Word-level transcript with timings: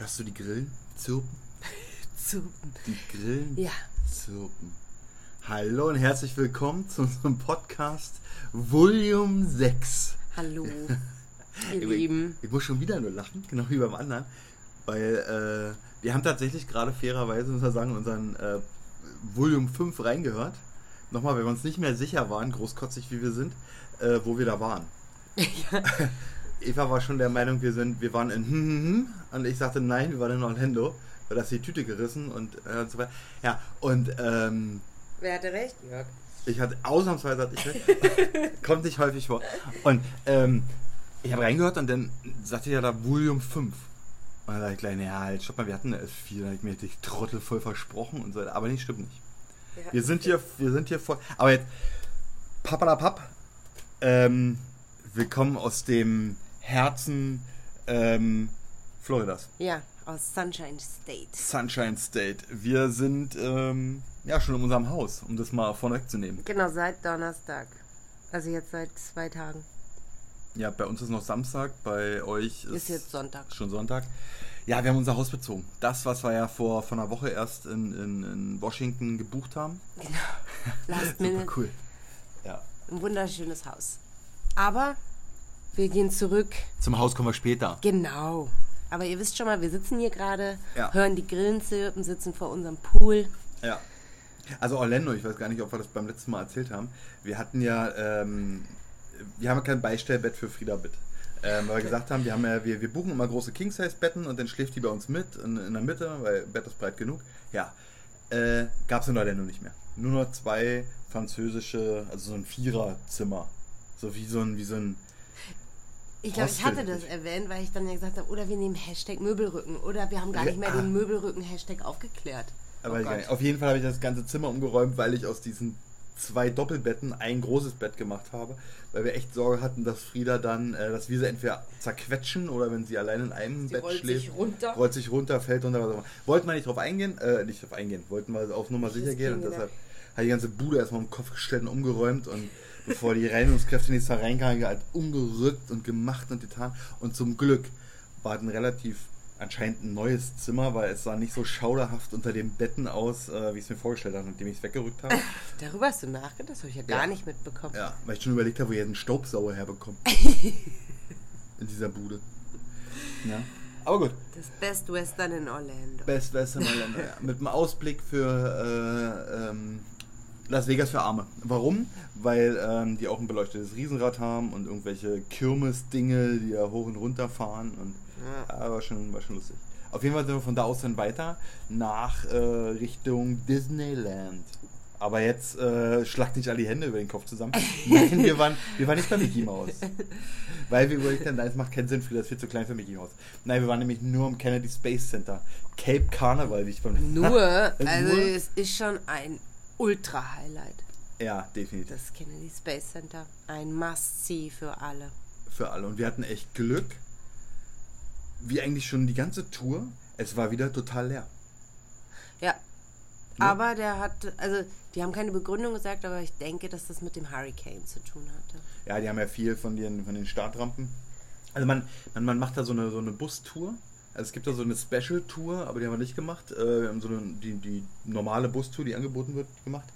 Hörst 0.00 0.18
du 0.18 0.24
die 0.24 0.32
Grillen 0.32 0.70
zirpen? 0.96 1.28
Zirpen. 2.16 2.50
Die 2.86 2.96
Grillen 3.12 3.54
Ja. 3.56 3.70
zirpen. 4.10 4.72
Hallo 5.46 5.88
und 5.90 5.96
herzlich 5.96 6.34
willkommen 6.38 6.88
zu 6.88 7.02
unserem 7.02 7.36
Podcast 7.38 8.14
Volume 8.52 9.46
6. 9.46 10.14
Hallo, 10.38 10.64
ihr 11.74 11.82
Ich- 11.82 11.86
Lieben. 11.88 12.34
Ich 12.40 12.50
muss 12.50 12.62
schon 12.64 12.80
wieder 12.80 12.98
nur 12.98 13.10
lachen, 13.10 13.44
genau 13.48 13.66
wie 13.68 13.76
beim 13.76 13.94
anderen. 13.94 14.24
Weil 14.86 15.74
äh, 15.76 16.02
wir 16.02 16.14
haben 16.14 16.22
tatsächlich 16.22 16.66
gerade 16.66 16.94
fairerweise, 16.94 17.52
muss 17.52 17.60
man 17.60 17.72
sagen, 17.72 17.94
unseren 17.94 18.36
äh, 18.36 18.58
Volume 19.34 19.68
5 19.68 20.02
reingehört. 20.02 20.54
Nochmal, 21.10 21.34
weil 21.36 21.44
wir 21.44 21.50
uns 21.50 21.62
nicht 21.64 21.76
mehr 21.76 21.94
sicher 21.94 22.30
waren, 22.30 22.52
großkotzig 22.52 23.10
wie 23.10 23.20
wir 23.20 23.32
sind, 23.32 23.52
äh, 23.98 24.20
wo 24.24 24.38
wir 24.38 24.46
da 24.46 24.58
waren. 24.60 24.84
Eva 26.60 26.90
war 26.90 27.00
schon 27.00 27.18
der 27.18 27.28
Meinung, 27.28 27.62
wir 27.62 27.72
sind, 27.72 28.00
wir 28.00 28.12
waren 28.12 28.30
in 28.30 28.44
hm, 28.44 28.52
hm, 28.52 28.84
hm, 28.84 29.08
und 29.32 29.46
ich 29.46 29.58
sagte 29.58 29.80
nein, 29.80 30.10
wir 30.12 30.20
waren 30.20 30.32
in 30.32 30.42
Orlando, 30.42 30.94
weil 31.28 31.36
das 31.36 31.48
die 31.48 31.60
Tüte 31.60 31.84
gerissen 31.84 32.30
und, 32.30 32.54
äh, 32.66 32.80
und 32.80 32.90
so 32.90 32.98
weiter. 32.98 33.10
Ja, 33.42 33.60
und 33.80 34.14
ähm, 34.18 34.80
Wer 35.20 35.34
hatte 35.34 35.52
recht? 35.52 35.74
Jörg. 35.90 36.06
ich 36.46 36.60
hatte 36.60 36.76
ausnahmsweise 36.82 37.42
hatte 37.42 37.54
ich 37.54 37.66
recht. 37.66 38.62
kommt 38.62 38.84
nicht 38.84 38.98
häufig 38.98 39.26
vor. 39.26 39.42
Und 39.84 40.02
ähm, 40.26 40.62
ich 41.22 41.32
habe 41.32 41.42
reingehört 41.42 41.76
und 41.76 41.88
dann 41.88 42.10
sagte 42.44 42.70
ja 42.70 42.80
da 42.80 42.94
Volume 43.04 43.40
5. 43.40 43.74
Und 44.46 44.54
dann 44.54 44.60
dachte 44.60 44.72
ich 44.72 44.78
gleich, 44.78 44.96
naja, 44.96 45.20
halt, 45.20 45.42
stopp 45.42 45.58
mal, 45.58 45.66
wir 45.66 45.74
hatten 45.74 45.94
eine 45.94 46.02
S4, 46.02 46.40
da 46.40 46.46
habe 46.46 46.54
ich 46.54 46.62
mir 46.62 46.74
die 46.74 46.90
Trottel 47.02 47.40
voll 47.40 47.60
versprochen 47.60 48.22
und 48.22 48.32
so 48.32 48.40
weiter. 48.40 48.54
Aber 48.54 48.68
nee, 48.68 48.78
stimmt 48.78 49.00
nicht. 49.00 49.20
Wir 49.92 50.02
sind 50.02 50.24
hier, 50.24 50.40
wir 50.58 50.72
sind 50.72 50.88
hier 50.88 50.98
voll. 50.98 51.18
Aber 51.36 51.52
jetzt, 51.52 51.66
papalapap, 52.62 53.20
ähm, 54.00 54.58
willkommen 55.14 55.56
aus 55.56 55.84
dem 55.84 56.36
Herzen 56.70 57.42
ähm, 57.88 58.48
Floridas. 59.02 59.48
Ja, 59.58 59.82
aus 60.06 60.32
Sunshine 60.34 60.78
State. 60.78 61.28
Sunshine 61.34 61.96
State. 61.96 62.44
Wir 62.48 62.90
sind 62.90 63.36
ähm, 63.36 64.02
ja 64.24 64.40
schon 64.40 64.54
in 64.54 64.62
unserem 64.62 64.88
Haus, 64.88 65.22
um 65.26 65.36
das 65.36 65.52
mal 65.52 65.72
vorneweg 65.74 66.08
zu 66.08 66.18
nehmen. 66.18 66.42
Genau, 66.44 66.68
seit 66.70 67.04
Donnerstag. 67.04 67.66
Also 68.32 68.50
jetzt 68.50 68.70
seit 68.70 68.90
zwei 68.96 69.28
Tagen. 69.28 69.64
Ja, 70.54 70.70
bei 70.70 70.84
uns 70.86 71.02
ist 71.02 71.08
noch 71.10 71.22
Samstag, 71.22 71.72
bei 71.84 72.22
euch 72.22 72.64
ist, 72.64 72.72
Ist 72.72 72.88
jetzt 72.88 73.10
Sonntag. 73.10 73.52
schon 73.52 73.70
Sonntag. 73.70 74.04
Ja, 74.66 74.82
wir 74.84 74.90
haben 74.90 74.98
unser 74.98 75.16
Haus 75.16 75.30
bezogen. 75.30 75.64
Das, 75.80 76.04
was 76.06 76.22
wir 76.22 76.32
ja 76.32 76.46
vor, 76.46 76.82
vor 76.82 76.98
einer 76.98 77.10
Woche 77.10 77.30
erst 77.30 77.66
in, 77.66 77.92
in, 77.94 78.22
in 78.24 78.60
Washington 78.60 79.18
gebucht 79.18 79.56
haben. 79.56 79.80
Last 80.86 81.06
Super 81.18 81.22
Minute. 81.22 81.46
cool. 81.56 81.70
Ja. 82.44 82.60
Ein 82.90 83.00
wunderschönes 83.00 83.64
Haus. 83.64 83.98
Aber 84.54 84.96
wir 85.74 85.88
gehen 85.88 86.10
zurück. 86.10 86.48
Zum 86.80 86.98
Haus 86.98 87.14
kommen 87.14 87.28
wir 87.28 87.34
später. 87.34 87.78
Genau. 87.82 88.48
Aber 88.90 89.04
ihr 89.04 89.18
wisst 89.18 89.36
schon 89.36 89.46
mal, 89.46 89.60
wir 89.60 89.70
sitzen 89.70 89.98
hier 90.00 90.10
gerade, 90.10 90.58
Ja. 90.76 90.92
hören 90.92 91.14
die 91.16 91.26
Grillen 91.26 91.62
zirpen, 91.62 92.02
sitzen 92.02 92.34
vor 92.34 92.50
unserem 92.50 92.76
Pool. 92.76 93.26
Ja. 93.62 93.78
Also 94.58 94.78
Orlando, 94.78 95.12
ich 95.12 95.22
weiß 95.22 95.36
gar 95.36 95.48
nicht, 95.48 95.62
ob 95.62 95.72
wir 95.72 95.78
das 95.78 95.86
beim 95.86 96.08
letzten 96.08 96.32
Mal 96.32 96.40
erzählt 96.40 96.70
haben. 96.70 96.88
Wir 97.22 97.38
hatten 97.38 97.60
ja, 97.60 97.94
ähm, 98.22 98.64
wir 99.38 99.48
haben 99.50 99.58
ja 99.58 99.62
kein 99.64 99.80
Beistellbett 99.80 100.34
für 100.34 100.48
Frieda 100.48 100.74
Bitt. 100.76 100.92
Ähm, 101.42 101.68
weil 101.68 101.76
wir 101.76 101.84
gesagt 101.84 102.10
haben, 102.10 102.24
wir, 102.24 102.32
haben 102.32 102.44
ja, 102.44 102.64
wir, 102.64 102.80
wir 102.80 102.92
buchen 102.92 103.12
immer 103.12 103.26
große 103.28 103.52
King-Size-Betten 103.52 104.26
und 104.26 104.38
dann 104.38 104.48
schläft 104.48 104.74
die 104.74 104.80
bei 104.80 104.88
uns 104.88 105.08
mit 105.08 105.36
in, 105.36 105.56
in 105.56 105.72
der 105.72 105.82
Mitte, 105.82 106.10
weil 106.20 106.42
Bett 106.46 106.66
ist 106.66 106.78
breit 106.78 106.96
genug. 106.96 107.20
Ja. 107.52 107.72
Äh, 108.30 108.66
Gab 108.88 109.02
es 109.02 109.08
in 109.08 109.16
Orlando 109.16 109.44
nicht 109.44 109.62
mehr. 109.62 109.72
Nur 109.96 110.12
noch 110.12 110.32
zwei 110.32 110.84
französische, 111.10 112.06
also 112.10 112.30
so 112.30 112.34
ein 112.34 112.44
Viererzimmer. 112.44 113.48
So 114.00 114.14
wie 114.14 114.26
so 114.26 114.40
ein, 114.40 114.56
wie 114.56 114.64
so 114.64 114.74
ein. 114.74 114.96
Ich 116.22 116.34
glaube, 116.34 116.50
ich 116.50 116.64
hatte 116.64 116.84
das 116.84 117.02
erwähnt, 117.04 117.48
weil 117.48 117.62
ich 117.62 117.72
dann 117.72 117.86
ja 117.86 117.94
gesagt 117.94 118.18
habe, 118.18 118.30
oder 118.30 118.48
wir 118.48 118.56
nehmen 118.56 118.74
Hashtag 118.74 119.20
Möbelrücken. 119.20 119.76
Oder 119.78 120.10
wir 120.10 120.20
haben 120.20 120.32
gar 120.32 120.44
nicht 120.44 120.58
mehr 120.58 120.70
den 120.70 120.92
Möbelrücken-Hashtag 120.92 121.84
aufgeklärt. 121.84 122.46
Aber 122.82 123.00
Oh. 123.00 123.32
Auf 123.32 123.40
jeden 123.40 123.58
Fall 123.58 123.68
habe 123.70 123.78
ich 123.78 123.84
das 123.84 124.00
ganze 124.00 124.26
Zimmer 124.26 124.48
umgeräumt, 124.48 124.96
weil 124.96 125.14
ich 125.14 125.26
aus 125.26 125.40
diesen 125.40 125.76
zwei 126.18 126.50
Doppelbetten 126.50 127.14
ein 127.14 127.40
großes 127.40 127.72
Bett 127.72 127.96
gemacht 127.96 128.26
habe, 128.32 128.54
weil 128.92 129.04
wir 129.04 129.14
echt 129.14 129.32
Sorge 129.32 129.62
hatten, 129.62 129.84
dass 129.84 130.02
Frieda 130.02 130.36
dann, 130.36 130.74
äh, 130.74 130.90
dass 130.90 131.08
wir 131.08 131.18
sie 131.18 131.26
entweder 131.26 131.64
zerquetschen 131.78 132.50
oder 132.50 132.70
wenn 132.70 132.84
sie 132.84 132.98
allein 132.98 133.22
in 133.22 133.32
einem 133.32 133.68
Sie 133.68 133.74
Bett 133.74 133.82
rollt 133.82 133.98
schläft, 134.00 134.20
sich 134.26 134.30
runter. 134.34 134.74
rollt 134.74 134.92
sich 134.92 135.10
runter, 135.10 135.40
fällt 135.40 135.64
runter. 135.64 135.80
Was 135.80 135.88
auch 135.88 135.94
immer. 135.94 136.04
Wollten 136.26 136.46
wir 136.46 136.54
nicht 136.54 136.66
drauf 136.66 136.76
eingehen, 136.78 137.16
äh, 137.18 137.44
nicht 137.44 137.62
drauf 137.62 137.72
eingehen, 137.72 138.02
wollten 138.10 138.32
wir 138.34 138.54
auf 138.54 138.68
Nummer 138.68 138.90
sicher 138.90 139.14
gehen 139.14 139.34
und 139.34 139.44
deshalb 139.44 139.70
hat 140.16 140.24
die 140.24 140.28
ganze 140.28 140.48
Bude 140.48 140.76
erstmal 140.78 141.00
im 141.00 141.10
Kopf 141.10 141.30
gestellt 141.30 141.62
und 141.62 141.68
umgeräumt 141.68 142.26
und 142.28 142.48
bevor 142.90 143.14
die 143.14 143.26
Reinigungskräfte 143.26 143.92
nicht 143.92 144.08
da 144.08 144.16
reinkamen, 144.16 144.64
halt 144.64 144.80
umgerückt 144.92 145.70
und 145.70 145.84
gemacht 145.84 146.30
und 146.30 146.40
getan 146.40 146.74
und 147.00 147.16
zum 147.16 147.36
Glück 147.36 147.64
war 148.22 148.36
es 148.36 148.42
ein 148.42 148.48
relativ 148.48 148.96
anscheinend 149.38 149.82
ein 149.82 149.94
neues 149.94 150.36
Zimmer, 150.36 150.74
weil 150.74 150.90
es 150.90 151.04
sah 151.04 151.16
nicht 151.16 151.32
so 151.32 151.44
schauderhaft 151.44 152.12
unter 152.12 152.30
den 152.34 152.50
Betten 152.50 152.86
aus, 152.86 153.30
äh, 153.30 153.54
wie 153.54 153.58
ich 153.58 153.64
es 153.64 153.70
mir 153.70 153.76
vorgestellt 153.76 154.14
habe, 154.14 154.28
nachdem 154.28 154.48
ich 154.48 154.58
es 154.58 154.62
weggerückt 154.62 155.02
habe. 155.02 155.16
Darüber 155.60 155.86
hast 155.86 156.02
du 156.02 156.08
nachgedacht? 156.08 156.50
Das 156.50 156.58
habe 156.58 156.68
ich 156.68 156.74
ja 156.76 156.82
gar 156.82 157.00
Ja. 157.02 157.06
nicht 157.06 157.24
mitbekommen. 157.24 157.72
Ja, 157.74 157.94
weil 158.04 158.16
ich 158.18 158.22
schon 158.22 158.34
überlegt 158.34 158.60
habe, 158.60 158.68
wo 158.68 158.72
ich 158.72 158.78
jetzt 158.78 158.86
einen 158.86 158.94
Staubsauger 158.96 159.54
herbekomme. 159.54 159.96
In 161.60 161.66
dieser 161.66 161.88
Bude. 161.88 162.20
Ja. 163.26 163.40
Aber 163.86 163.98
gut, 164.00 164.10
Das 164.36 164.44
Best 164.60 164.92
Western 164.92 165.32
in 165.32 165.48
Orlando. 165.48 166.04
Best 166.04 166.34
Western 166.34 166.66
Orlando, 166.66 166.98
ja. 166.98 167.16
Mit 167.22 167.38
einem 167.38 167.46
Ausblick 167.46 168.02
für 168.02 168.26
äh, 168.26 169.48
ähm, 169.50 169.80
Las 170.50 170.66
Vegas 170.66 170.90
für 170.90 171.00
Arme. 171.00 171.26
Warum? 171.44 171.86
Weil 172.16 172.58
ähm, 172.60 172.98
die 172.98 173.06
auch 173.06 173.20
ein 173.20 173.28
beleuchtetes 173.28 173.76
Riesenrad 173.76 174.18
haben 174.18 174.52
und 174.52 174.66
irgendwelche 174.66 175.20
Kirmes-Dinge, 175.30 176.38
die 176.38 176.52
da 176.52 176.68
hoch 176.68 176.86
und 176.86 176.96
runter 176.96 177.28
fahren. 177.28 177.70
Und 177.80 177.94
ja. 178.50 178.68
war, 178.68 178.82
schon, 178.82 179.12
war 179.12 179.20
schon 179.20 179.36
lustig. 179.36 179.54
Auf 179.92 180.02
jeden 180.02 180.14
Fall 180.14 180.26
sind 180.26 180.34
wir 180.34 180.40
von 180.40 180.56
da 180.56 180.64
aus 180.64 180.80
dann 180.82 180.96
weiter 180.96 181.36
nach 181.68 182.24
äh, 182.24 182.36
Richtung 182.36 183.46
Disneyland. 183.46 184.44
Aber 184.98 185.20
jetzt 185.20 185.56
äh, 185.56 186.04
schlagt 186.04 186.36
nicht 186.36 186.48
alle 186.48 186.58
die 186.58 186.68
Hände 186.68 186.88
über 186.88 186.98
den 186.98 187.08
Kopf 187.08 187.26
zusammen. 187.26 187.52
Nein, 187.86 188.22
wir 188.22 188.36
waren, 188.36 188.56
wir 188.76 188.88
waren 188.88 188.96
nicht 188.96 189.08
bei 189.08 189.16
Mickey 189.18 189.42
Mouse. 189.42 189.70
Weil 190.68 190.90
wir 190.90 190.96
überlegt 190.96 191.26
haben, 191.26 191.36
nein, 191.36 191.46
es 191.46 191.54
macht 191.54 191.72
keinen 191.72 191.88
Sinn, 191.88 192.02
für 192.02 192.14
das 192.14 192.22
ist 192.22 192.28
viel 192.28 192.38
zu 192.38 192.48
klein 192.48 192.66
für 192.66 192.74
Mickey 192.74 192.92
Mouse. 192.92 193.10
Nein, 193.44 193.62
wir 193.62 193.68
waren 193.68 193.78
nämlich 193.78 194.02
nur 194.02 194.28
im 194.28 194.36
Kennedy 194.36 194.68
Space 194.68 195.08
Center. 195.08 195.40
Cape 195.76 196.06
Carnival, 196.10 196.66
wie 196.66 196.70
ich 196.70 196.82
beim 196.82 197.14
Nur, 197.14 197.40
also 197.40 198.16
es 198.16 198.50
ist 198.56 198.76
schon 198.76 198.98
ein 199.06 199.38
Ultra-Highlight. 199.80 200.84
Ja, 201.18 201.48
definitiv. 201.56 201.88
Das 201.88 202.12
Kennedy 202.12 202.50
Space 202.54 202.92
Center. 202.92 203.24
Ein 203.46 203.72
Must-See 203.72 204.50
für 204.50 204.78
alle. 204.78 205.10
Für 205.50 205.70
alle. 205.70 205.86
Und 205.86 205.96
wir 205.96 206.06
hatten 206.06 206.22
echt 206.22 206.54
Glück. 206.54 206.96
Wie 208.40 208.60
eigentlich 208.60 208.86
schon 208.86 209.06
die 209.06 209.14
ganze 209.14 209.50
Tour. 209.50 209.86
Es 210.18 210.36
war 210.36 210.50
wieder 210.50 210.70
total 210.70 211.08
leer. 211.08 211.26
Ja. 212.42 212.54
Aber 213.38 213.74
der 213.74 213.98
hat, 213.98 214.34
also 214.36 214.64
die 214.94 215.02
haben 215.02 215.12
keine 215.12 215.32
Begründung 215.32 215.72
gesagt, 215.72 216.04
aber 216.04 216.20
ich 216.20 216.32
denke, 216.34 216.68
dass 216.68 216.86
das 216.86 217.00
mit 217.00 217.16
dem 217.16 217.30
Hurricane 217.30 217.86
zu 217.86 218.00
tun 218.04 218.28
hatte. 218.36 218.58
Ja, 218.84 219.00
die 219.00 219.08
haben 219.08 219.18
ja 219.18 219.28
viel 219.28 219.56
von 219.56 219.76
den, 219.76 220.04
von 220.04 220.14
den 220.14 220.26
Startrampen. 220.26 220.90
Also 221.54 221.66
man, 221.66 221.88
man, 222.12 222.24
man 222.26 222.38
macht 222.38 222.58
da 222.58 222.64
so 222.64 222.72
eine, 222.72 222.90
so 222.90 222.98
eine 222.98 223.12
Bustour. 223.12 223.74
Also 224.12 224.28
es 224.28 224.32
gibt 224.32 224.46
da 224.46 224.52
so 224.52 224.62
eine 224.62 224.76
Special-Tour, 224.76 225.66
aber 225.66 225.80
die 225.80 225.86
haben 225.86 225.92
wir 225.92 225.98
nicht 225.98 226.16
gemacht. 226.16 226.50
Äh, 226.52 226.82
wir 226.82 226.88
haben 226.88 227.00
so 227.00 227.08
eine, 227.08 227.20
die, 227.42 227.54
die 227.54 227.84
normale 228.04 228.48
Bustour, 228.48 228.84
die 228.84 228.94
angeboten 228.94 229.34
wird, 229.34 229.46
gemacht. 229.64 229.88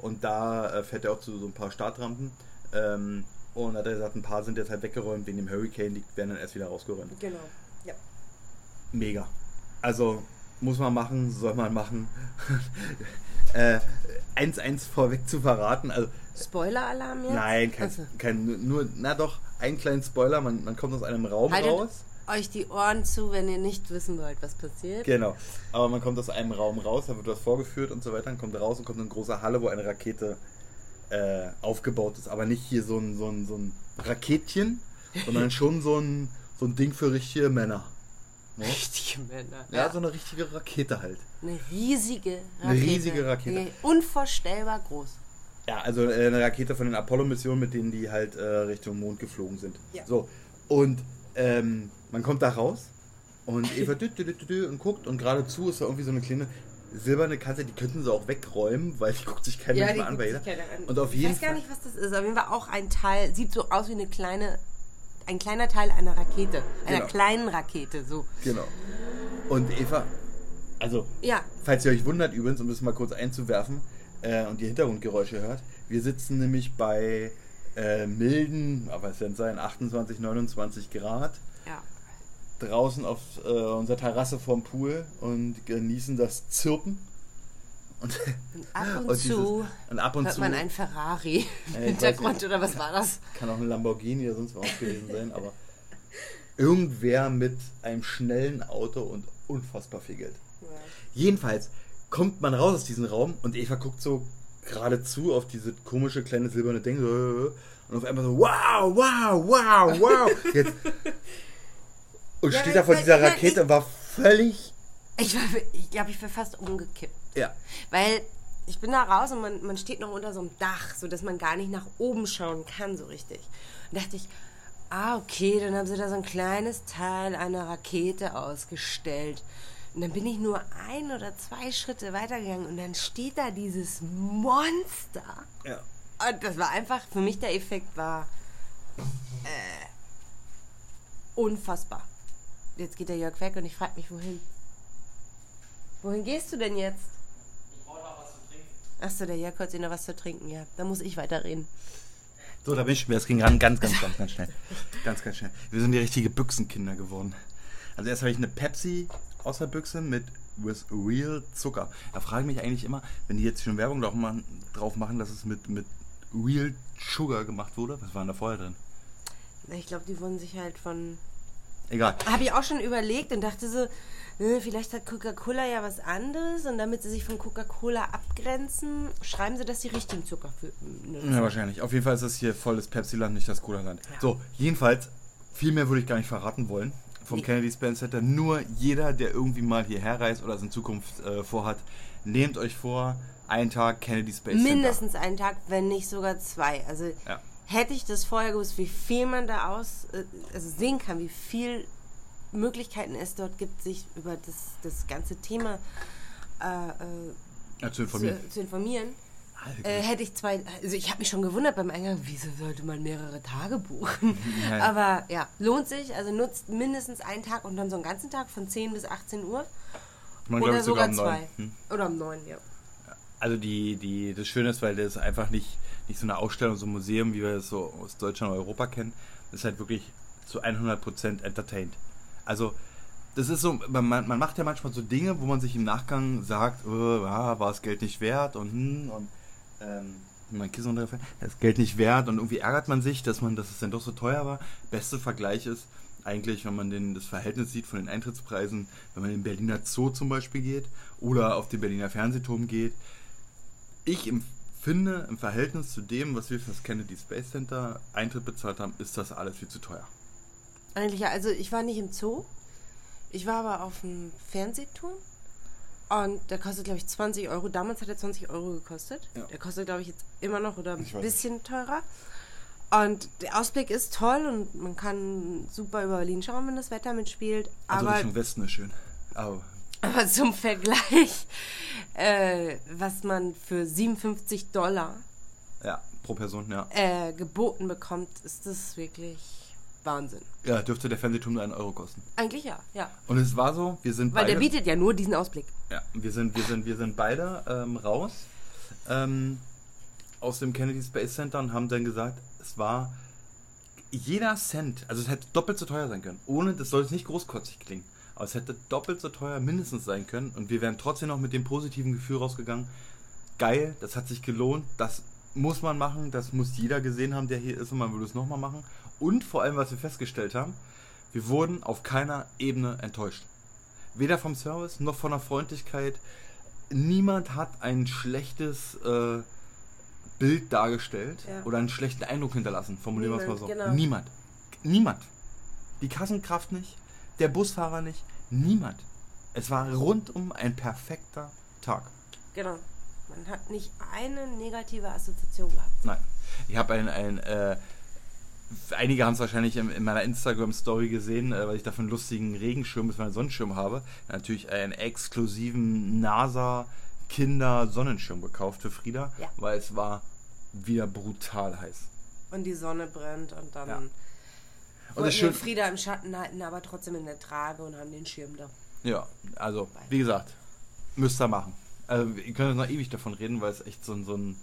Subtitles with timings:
[0.00, 2.32] Und da äh, fährt er auch zu so ein paar Startrampen.
[2.74, 3.24] Ähm,
[3.54, 6.30] und hat er gesagt, ein paar sind jetzt halt weggeräumt wegen dem Hurricane, die werden
[6.30, 7.20] dann erst wieder rausgeräumt.
[7.20, 7.38] Genau.
[7.84, 7.94] Ja.
[8.92, 9.26] Mega.
[9.82, 10.22] Also
[10.60, 12.08] muss man machen, soll man machen.
[13.52, 13.80] äh,
[14.36, 15.90] 1-1 vorweg zu verraten.
[15.90, 17.34] Also Spoiler-Alarm jetzt?
[17.34, 21.26] nein, kein, Also, kein nur, na doch, einen kleinen Spoiler, man, man kommt aus einem
[21.26, 22.04] Raum haltet raus.
[22.26, 25.04] Euch die Ohren zu, wenn ihr nicht wissen wollt, was passiert.
[25.04, 25.36] Genau.
[25.72, 28.38] Aber man kommt aus einem Raum raus, da wird was vorgeführt und so weiter, dann
[28.38, 30.36] kommt raus und kommt in eine große Halle, wo eine Rakete
[31.10, 32.28] äh, aufgebaut ist.
[32.28, 34.80] Aber nicht hier so ein, so ein, so ein Raketchen,
[35.24, 36.28] sondern schon so ein,
[36.58, 37.84] so ein Ding für richtige Männer.
[38.56, 38.66] Ne?
[38.66, 39.64] Richtige Männer.
[39.70, 41.18] Ja, so eine richtige Rakete halt.
[41.42, 42.68] Eine riesige Rakete.
[42.68, 43.66] Eine riesige Rakete.
[43.82, 45.08] Unvorstellbar groß.
[45.68, 49.20] Ja, also äh, eine Rakete von den Apollo-Missionen, mit denen die halt äh, Richtung Mond
[49.20, 49.76] geflogen sind.
[49.92, 50.04] Ja.
[50.04, 50.28] So.
[50.68, 50.98] Und
[51.34, 52.88] ähm, man kommt da raus
[53.46, 56.46] und Eva dü, dü, dü, und guckt und geradezu ist da irgendwie so eine kleine
[56.94, 60.18] silberne Katze, die könnten sie auch wegräumen, weil die guckt sich kein Mensch mehr an
[60.18, 60.42] bei jeder.
[60.86, 61.56] Und auf ich jeden weiß gar Fall.
[61.56, 62.12] nicht, was das ist.
[62.14, 64.58] Auf jeden Fall auch ein Teil, sieht so aus wie eine kleine,
[65.26, 66.62] ein kleiner Teil einer Rakete.
[66.84, 67.08] Einer Genau.
[67.10, 68.26] kleinen Rakete, so.
[68.44, 68.64] Genau.
[69.48, 70.04] Und Eva,
[70.80, 73.80] also, Ja, falls ihr euch wundert übrigens, um das mal kurz einzuwerfen
[74.20, 77.30] äh, und die Hintergrundgeräusche hört, wir sitzen nämlich bei
[77.76, 81.32] äh, milden, aber es werden sein, 28, 29 Grad
[81.66, 81.82] ja.
[82.66, 86.98] draußen auf äh, unserer Terrasse vorm Pool und genießen das Zirpen.
[88.00, 88.18] Und,
[88.54, 91.78] Und ab und, und zu dieses- und ab und hört zu man ein Ferrari Ja,
[91.78, 92.44] im Hintergrund nicht.
[92.44, 93.20] oder was war das?
[93.38, 95.52] kann auch ein Lamborghini oder sonst was gewesen sein, aber
[96.56, 100.34] irgendwer mit einem schnellen Auto und unfassbar viel Geld.
[101.14, 101.70] Jedenfalls
[102.10, 104.26] kommt man raus aus diesem Raum und Eva guckt so
[104.66, 107.52] geradezu auf diese komische kleine silberne Ding so,
[107.88, 110.30] und auf einmal so wow, wow, wow, wow.
[110.54, 110.72] Jetzt,
[112.40, 114.72] und Ja, steht da vor dieser nein, Rakete ich- und war völlig
[115.18, 115.42] Ich, war,
[115.72, 117.14] ich glaube, ich wäre fast umgekippt.
[117.36, 117.54] ja.
[117.90, 118.22] Weil
[118.66, 121.36] ich bin da raus und man, man steht noch unter so einem Dach, sodass man
[121.36, 123.40] gar nicht nach oben schauen kann so richtig.
[123.90, 124.28] Und dachte ich,
[124.88, 129.42] ah, okay, dann haben sie da so ein kleines Teil einer Rakete ausgestellt.
[129.94, 134.00] Und dann bin ich nur ein oder zwei Schritte weitergegangen und dann steht da dieses
[134.00, 135.44] Monster.
[135.64, 135.80] ja.
[136.28, 138.28] Und das war einfach, für mich der Effekt war
[139.44, 139.86] äh,
[141.34, 142.06] unfassbar.
[142.76, 144.40] Jetzt geht der Jörg weg und ich frage mich, wohin?
[146.02, 147.00] Wohin gehst du denn jetzt?
[149.00, 150.64] Achso, der Jörg holt sich noch was zu trinken, ja.
[150.76, 151.66] Da muss ich weiterreden.
[152.64, 153.08] So, da bin ich.
[153.08, 154.48] Es ging ran ganz, ganz, ganz, ganz schnell.
[155.04, 155.50] Ganz, ganz schnell.
[155.72, 157.34] Wir sind die richtige Büchsenkinder geworden.
[157.96, 159.08] Also erst habe ich eine Pepsi
[159.44, 160.24] aus der Büchse mit
[160.56, 161.90] with real Zucker.
[162.12, 165.44] Da frage ich mich eigentlich immer, wenn die jetzt schon Werbung drauf machen, dass es
[165.44, 165.86] mit, mit
[166.34, 167.98] real Sugar gemacht wurde.
[168.00, 168.76] Was war denn da vorher drin?
[169.70, 171.18] Ich glaube, die wurden sich halt von.
[171.90, 172.16] Egal.
[172.26, 173.86] Habe ich auch schon überlegt und dachte so,
[174.42, 179.58] äh, vielleicht hat Coca-Cola ja was anderes und damit sie sich von Coca-Cola abgrenzen, schreiben
[179.58, 180.72] sie, dass die richtigen Zucker für.
[181.06, 181.82] ne, Ja, wahrscheinlich.
[181.82, 184.00] Auf jeden Fall ist das hier volles Pepsi-Land, nicht das Cola-Land.
[184.20, 185.08] So, jedenfalls,
[185.52, 186.92] viel mehr würde ich gar nicht verraten wollen
[187.24, 187.42] vom.
[187.42, 188.20] Kennedy Space Center.
[188.20, 191.78] Nur jeder, der irgendwie mal hierher reist oder es in Zukunft äh, vorhat,
[192.24, 193.16] nehmt euch vor,
[193.48, 194.70] einen Tag Kennedy Space Center.
[194.74, 196.84] Mindestens einen Tag, wenn nicht sogar zwei.
[196.86, 197.40] Also Ja.
[197.66, 200.24] hätte ich das vorher gewusst, wie viel man da aus äh,
[200.54, 201.86] also sehen kann, wie viel
[202.52, 205.78] Möglichkeiten es dort gibt, sich über das, das ganze Thema
[206.60, 207.32] äh, äh,
[207.80, 208.38] Ja, zu informieren.
[208.44, 209.08] zu, zu informieren.
[209.64, 212.84] Alter, Äh, hätte ich zwei, also ich habe mich schon gewundert beim Eingang, wieso sollte
[212.84, 214.36] man mehrere Tage buchen?
[214.70, 214.90] Ja.
[214.90, 218.48] Aber ja, lohnt sich, also nutzt mindestens einen Tag und dann so einen ganzen Tag
[218.48, 219.64] von 10 bis 18 Uhr.
[220.48, 221.48] Man Oder glaubt sogar um zwei.
[221.56, 221.72] Hm.
[221.90, 222.56] Oder um 9, ja.
[223.40, 226.86] Also die, die, das Schöne ist, weil das einfach nicht, nicht so eine Ausstellung, so
[226.86, 229.12] ein Museum, wie wir es so aus Deutschland und Europa kennen.
[229.50, 230.02] Das ist halt wirklich
[230.46, 231.92] zu 100% entertained.
[232.44, 232.74] Also
[233.34, 236.42] das ist so, man, man macht ja manchmal so Dinge, wo man sich im Nachgang
[236.42, 239.28] sagt, äh, ja, war das Geld nicht wert und hm, und
[239.82, 240.14] ähm,
[240.50, 243.70] mein Kissen runtergefallen, das Geld nicht wert und irgendwie ärgert man sich, dass man, dass
[243.70, 244.60] es dann doch so teuer war.
[244.90, 245.86] Beste Vergleich ist
[246.24, 249.80] eigentlich, wenn man den, das Verhältnis sieht von den Eintrittspreisen, wenn man in den Berliner
[249.84, 250.84] Zoo zum Beispiel geht
[251.20, 252.92] oder auf den Berliner Fernsehturm geht.
[254.04, 258.78] Ich empfinde im Verhältnis zu dem, was wir für das Kennedy Space Center Eintritt bezahlt
[258.78, 260.06] haben, ist das alles viel zu teuer.
[260.94, 262.44] Eigentlich ja, also ich war nicht im Zoo.
[263.30, 265.14] Ich war aber auf dem Fernsehturm.
[266.12, 267.68] Und der kostet, glaube ich, 20 Euro.
[267.68, 269.22] Damals hat er 20 Euro gekostet.
[269.34, 269.44] Ja.
[269.44, 272.02] Der kostet, glaube ich, jetzt immer noch oder ein bisschen teurer.
[272.90, 277.14] Und der Ausblick ist toll und man kann super über Berlin schauen, wenn das Wetter
[277.14, 277.70] mitspielt.
[277.86, 278.90] Also aber, Richtung Westen ist schön.
[279.34, 279.62] Aber
[280.02, 281.46] aber zum Vergleich,
[282.14, 285.16] äh, was man für 57 Dollar
[285.84, 286.88] ja, pro Person, ja.
[286.90, 289.38] äh, geboten bekommt, ist das wirklich
[290.04, 290.40] Wahnsinn.
[290.64, 292.22] Ja, dürfte der Fernsehturm nur einen Euro kosten.
[292.36, 293.10] Eigentlich ja, ja.
[293.26, 294.52] Und es war so, wir sind Weil beide...
[294.52, 295.66] der bietet ja nur diesen Ausblick.
[295.90, 298.32] Ja, wir sind, wir sind, wir sind beide ähm, raus
[299.08, 299.58] ähm,
[300.40, 303.12] aus dem Kennedy Space Center und haben dann gesagt, es war
[304.10, 306.40] jeder Cent, also es hätte doppelt so teuer sein können.
[306.46, 308.04] Ohne, das soll jetzt nicht großkotzig klingen,
[308.34, 311.52] aber es hätte doppelt so teuer mindestens sein können und wir wären trotzdem noch mit
[311.52, 312.86] dem positiven Gefühl rausgegangen.
[313.58, 315.22] Geil, das hat sich gelohnt, das
[315.54, 318.34] muss man machen, das muss jeder gesehen haben, der hier ist und man würde es
[318.34, 318.84] nochmal machen.
[319.22, 320.74] Und vor allem, was wir festgestellt haben,
[321.32, 323.44] wir wurden auf keiner Ebene enttäuscht.
[324.14, 326.16] Weder vom Service noch von der Freundlichkeit.
[326.90, 329.42] Niemand hat ein schlechtes äh,
[330.40, 331.62] Bild dargestellt Ja.
[331.64, 332.98] oder einen schlechten Eindruck hinterlassen.
[332.98, 333.66] Formulieren wir es mal Niemand, so.
[333.68, 333.94] genau.
[333.94, 334.26] Niemand.
[334.82, 335.22] Niemand.
[336.00, 336.96] Die Kassenkraft nicht,
[337.38, 338.96] der Busfahrer nicht, niemand.
[339.54, 342.02] Es war rundum ein perfekter Tag.
[342.54, 342.76] Genau.
[343.28, 346.04] Man hat nicht eine negative Assoziation gehabt.
[346.04, 346.18] Nein.
[346.66, 347.76] Ich habe ein, ein äh,
[348.96, 352.56] einige haben es wahrscheinlich in, in meiner Instagram-Story gesehen, äh, weil ich dafür einen lustigen
[352.56, 354.02] Regenschirm bis einen Sonnenschirm habe.
[354.28, 359.48] Natürlich einen exklusiven NASA-Kinder-Sonnenschirm gekauft für Frieda, Ja.
[359.56, 360.22] weil es war
[360.72, 362.02] wieder brutal heiß.
[362.50, 363.96] Und die Sonne brennt und dann Ja.
[365.14, 368.10] Und das wir schön, Frieda im Schatten halten, aber trotzdem in der Trage und haben
[368.10, 368.68] den Schirm da.
[369.02, 369.26] Ja,
[369.56, 370.54] also, wie gesagt,
[371.16, 371.74] müsst ihr machen.
[372.06, 374.56] Also, ihr könnt noch ewig davon reden, weil es echt so, so ein.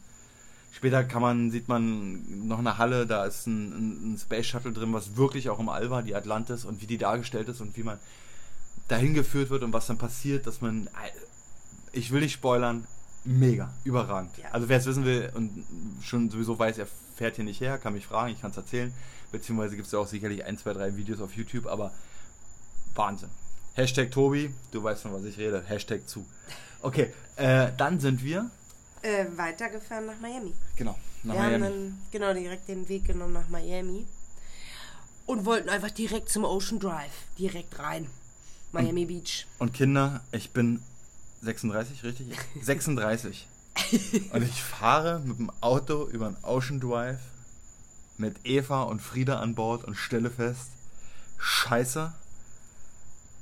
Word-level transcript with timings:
Später 0.71 1.03
kann 1.03 1.21
man, 1.21 1.51
sieht 1.51 1.67
man 1.67 2.47
noch 2.47 2.59
eine 2.59 2.77
Halle, 2.77 3.07
da 3.07 3.25
ist 3.25 3.47
ein, 3.47 4.13
ein, 4.13 4.17
Space 4.17 4.45
Shuttle 4.45 4.71
drin, 4.71 4.93
was 4.93 5.17
wirklich 5.17 5.49
auch 5.49 5.59
im 5.59 5.69
All 5.69 5.89
war, 5.89 6.03
die 6.03 6.15
Atlantis 6.15 6.63
und 6.63 6.81
wie 6.81 6.88
die 6.88 6.97
dargestellt 6.97 7.49
ist 7.49 7.59
und 7.59 7.75
wie 7.75 7.83
man 7.83 7.99
dahin 8.88 9.13
geführt 9.13 9.49
wird 9.49 9.63
und 9.63 9.73
was 9.73 9.88
dann 9.88 9.97
passiert, 9.97 10.45
dass 10.47 10.61
man. 10.61 10.89
Ich 11.91 12.11
will 12.11 12.21
nicht 12.21 12.33
spoilern, 12.33 12.85
mega, 13.25 13.73
überragend. 13.83 14.38
Ja. 14.38 14.51
Also 14.51 14.69
wer 14.69 14.77
es 14.77 14.85
wissen 14.85 15.05
will 15.05 15.31
und 15.33 15.65
schon 16.03 16.29
sowieso 16.29 16.57
weiß, 16.57 16.77
er 16.77 16.88
fährt 17.15 17.35
hier 17.35 17.45
nicht 17.45 17.61
her, 17.61 17.77
kann 17.77 17.93
mich 17.93 18.05
fragen, 18.05 18.31
ich 18.31 18.41
kann 18.41 18.51
es 18.51 18.57
erzählen. 18.57 18.93
Beziehungsweise 19.31 19.75
gibt 19.75 19.88
es 19.88 19.91
ja 19.91 19.99
auch 19.99 20.07
sicherlich 20.07 20.45
ein, 20.45 20.57
zwei, 20.57 20.73
drei 20.73 20.95
Videos 20.95 21.21
auf 21.21 21.33
YouTube, 21.33 21.67
aber 21.67 21.91
Wahnsinn. 22.95 23.29
Hashtag 23.73 24.11
Tobi, 24.11 24.53
du 24.71 24.83
weißt 24.83 25.03
von 25.03 25.13
was 25.13 25.23
ich 25.23 25.38
rede. 25.38 25.63
Hashtag 25.65 26.07
zu. 26.07 26.25
Okay, 26.81 27.13
äh, 27.35 27.71
dann 27.77 27.99
sind 27.99 28.23
wir, 28.23 28.49
Äh, 29.01 29.25
weitergefahren 29.36 30.06
nach 30.06 30.20
Miami. 30.20 30.53
genau, 30.75 30.98
nach 31.24 31.34
wir 31.36 31.41
haben 31.41 31.60
Miami. 31.60 31.63
dann 31.63 32.01
genau 32.12 32.34
direkt 32.34 32.68
den 32.68 32.88
Weg 32.89 33.06
genommen 33.06 33.34
nach 33.34 33.48
Miami 33.50 34.06
und 35.25 35.46
wollten 35.46 35.70
einfach 35.70 35.91
direkt 35.91 36.29
zum 36.29 36.44
Ocean 36.44 36.79
Drive, 36.79 37.12
direkt 37.38 37.79
rein. 37.79 38.08
Miami 38.72 39.06
Beach. 39.06 39.48
Und 39.58 39.74
Kinder, 39.74 40.22
ich 40.32 40.51
bin 40.51 40.82
36, 41.41 42.03
richtig? 42.03 42.27
36. 42.62 43.48
und 44.32 44.44
ich 44.44 44.62
fahre 44.62 45.20
mit 45.20 45.39
dem 45.39 45.51
Auto 45.62 46.08
über 46.08 46.29
den 46.29 46.44
Ocean 46.44 46.79
Drive 46.79 47.20
mit 48.18 48.36
Eva 48.44 48.84
und 48.84 49.01
Frieda 49.01 49.39
an 49.39 49.56
Bord 49.56 49.86
und 49.86 49.96
stelle 49.96 50.29
fest, 50.29 50.68
scheiße, 51.38 52.13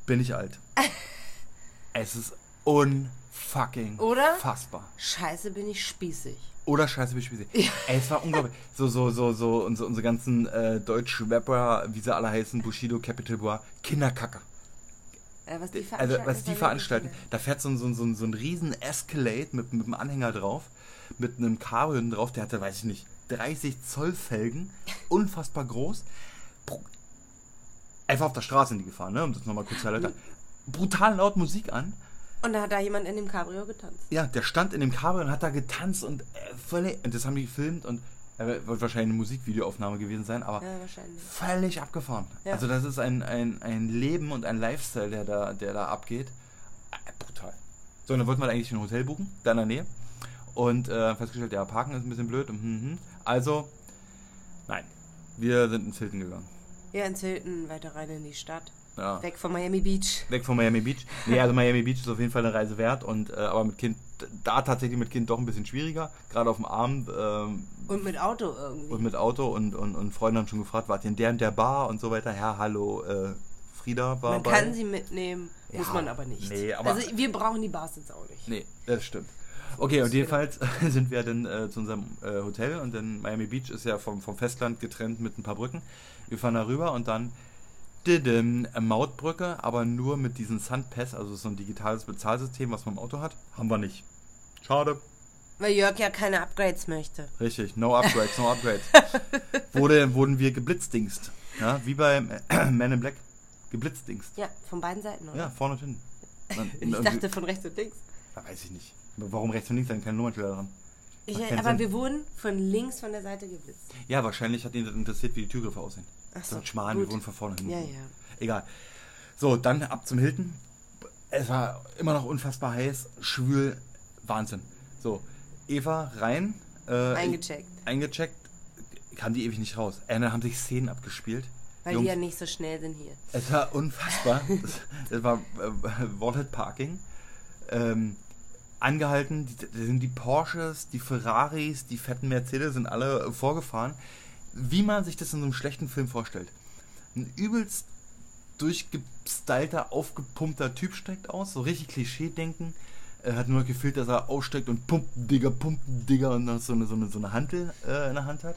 bin 0.06 0.20
ich 0.22 0.36
alt. 0.36 0.60
es 1.94 2.16
ist 2.16 2.34
unfucking 3.38 4.00
Oder? 4.00 4.36
fassbar. 4.36 4.84
Scheiße, 4.98 5.52
bin 5.52 5.70
ich 5.70 5.86
spießig. 5.86 6.38
Oder 6.66 6.88
Scheiße, 6.88 7.16
wie 7.16 7.22
Spieße. 7.22 7.46
Ey, 7.54 7.70
es 7.98 8.12
war 8.12 8.22
unglaublich. 8.24 8.54
So, 8.76 8.88
so, 8.88 9.10
so, 9.10 9.32
so, 9.32 9.66
unsere, 9.66 9.88
unsere 9.88 10.04
ganzen 10.04 10.48
äh, 10.48 10.82
Deutsch-Rapper, 10.82 11.88
wie 11.94 12.02
sie 12.02 12.14
alle 12.14 12.28
heißen, 12.28 12.62
Bushido, 12.62 13.00
Capital 13.00 13.38
Bra, 13.38 13.64
Kinderkacker. 13.84 14.42
Äh, 15.46 15.62
was 15.62 15.72
die 15.72 15.78
Also, 15.78 15.88
veranstalten, 15.88 16.26
was 16.26 16.38
ist 16.40 16.48
die 16.48 16.52
ja 16.52 16.58
veranstalten, 16.58 17.10
da 17.30 17.40
fährt 17.40 17.62
so 17.62 17.70
ein, 17.70 17.78
so 17.78 17.86
ein, 17.86 17.96
so 17.96 18.04
ein, 18.04 18.16
so 18.16 18.26
ein 18.26 18.34
riesen 18.34 18.74
Escalade 18.82 19.48
mit, 19.54 19.72
mit 19.72 19.86
einem 19.86 19.94
Anhänger 19.94 20.34
drauf, 20.34 20.64
mit 21.18 21.38
einem 21.38 21.58
hinten 21.62 22.12
drauf, 22.12 22.34
der 22.34 22.44
hatte, 22.44 22.60
weiß 22.60 22.80
ich 22.80 22.84
nicht, 22.84 23.06
30 23.30 23.82
Zoll 23.86 24.12
Felgen, 24.12 24.70
unfassbar 25.08 25.64
groß. 25.64 26.04
Einfach 28.08 28.26
auf 28.26 28.34
der 28.34 28.42
Straße 28.42 28.70
sind 28.70 28.80
die 28.80 28.86
gefahren, 28.86 29.14
ne? 29.14 29.24
um 29.24 29.32
das 29.32 29.46
nochmal 29.46 29.64
kurz 29.64 29.82
zu 29.82 29.88
erläutern. 29.88 30.14
Brutal 30.66 31.16
laut 31.16 31.38
Musik 31.38 31.72
an. 31.72 31.94
Und 32.42 32.54
da 32.54 32.62
hat 32.62 32.72
da 32.72 32.80
jemand 32.80 33.08
in 33.08 33.16
dem 33.16 33.28
Cabrio 33.28 33.66
getanzt. 33.66 34.00
Ja, 34.10 34.26
der 34.28 34.44
stand 34.44 34.74
in 34.74 34.80
dem 34.80 34.92
Cabrio 34.92 35.26
und 35.26 35.32
hat 35.32 35.44
da 35.44 35.50
getanzt 35.50 36.04
und 36.04 36.22
äh, 36.22 36.26
völlig, 36.68 37.04
und 37.04 37.14
das 37.14 37.26
haben 37.26 37.36
die 37.36 37.46
gefilmt 37.46 37.86
und 37.86 38.02
äh, 38.38 38.46
wird 38.46 38.82
wahrscheinlich 38.82 39.10
eine 39.10 39.14
Musikvideoaufnahme 39.14 39.98
gewesen 39.98 40.24
sein, 40.24 40.44
aber 40.44 40.64
Ja, 40.64 40.70
völlig 41.30 41.82
abgefahren. 41.82 42.28
Ja. 42.46 42.54
Also 42.54 42.68
das 42.68 42.84
ist 42.84 43.00
ein, 43.00 43.24
ein, 43.24 43.62
ein 43.62 43.90
Leben 43.90 44.32
und 44.32 44.46
ein 44.46 44.60
Lifestyle, 44.60 45.10
der 45.10 45.26
da, 45.26 45.54
der 45.54 45.74
da 45.74 45.88
abgeht. 45.88 46.28
Äh, 46.92 47.12
brutal. 47.18 47.54
So, 48.06 48.14
und 48.14 48.20
dann 48.20 48.28
wollten 48.28 48.42
wir 48.42 48.50
eigentlich 48.50 48.72
ein 48.72 48.80
Hotel 48.80 49.04
buchen, 49.04 49.34
da 49.44 49.52
in 49.52 49.58
der 49.58 49.66
Nähe. 49.66 49.86
Und 50.54 50.90
äh, 50.90 51.16
festgestellt, 51.16 51.52
ja, 51.52 51.66
parken 51.66 51.94
ist 51.94 52.04
ein 52.04 52.10
bisschen 52.10 52.28
blöd. 52.28 52.50
Und, 52.50 52.62
hm, 52.62 52.82
hm. 52.82 52.98
Also, 53.26 53.68
nein, 54.68 54.86
wir 55.38 55.70
sind 55.70 55.88
ins 55.88 55.98
Hilton 55.98 56.20
gegangen. 56.22 56.46
Ja, 56.94 57.06
in 57.06 57.16
Hilton 57.16 57.70
weiter 57.70 57.96
rein 57.96 58.10
in 58.10 58.24
die 58.24 58.34
Stadt. 58.34 58.72
Ja. 58.98 59.22
Weg 59.22 59.38
von 59.38 59.52
Miami 59.54 59.80
Beach. 59.80 60.26
Weg 60.30 60.44
von 60.44 60.58
Miami 60.58 60.82
Beach. 60.82 61.06
Nee, 61.28 61.40
also 61.40 61.54
Miami 61.54 61.84
Beach 61.84 62.00
ist 62.00 62.10
auf 62.10 62.20
jeden 62.20 62.32
Fall 62.32 62.44
eine 62.46 62.54
Reise 62.54 62.78
wert. 62.78 63.04
Und, 63.04 63.30
äh, 63.30 63.36
aber 63.36 63.64
mit 63.64 63.78
Kind, 63.78 63.96
da 64.44 64.62
tatsächlich 64.64 64.98
mit 64.98 65.12
Kind 65.12 65.30
doch 65.30 65.38
ein 65.38 65.46
bisschen 65.46 65.66
schwieriger. 65.68 66.10
Gerade 66.32 66.50
auf 66.50 66.56
dem 66.58 66.66
Abend. 66.66 67.08
Ähm, 67.16 67.64
Und 67.88 68.04
mit 68.04 68.20
Auto 68.20 68.54
irgendwie. 68.60 68.92
und 68.94 69.04
mit 69.04 69.16
Auto 69.16 69.46
und, 69.48 69.76
und, 69.76 69.96
und 69.96 70.12
Freunde 70.14 70.40
haben 70.40 70.48
schon 70.48 70.60
gefragt, 70.60 70.90
wart 70.90 71.04
ihr 71.04 71.10
in 71.12 71.16
der 71.16 71.30
und 71.30 71.40
der 71.42 71.52
Bar 71.52 71.88
und 71.90 72.02
so 72.02 72.10
weiter. 72.12 72.36
Ja, 72.36 72.58
hallo, 72.58 73.04
äh, 73.04 73.34
Frieda 73.76 74.22
war 74.22 74.32
man 74.32 74.44
bei. 74.44 74.52
kann 74.52 74.74
sie 74.74 74.84
mitnehmen, 74.84 75.50
muss 75.72 75.88
Ja, 75.88 75.94
man 75.94 76.08
aber 76.08 76.26
nicht. 76.26 76.50
nee, 76.50 76.74
aber- 76.74 76.90
also 76.96 77.08
wir 77.16 77.32
brauchen 77.32 77.62
die 77.62 77.70
Bars 77.70 77.96
jetzt 77.98 78.12
auch 78.12 78.28
nicht. 78.30 78.48
Nee, 78.48 78.66
das 78.88 79.04
stimmt. 79.06 79.30
Okay, 79.78 80.02
und 80.02 80.12
jedenfalls 80.14 80.58
sind 80.90 81.12
wir 81.12 81.22
dann 81.22 81.46
äh, 81.46 81.70
zu 81.70 81.82
unserem 81.82 82.06
äh, 82.24 82.42
Hotel 82.42 82.80
und 82.80 82.96
dann 82.96 83.22
Miami 83.22 83.46
Beach 83.46 83.70
ist 83.70 83.86
ja 83.86 84.00
vom, 84.00 84.22
vom 84.22 84.36
Festland 84.36 84.80
getrennt 84.80 85.20
mit 85.22 85.38
ein 85.38 85.44
paar 85.44 85.56
Brücken. 85.56 85.82
Wir 86.30 86.38
fahren 86.40 86.56
da 86.56 86.66
rüber 86.66 86.92
und 86.94 87.08
dann 87.08 87.32
didim, 88.08 88.68
Mautbrücke, 88.80 89.64
aber 89.64 89.86
nur 89.86 90.18
mit 90.18 90.38
diesem 90.38 90.60
Sunpass, 90.60 91.14
also 91.14 91.36
so 91.36 91.50
ein 91.50 91.58
digitales 91.58 92.06
Bezahlsystem, 92.06 92.72
was 92.72 92.86
man 92.86 92.96
im 92.96 93.00
Auto 93.00 93.20
hat, 93.20 93.36
haben 93.58 93.70
wir 93.70 93.78
nicht. 93.78 94.04
Schade. 94.62 95.00
Weil 95.60 95.74
Jörg 95.74 95.98
ja 96.00 96.10
keine 96.10 96.42
Upgrades 96.42 96.88
möchte. 96.88 97.28
Richtig, 97.40 97.76
no 97.76 97.96
upgrades, 97.96 98.38
no 98.38 98.52
upgrades. 98.52 98.86
Wurde, 99.74 100.14
wurden 100.14 100.40
wir 100.40 100.52
geblitzdingst. 100.52 101.32
Ja, 101.60 101.82
wie 101.86 101.96
beim 101.96 102.32
äh, 102.32 102.66
Man 102.72 102.92
in 102.92 103.00
Black. 103.00 103.16
Geblitzdingst. 103.72 104.38
Ja, 104.38 104.50
von 104.70 104.80
beiden 104.80 105.04
Seiten, 105.04 105.28
oder? 105.28 105.38
Ja, 105.38 105.50
vorne 105.50 105.74
und 105.74 105.80
hinten. 105.82 106.02
Ich 106.80 106.96
dachte 106.96 107.30
von 107.30 107.44
rechts 107.44 107.66
und 107.66 107.76
links. 107.76 107.98
Ja, 108.36 108.46
weiß 108.46 108.64
ich 108.64 108.72
nicht. 108.72 108.94
Warum 109.18 109.50
rechts 109.50 109.70
und 109.70 109.76
links, 109.76 109.90
dann 109.90 110.02
keine 110.02 110.16
Nummernschilder 110.16 110.52
dran? 110.54 110.70
Ich, 111.26 111.36
aber 111.36 111.72
Sinn. 111.72 111.80
wir 111.80 111.92
wurden 111.92 112.22
von 112.38 112.58
links 112.58 113.02
von 113.02 113.12
der 113.12 113.22
Seite 113.22 113.50
geblitzt. 113.50 113.94
Ja, 114.08 114.24
wahrscheinlich 114.24 114.64
hat 114.64 114.74
ihn 114.76 114.86
das 114.86 114.96
interessiert, 114.96 115.36
wie 115.36 115.42
die 115.42 115.50
Türgriffe 115.50 115.82
aussehen. 115.82 116.06
Ach 116.40 116.44
So 116.46 116.56
so, 116.56 116.62
ein 116.62 116.66
Schmarrn, 116.66 116.98
wir 117.00 117.10
wurden 117.10 117.22
von 117.22 117.34
vorne 117.34 117.56
hin. 117.58 117.70
Ja, 117.70 117.80
ja. 117.80 117.86
Egal. 118.40 118.64
So, 119.38 119.56
dann 119.56 119.84
ab 119.84 120.08
zum 120.08 120.20
Hilton. 120.20 120.54
Es 121.30 121.50
war 121.50 121.84
immer 121.98 122.14
noch 122.14 122.26
unfassbar 122.26 122.74
heiß, 122.74 123.10
schwül, 123.22 123.78
Wahnsinn. 124.24 124.62
So, 125.02 125.22
Eva 125.68 126.12
rein. 126.18 126.54
Äh, 126.88 127.14
Eingecheckt. 127.14 127.68
Eingecheckt. 127.86 128.36
Kam 129.16 129.34
die 129.34 129.46
ewig 129.46 129.60
nicht 129.60 129.78
raus. 129.78 130.00
Äh, 130.08 130.20
dann 130.20 130.32
haben 130.32 130.42
sich 130.42 130.58
Szenen 130.58 130.90
abgespielt. 130.90 131.46
Weil 131.84 131.94
Jungs, 131.94 132.04
die 132.04 132.10
ja 132.10 132.16
nicht 132.16 132.38
so 132.38 132.46
schnell 132.46 132.80
sind 132.80 132.96
hier. 132.98 133.14
es 133.34 133.52
war 133.52 133.74
unfassbar. 133.74 134.42
das, 134.62 134.82
das 135.10 135.24
war 135.24 135.42
äh, 135.60 136.20
Wallet 136.20 136.52
Parking. 136.52 137.00
Ähm, 137.70 138.16
angehalten, 138.80 139.46
die, 139.46 139.56
da 139.56 139.68
sind 139.74 140.00
die 140.00 140.08
Porsches, 140.08 140.90
die 140.90 141.00
Ferraris, 141.00 141.86
die 141.88 141.98
fetten 141.98 142.28
Mercedes 142.28 142.74
sind 142.74 142.88
alle 142.88 143.32
vorgefahren. 143.34 143.94
Wie 144.58 144.84
man 144.84 145.04
sich 145.04 145.16
das 145.16 145.34
in 145.34 145.40
so 145.40 145.46
einem 145.46 145.54
schlechten 145.54 145.88
Film 145.88 146.08
vorstellt. 146.08 146.50
Ein 147.16 147.32
übelst 147.36 147.86
durchgestylter, 148.58 149.94
aufgepumpter 149.94 150.74
Typ 150.74 150.96
steigt 150.96 151.30
aus, 151.30 151.54
so 151.54 151.62
richtig 151.62 151.90
Klischee-Denken. 151.90 152.74
Er 153.24 153.36
hat 153.36 153.48
nur 153.48 153.64
gefühlt, 153.64 153.98
dass 153.98 154.08
er 154.08 154.30
aussteigt 154.30 154.70
und 154.70 154.88
pumpt, 154.88 155.10
Digger, 155.16 155.52
pumpt, 155.52 155.82
Digger 155.86 156.32
und 156.32 156.46
noch 156.46 156.60
so 156.60 156.74
eine, 156.74 156.86
so 156.86 156.96
eine, 156.96 157.08
so 157.08 157.20
eine 157.20 157.34
Hantel 157.34 157.74
äh, 157.86 158.10
in 158.10 158.16
der 158.16 158.26
Hand 158.26 158.44
hat. 158.44 158.56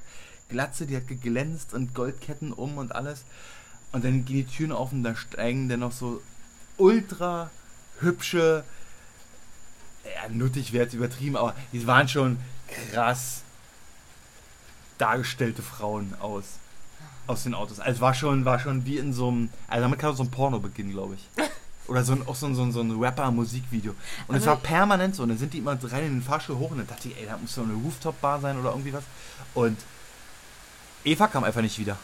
Glatze, 0.48 0.86
die 0.86 0.96
hat 0.96 1.06
geglänzt 1.06 1.74
und 1.74 1.94
Goldketten 1.94 2.52
um 2.52 2.78
und 2.78 2.94
alles. 2.94 3.24
Und 3.92 4.04
dann 4.04 4.24
gehen 4.24 4.46
die 4.46 4.56
Türen 4.56 4.72
auf 4.72 4.92
und 4.92 5.02
da 5.02 5.14
steigen 5.16 5.68
dann 5.68 5.80
noch 5.80 5.92
so 5.92 6.22
ultra 6.76 7.50
hübsche, 8.00 8.64
ja, 10.04 10.28
nuttig 10.32 10.72
wäre 10.72 10.84
jetzt 10.84 10.94
übertrieben, 10.94 11.36
aber 11.36 11.54
die 11.72 11.86
waren 11.86 12.08
schon 12.08 12.38
krass 12.68 13.42
dargestellte 15.00 15.62
Frauen 15.62 16.14
aus. 16.20 16.44
Aus 17.26 17.44
den 17.44 17.54
Autos. 17.54 17.78
Also 17.78 17.96
es 17.96 18.00
war 18.00 18.14
schon, 18.14 18.44
war 18.44 18.58
schon 18.58 18.86
wie 18.86 18.98
in 18.98 19.12
so 19.12 19.28
einem, 19.28 19.50
also 19.68 19.82
damit 19.82 20.00
kann 20.00 20.16
so 20.16 20.24
ein 20.24 20.30
Porno 20.30 20.58
beginnen, 20.58 20.90
glaube 20.90 21.14
ich. 21.14 21.46
Oder 21.86 22.02
so 22.02 22.12
ein, 22.12 22.26
auch 22.26 22.34
so 22.34 22.46
ein, 22.46 22.54
so 22.54 22.62
ein, 22.62 22.72
so 22.72 22.80
ein 22.80 22.90
Rapper-Musikvideo. 22.98 23.94
Und 24.26 24.34
es 24.34 24.46
war 24.46 24.56
permanent 24.56 25.14
so. 25.14 25.22
Und 25.22 25.28
dann 25.28 25.38
sind 25.38 25.52
die 25.52 25.58
immer 25.58 25.78
rein 25.82 26.06
in 26.06 26.12
den 26.14 26.22
Fahrstuhl 26.22 26.56
hoch 26.58 26.70
und 26.72 26.78
dann 26.78 26.86
dachte 26.88 27.08
ich, 27.08 27.16
ey, 27.16 27.26
da 27.26 27.36
muss 27.36 27.54
so 27.54 27.62
eine 27.62 27.74
Rooftop-Bar 27.74 28.40
sein 28.40 28.58
oder 28.58 28.70
irgendwie 28.70 28.92
was. 28.92 29.04
Und 29.54 29.78
Eva 31.04 31.28
kam 31.28 31.44
einfach 31.44 31.62
nicht 31.62 31.78
wieder. 31.78 31.96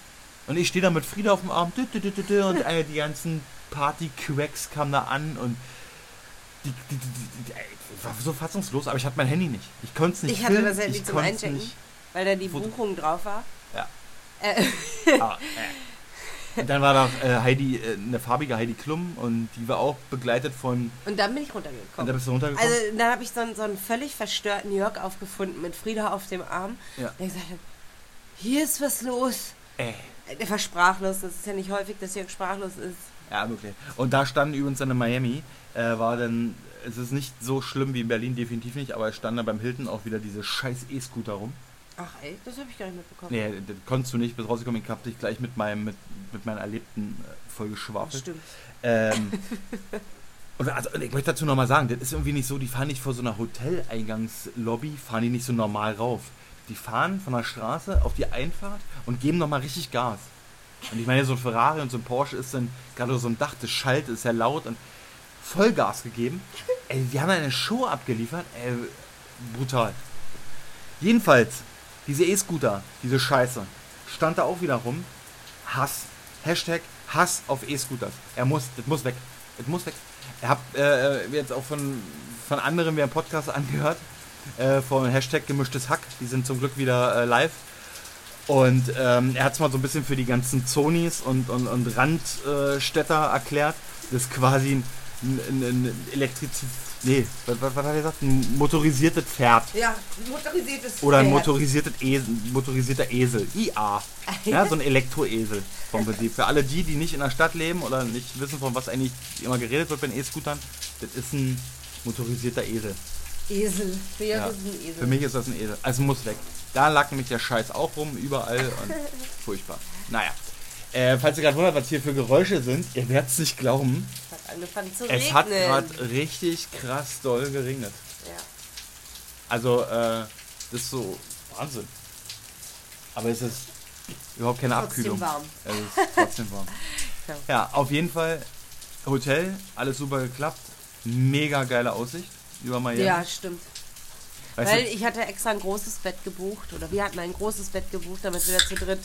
Und 0.46 0.56
ich 0.56 0.68
stehe 0.68 0.82
da 0.82 0.90
mit 0.90 1.04
Frieda 1.04 1.32
auf 1.32 1.40
dem 1.40 1.50
Arm 1.50 1.72
und 1.76 1.96
äh, 1.96 2.84
die 2.84 2.94
ganzen 2.94 3.40
Party-Quacks 3.70 4.70
kamen 4.70 4.92
da 4.92 5.02
an 5.04 5.36
und 5.36 5.56
die, 6.64 6.72
die, 6.90 6.96
die, 6.96 7.44
die, 7.48 8.04
war 8.04 8.14
so 8.22 8.32
fassungslos, 8.32 8.88
aber 8.88 8.96
ich 8.96 9.04
hatte 9.04 9.16
mein 9.16 9.26
Handy 9.26 9.46
nicht. 9.48 9.64
Ich 9.82 9.94
konnte 9.94 10.16
es 10.16 10.22
nicht 10.22 10.38
Ich 10.38 10.44
hatte 10.44 10.62
das 10.62 10.78
Handy 10.78 11.02
zum 11.02 11.18
Einchecken, 11.18 11.56
nicht. 11.56 11.74
Weil 12.16 12.24
da 12.24 12.34
die 12.34 12.48
Foto- 12.48 12.68
Buchung 12.68 12.96
drauf 12.96 13.24
war. 13.26 13.44
Ja. 13.74 13.86
Äh, 14.40 14.64
Aber, 15.20 15.34
äh. 16.56 16.60
Und 16.60 16.70
dann 16.70 16.80
war 16.80 16.94
da 16.94 17.10
äh, 17.22 17.40
Heidi, 17.42 17.76
äh, 17.76 17.94
eine 17.96 18.18
farbige 18.18 18.56
Heidi 18.56 18.72
Klum 18.72 19.12
und 19.20 19.50
die 19.56 19.68
war 19.68 19.76
auch 19.78 19.96
begleitet 20.10 20.54
von. 20.54 20.90
und 21.04 21.18
dann 21.18 21.34
bin 21.34 21.42
ich 21.42 21.54
Und 21.54 21.66
da 21.66 21.70
runtergekommen. 21.70 22.14
bist 22.14 22.26
du 22.26 22.30
runtergekommen? 22.30 22.72
Also 22.72 22.96
da 22.98 23.12
habe 23.12 23.22
ich 23.22 23.30
so 23.30 23.40
einen, 23.40 23.54
so 23.54 23.60
einen 23.62 23.76
völlig 23.76 24.14
verstörten 24.14 24.74
Jörg 24.74 24.98
aufgefunden 24.98 25.60
mit 25.60 25.76
Frieda 25.76 26.12
auf 26.14 26.26
dem 26.28 26.40
Arm, 26.42 26.78
Ja. 26.96 27.12
der 27.18 27.26
gesagt 27.26 27.50
hat, 27.50 27.58
hier 28.38 28.64
ist 28.64 28.80
was 28.80 29.02
los. 29.02 29.52
äh, 29.76 29.92
Der 30.40 30.48
war 30.48 30.58
sprachlos, 30.58 31.20
das 31.20 31.32
ist 31.32 31.46
ja 31.46 31.52
nicht 31.52 31.70
häufig, 31.70 31.96
dass 32.00 32.14
Jörg 32.14 32.30
sprachlos 32.30 32.72
ist. 32.78 32.96
ja, 33.30 33.46
wirklich. 33.50 33.74
Und 33.96 34.14
da 34.14 34.24
standen 34.24 34.54
übrigens 34.54 34.78
dann 34.78 34.90
in 34.90 34.96
Miami, 34.98 35.42
äh, 35.74 35.98
war 35.98 36.16
dann. 36.16 36.54
Es 36.88 36.96
ist 36.98 37.10
nicht 37.12 37.32
so 37.42 37.60
schlimm 37.60 37.94
wie 37.94 38.00
in 38.02 38.08
Berlin, 38.08 38.34
definitiv 38.36 38.76
nicht, 38.76 38.92
aber 38.92 39.08
es 39.08 39.16
standen 39.16 39.38
da 39.38 39.42
beim 39.42 39.58
Hilton 39.60 39.88
auch 39.88 40.04
wieder 40.04 40.20
diese 40.20 40.42
scheiß 40.44 40.86
E-Scooter 40.88 41.32
rum. 41.32 41.52
Ach 41.98 42.10
ey, 42.22 42.36
das 42.44 42.58
habe 42.58 42.68
ich 42.70 42.78
gar 42.78 42.86
nicht 42.86 42.96
mitbekommen. 42.96 43.32
Nee, 43.32 43.62
das 43.66 43.76
konntest 43.86 44.12
du 44.12 44.18
nicht 44.18 44.36
bis 44.36 44.48
rausgekommen. 44.48 44.82
Ich 44.82 44.88
hab 44.90 45.02
dich 45.02 45.18
gleich 45.18 45.40
mit 45.40 45.56
meinem, 45.56 45.84
mit, 45.84 45.96
mit 46.32 46.44
meinem 46.44 46.58
Erlebten 46.58 47.16
äh, 47.24 47.50
voll 47.50 47.70
geschwafelt. 47.70 48.22
Stimmt. 48.22 48.42
Ähm, 48.82 49.32
Und 50.58 50.70
also, 50.70 50.88
ich 50.94 51.12
möchte 51.12 51.32
dazu 51.32 51.44
nochmal 51.44 51.66
sagen, 51.66 51.88
das 51.88 51.98
ist 51.98 52.12
irgendwie 52.12 52.32
nicht 52.32 52.48
so, 52.48 52.56
die 52.56 52.66
fahren 52.66 52.88
nicht 52.88 53.02
vor 53.02 53.12
so 53.12 53.20
einer 53.20 53.36
Hoteleingangslobby, 53.36 54.96
fahren 54.96 55.22
die 55.22 55.28
nicht 55.28 55.44
so 55.44 55.52
normal 55.52 55.94
rauf. 55.94 56.22
Die 56.68 56.74
fahren 56.74 57.20
von 57.20 57.34
der 57.34 57.44
Straße 57.44 58.02
auf 58.04 58.14
die 58.14 58.26
Einfahrt 58.26 58.80
und 59.04 59.20
geben 59.20 59.38
nochmal 59.38 59.60
richtig 59.60 59.90
Gas. 59.90 60.18
Und 60.90 60.98
ich 60.98 61.06
meine, 61.06 61.24
so 61.24 61.32
ein 61.32 61.38
Ferrari 61.38 61.80
und 61.80 61.90
so 61.90 61.98
ein 61.98 62.02
Porsche 62.02 62.36
ist 62.36 62.54
dann 62.54 62.70
gerade 62.96 63.18
so 63.18 63.28
ein 63.28 63.38
Dach, 63.38 63.54
das 63.60 63.70
schaltet, 63.70 64.14
ist 64.14 64.24
ja 64.24 64.30
laut 64.30 64.66
und 64.66 64.76
Vollgas 65.42 66.02
gegeben. 66.02 66.40
Ey, 66.88 67.04
die 67.04 67.20
haben 67.20 67.30
eine 67.30 67.50
Show 67.50 67.84
abgeliefert. 67.86 68.44
Ey, 68.64 68.72
brutal. 69.56 69.92
Jedenfalls, 71.00 71.62
diese 72.06 72.24
E-Scooter, 72.24 72.82
diese 73.02 73.18
Scheiße, 73.18 73.66
stand 74.14 74.38
da 74.38 74.44
auch 74.44 74.60
wieder 74.60 74.76
rum. 74.76 75.04
Hass. 75.66 76.02
Hashtag 76.44 76.80
Hass 77.08 77.42
auf 77.48 77.68
E-Scooters. 77.68 78.12
Er 78.36 78.44
muss, 78.44 78.64
das 78.76 78.86
muss 78.86 79.04
weg. 79.04 79.14
Es 79.58 79.66
muss 79.66 79.86
weg. 79.86 79.94
Ich 80.42 80.48
habe 80.48 80.60
äh, 80.76 81.26
jetzt 81.34 81.52
auch 81.52 81.64
von, 81.64 82.00
von 82.48 82.58
anderen 82.58 82.94
mir 82.94 83.02
einen 83.02 83.12
Podcast 83.12 83.50
angehört, 83.54 83.98
äh, 84.58 84.80
von 84.80 85.08
Hashtag 85.08 85.46
gemischtes 85.46 85.88
Hack. 85.88 86.00
Die 86.20 86.26
sind 86.26 86.46
zum 86.46 86.58
Glück 86.58 86.76
wieder 86.76 87.22
äh, 87.22 87.24
live. 87.24 87.52
Und 88.46 88.92
ähm, 88.96 89.34
er 89.34 89.44
hat 89.44 89.54
es 89.54 89.58
mal 89.58 89.70
so 89.72 89.78
ein 89.78 89.82
bisschen 89.82 90.04
für 90.04 90.14
die 90.14 90.24
ganzen 90.24 90.66
Zonis 90.66 91.20
und, 91.20 91.50
und, 91.50 91.66
und 91.66 91.96
Randstädter 91.96 93.30
erklärt. 93.32 93.74
Das 94.12 94.22
ist 94.22 94.30
quasi 94.30 94.72
ein, 94.72 94.84
ein, 95.22 95.62
ein 95.62 96.08
Elektriz... 96.12 96.62
Nee, 97.06 97.24
was, 97.46 97.60
was, 97.60 97.74
was 97.74 97.84
hat 97.84 97.92
er 97.92 97.96
gesagt? 97.96 98.22
Ein 98.22 98.58
motorisiertes 98.58 99.24
Pferd. 99.24 99.62
Ja, 99.74 99.94
motorisiertes 100.28 101.02
Oder 101.02 101.18
ein 101.18 101.26
Pferd. 101.26 101.34
motorisiertes 101.36 101.92
Esel, 102.00 102.24
motorisierter 102.52 103.10
Esel. 103.10 103.46
IA. 103.54 104.02
Ja, 104.44 104.66
so 104.66 104.74
ein 104.74 104.80
Elektroesel 104.80 105.62
vom 105.90 106.04
Prinzip. 106.04 106.34
Für 106.34 106.46
alle 106.46 106.62
die, 106.64 106.82
die 106.82 106.96
nicht 106.96 107.14
in 107.14 107.20
der 107.20 107.30
Stadt 107.30 107.54
leben 107.54 107.82
oder 107.82 108.02
nicht 108.04 108.40
wissen, 108.40 108.58
von 108.58 108.74
was 108.74 108.88
eigentlich 108.88 109.12
immer 109.42 109.56
geredet 109.58 109.88
wird 109.88 110.00
bei 110.00 110.08
E-Scootern, 110.08 110.58
das 111.00 111.10
ist 111.14 111.32
ein 111.32 111.60
motorisierter 112.04 112.64
Esel. 112.64 112.94
Esel. 113.48 113.96
Für 114.18 114.24
ja. 114.24 114.46
Ein 114.46 114.54
Esel. 114.82 114.94
Für 114.98 115.06
mich 115.06 115.22
ist 115.22 115.34
das 115.36 115.46
ein 115.46 115.54
Esel. 115.60 115.76
Also 115.82 116.02
muss 116.02 116.24
weg. 116.24 116.36
Da 116.74 116.88
lag 116.88 117.10
nämlich 117.10 117.28
der 117.28 117.38
Scheiß 117.38 117.70
auch 117.70 117.96
rum, 117.96 118.16
überall 118.16 118.58
und 118.58 118.92
furchtbar. 119.44 119.78
Naja. 120.10 120.30
Äh, 120.92 121.18
falls 121.18 121.36
ihr 121.36 121.42
gerade 121.42 121.56
wundert, 121.56 121.74
was 121.74 121.88
hier 121.88 122.00
für 122.00 122.14
Geräusche 122.14 122.62
sind, 122.62 122.84
ihr 122.94 123.08
werdet 123.08 123.30
es 123.30 123.38
nicht 123.38 123.58
glauben. 123.58 124.08
Es 124.46 124.48
hat 124.48 124.54
angefangen 124.54 124.96
zu 124.96 125.04
Es 125.04 125.10
regnen. 125.10 125.34
hat 125.34 125.48
gerade 125.48 126.10
richtig 126.10 126.68
krass 126.72 127.20
doll 127.22 127.50
geregnet. 127.50 127.92
ja. 128.26 128.32
Also, 129.48 129.82
äh, 129.82 130.24
das 130.72 130.80
ist 130.80 130.90
so 130.90 131.18
Wahnsinn. 131.56 131.86
Aber 133.14 133.28
es 133.28 133.42
ist 133.42 133.58
überhaupt 134.36 134.60
keine 134.60 134.74
Trotzdem 134.74 134.88
Abkühlung. 134.90 135.20
warm. 135.20 135.42
Es 135.64 135.74
ist 135.74 136.08
trotzdem 136.14 136.50
warm. 136.52 136.66
Ja. 137.28 137.34
ja, 137.48 137.70
auf 137.72 137.90
jeden 137.90 138.08
Fall 138.08 138.40
Hotel, 139.04 139.52
alles 139.74 139.98
super 139.98 140.20
geklappt. 140.20 140.60
Mega 141.02 141.64
geile 141.64 141.92
Aussicht 141.92 142.28
über 142.62 142.78
Miami. 142.78 143.02
ja, 143.02 143.24
stimmt. 143.24 143.60
weißt 144.54 144.70
Weil 144.70 144.84
du, 144.84 144.90
ich 144.90 145.04
hatte 145.04 145.22
extra 145.26 145.50
ein 145.50 145.58
großes 145.58 145.94
Bett 146.04 146.22
gebucht 146.22 146.72
oder 146.72 146.88
wir 146.92 147.02
hatten 147.02 147.18
ein 147.18 147.32
großes 147.32 147.70
Bett 147.70 147.90
gebucht, 147.90 148.20
damit 148.22 148.46
wir 148.46 148.58
da 148.58 148.64
zu 148.64 148.76
dritt 148.76 149.00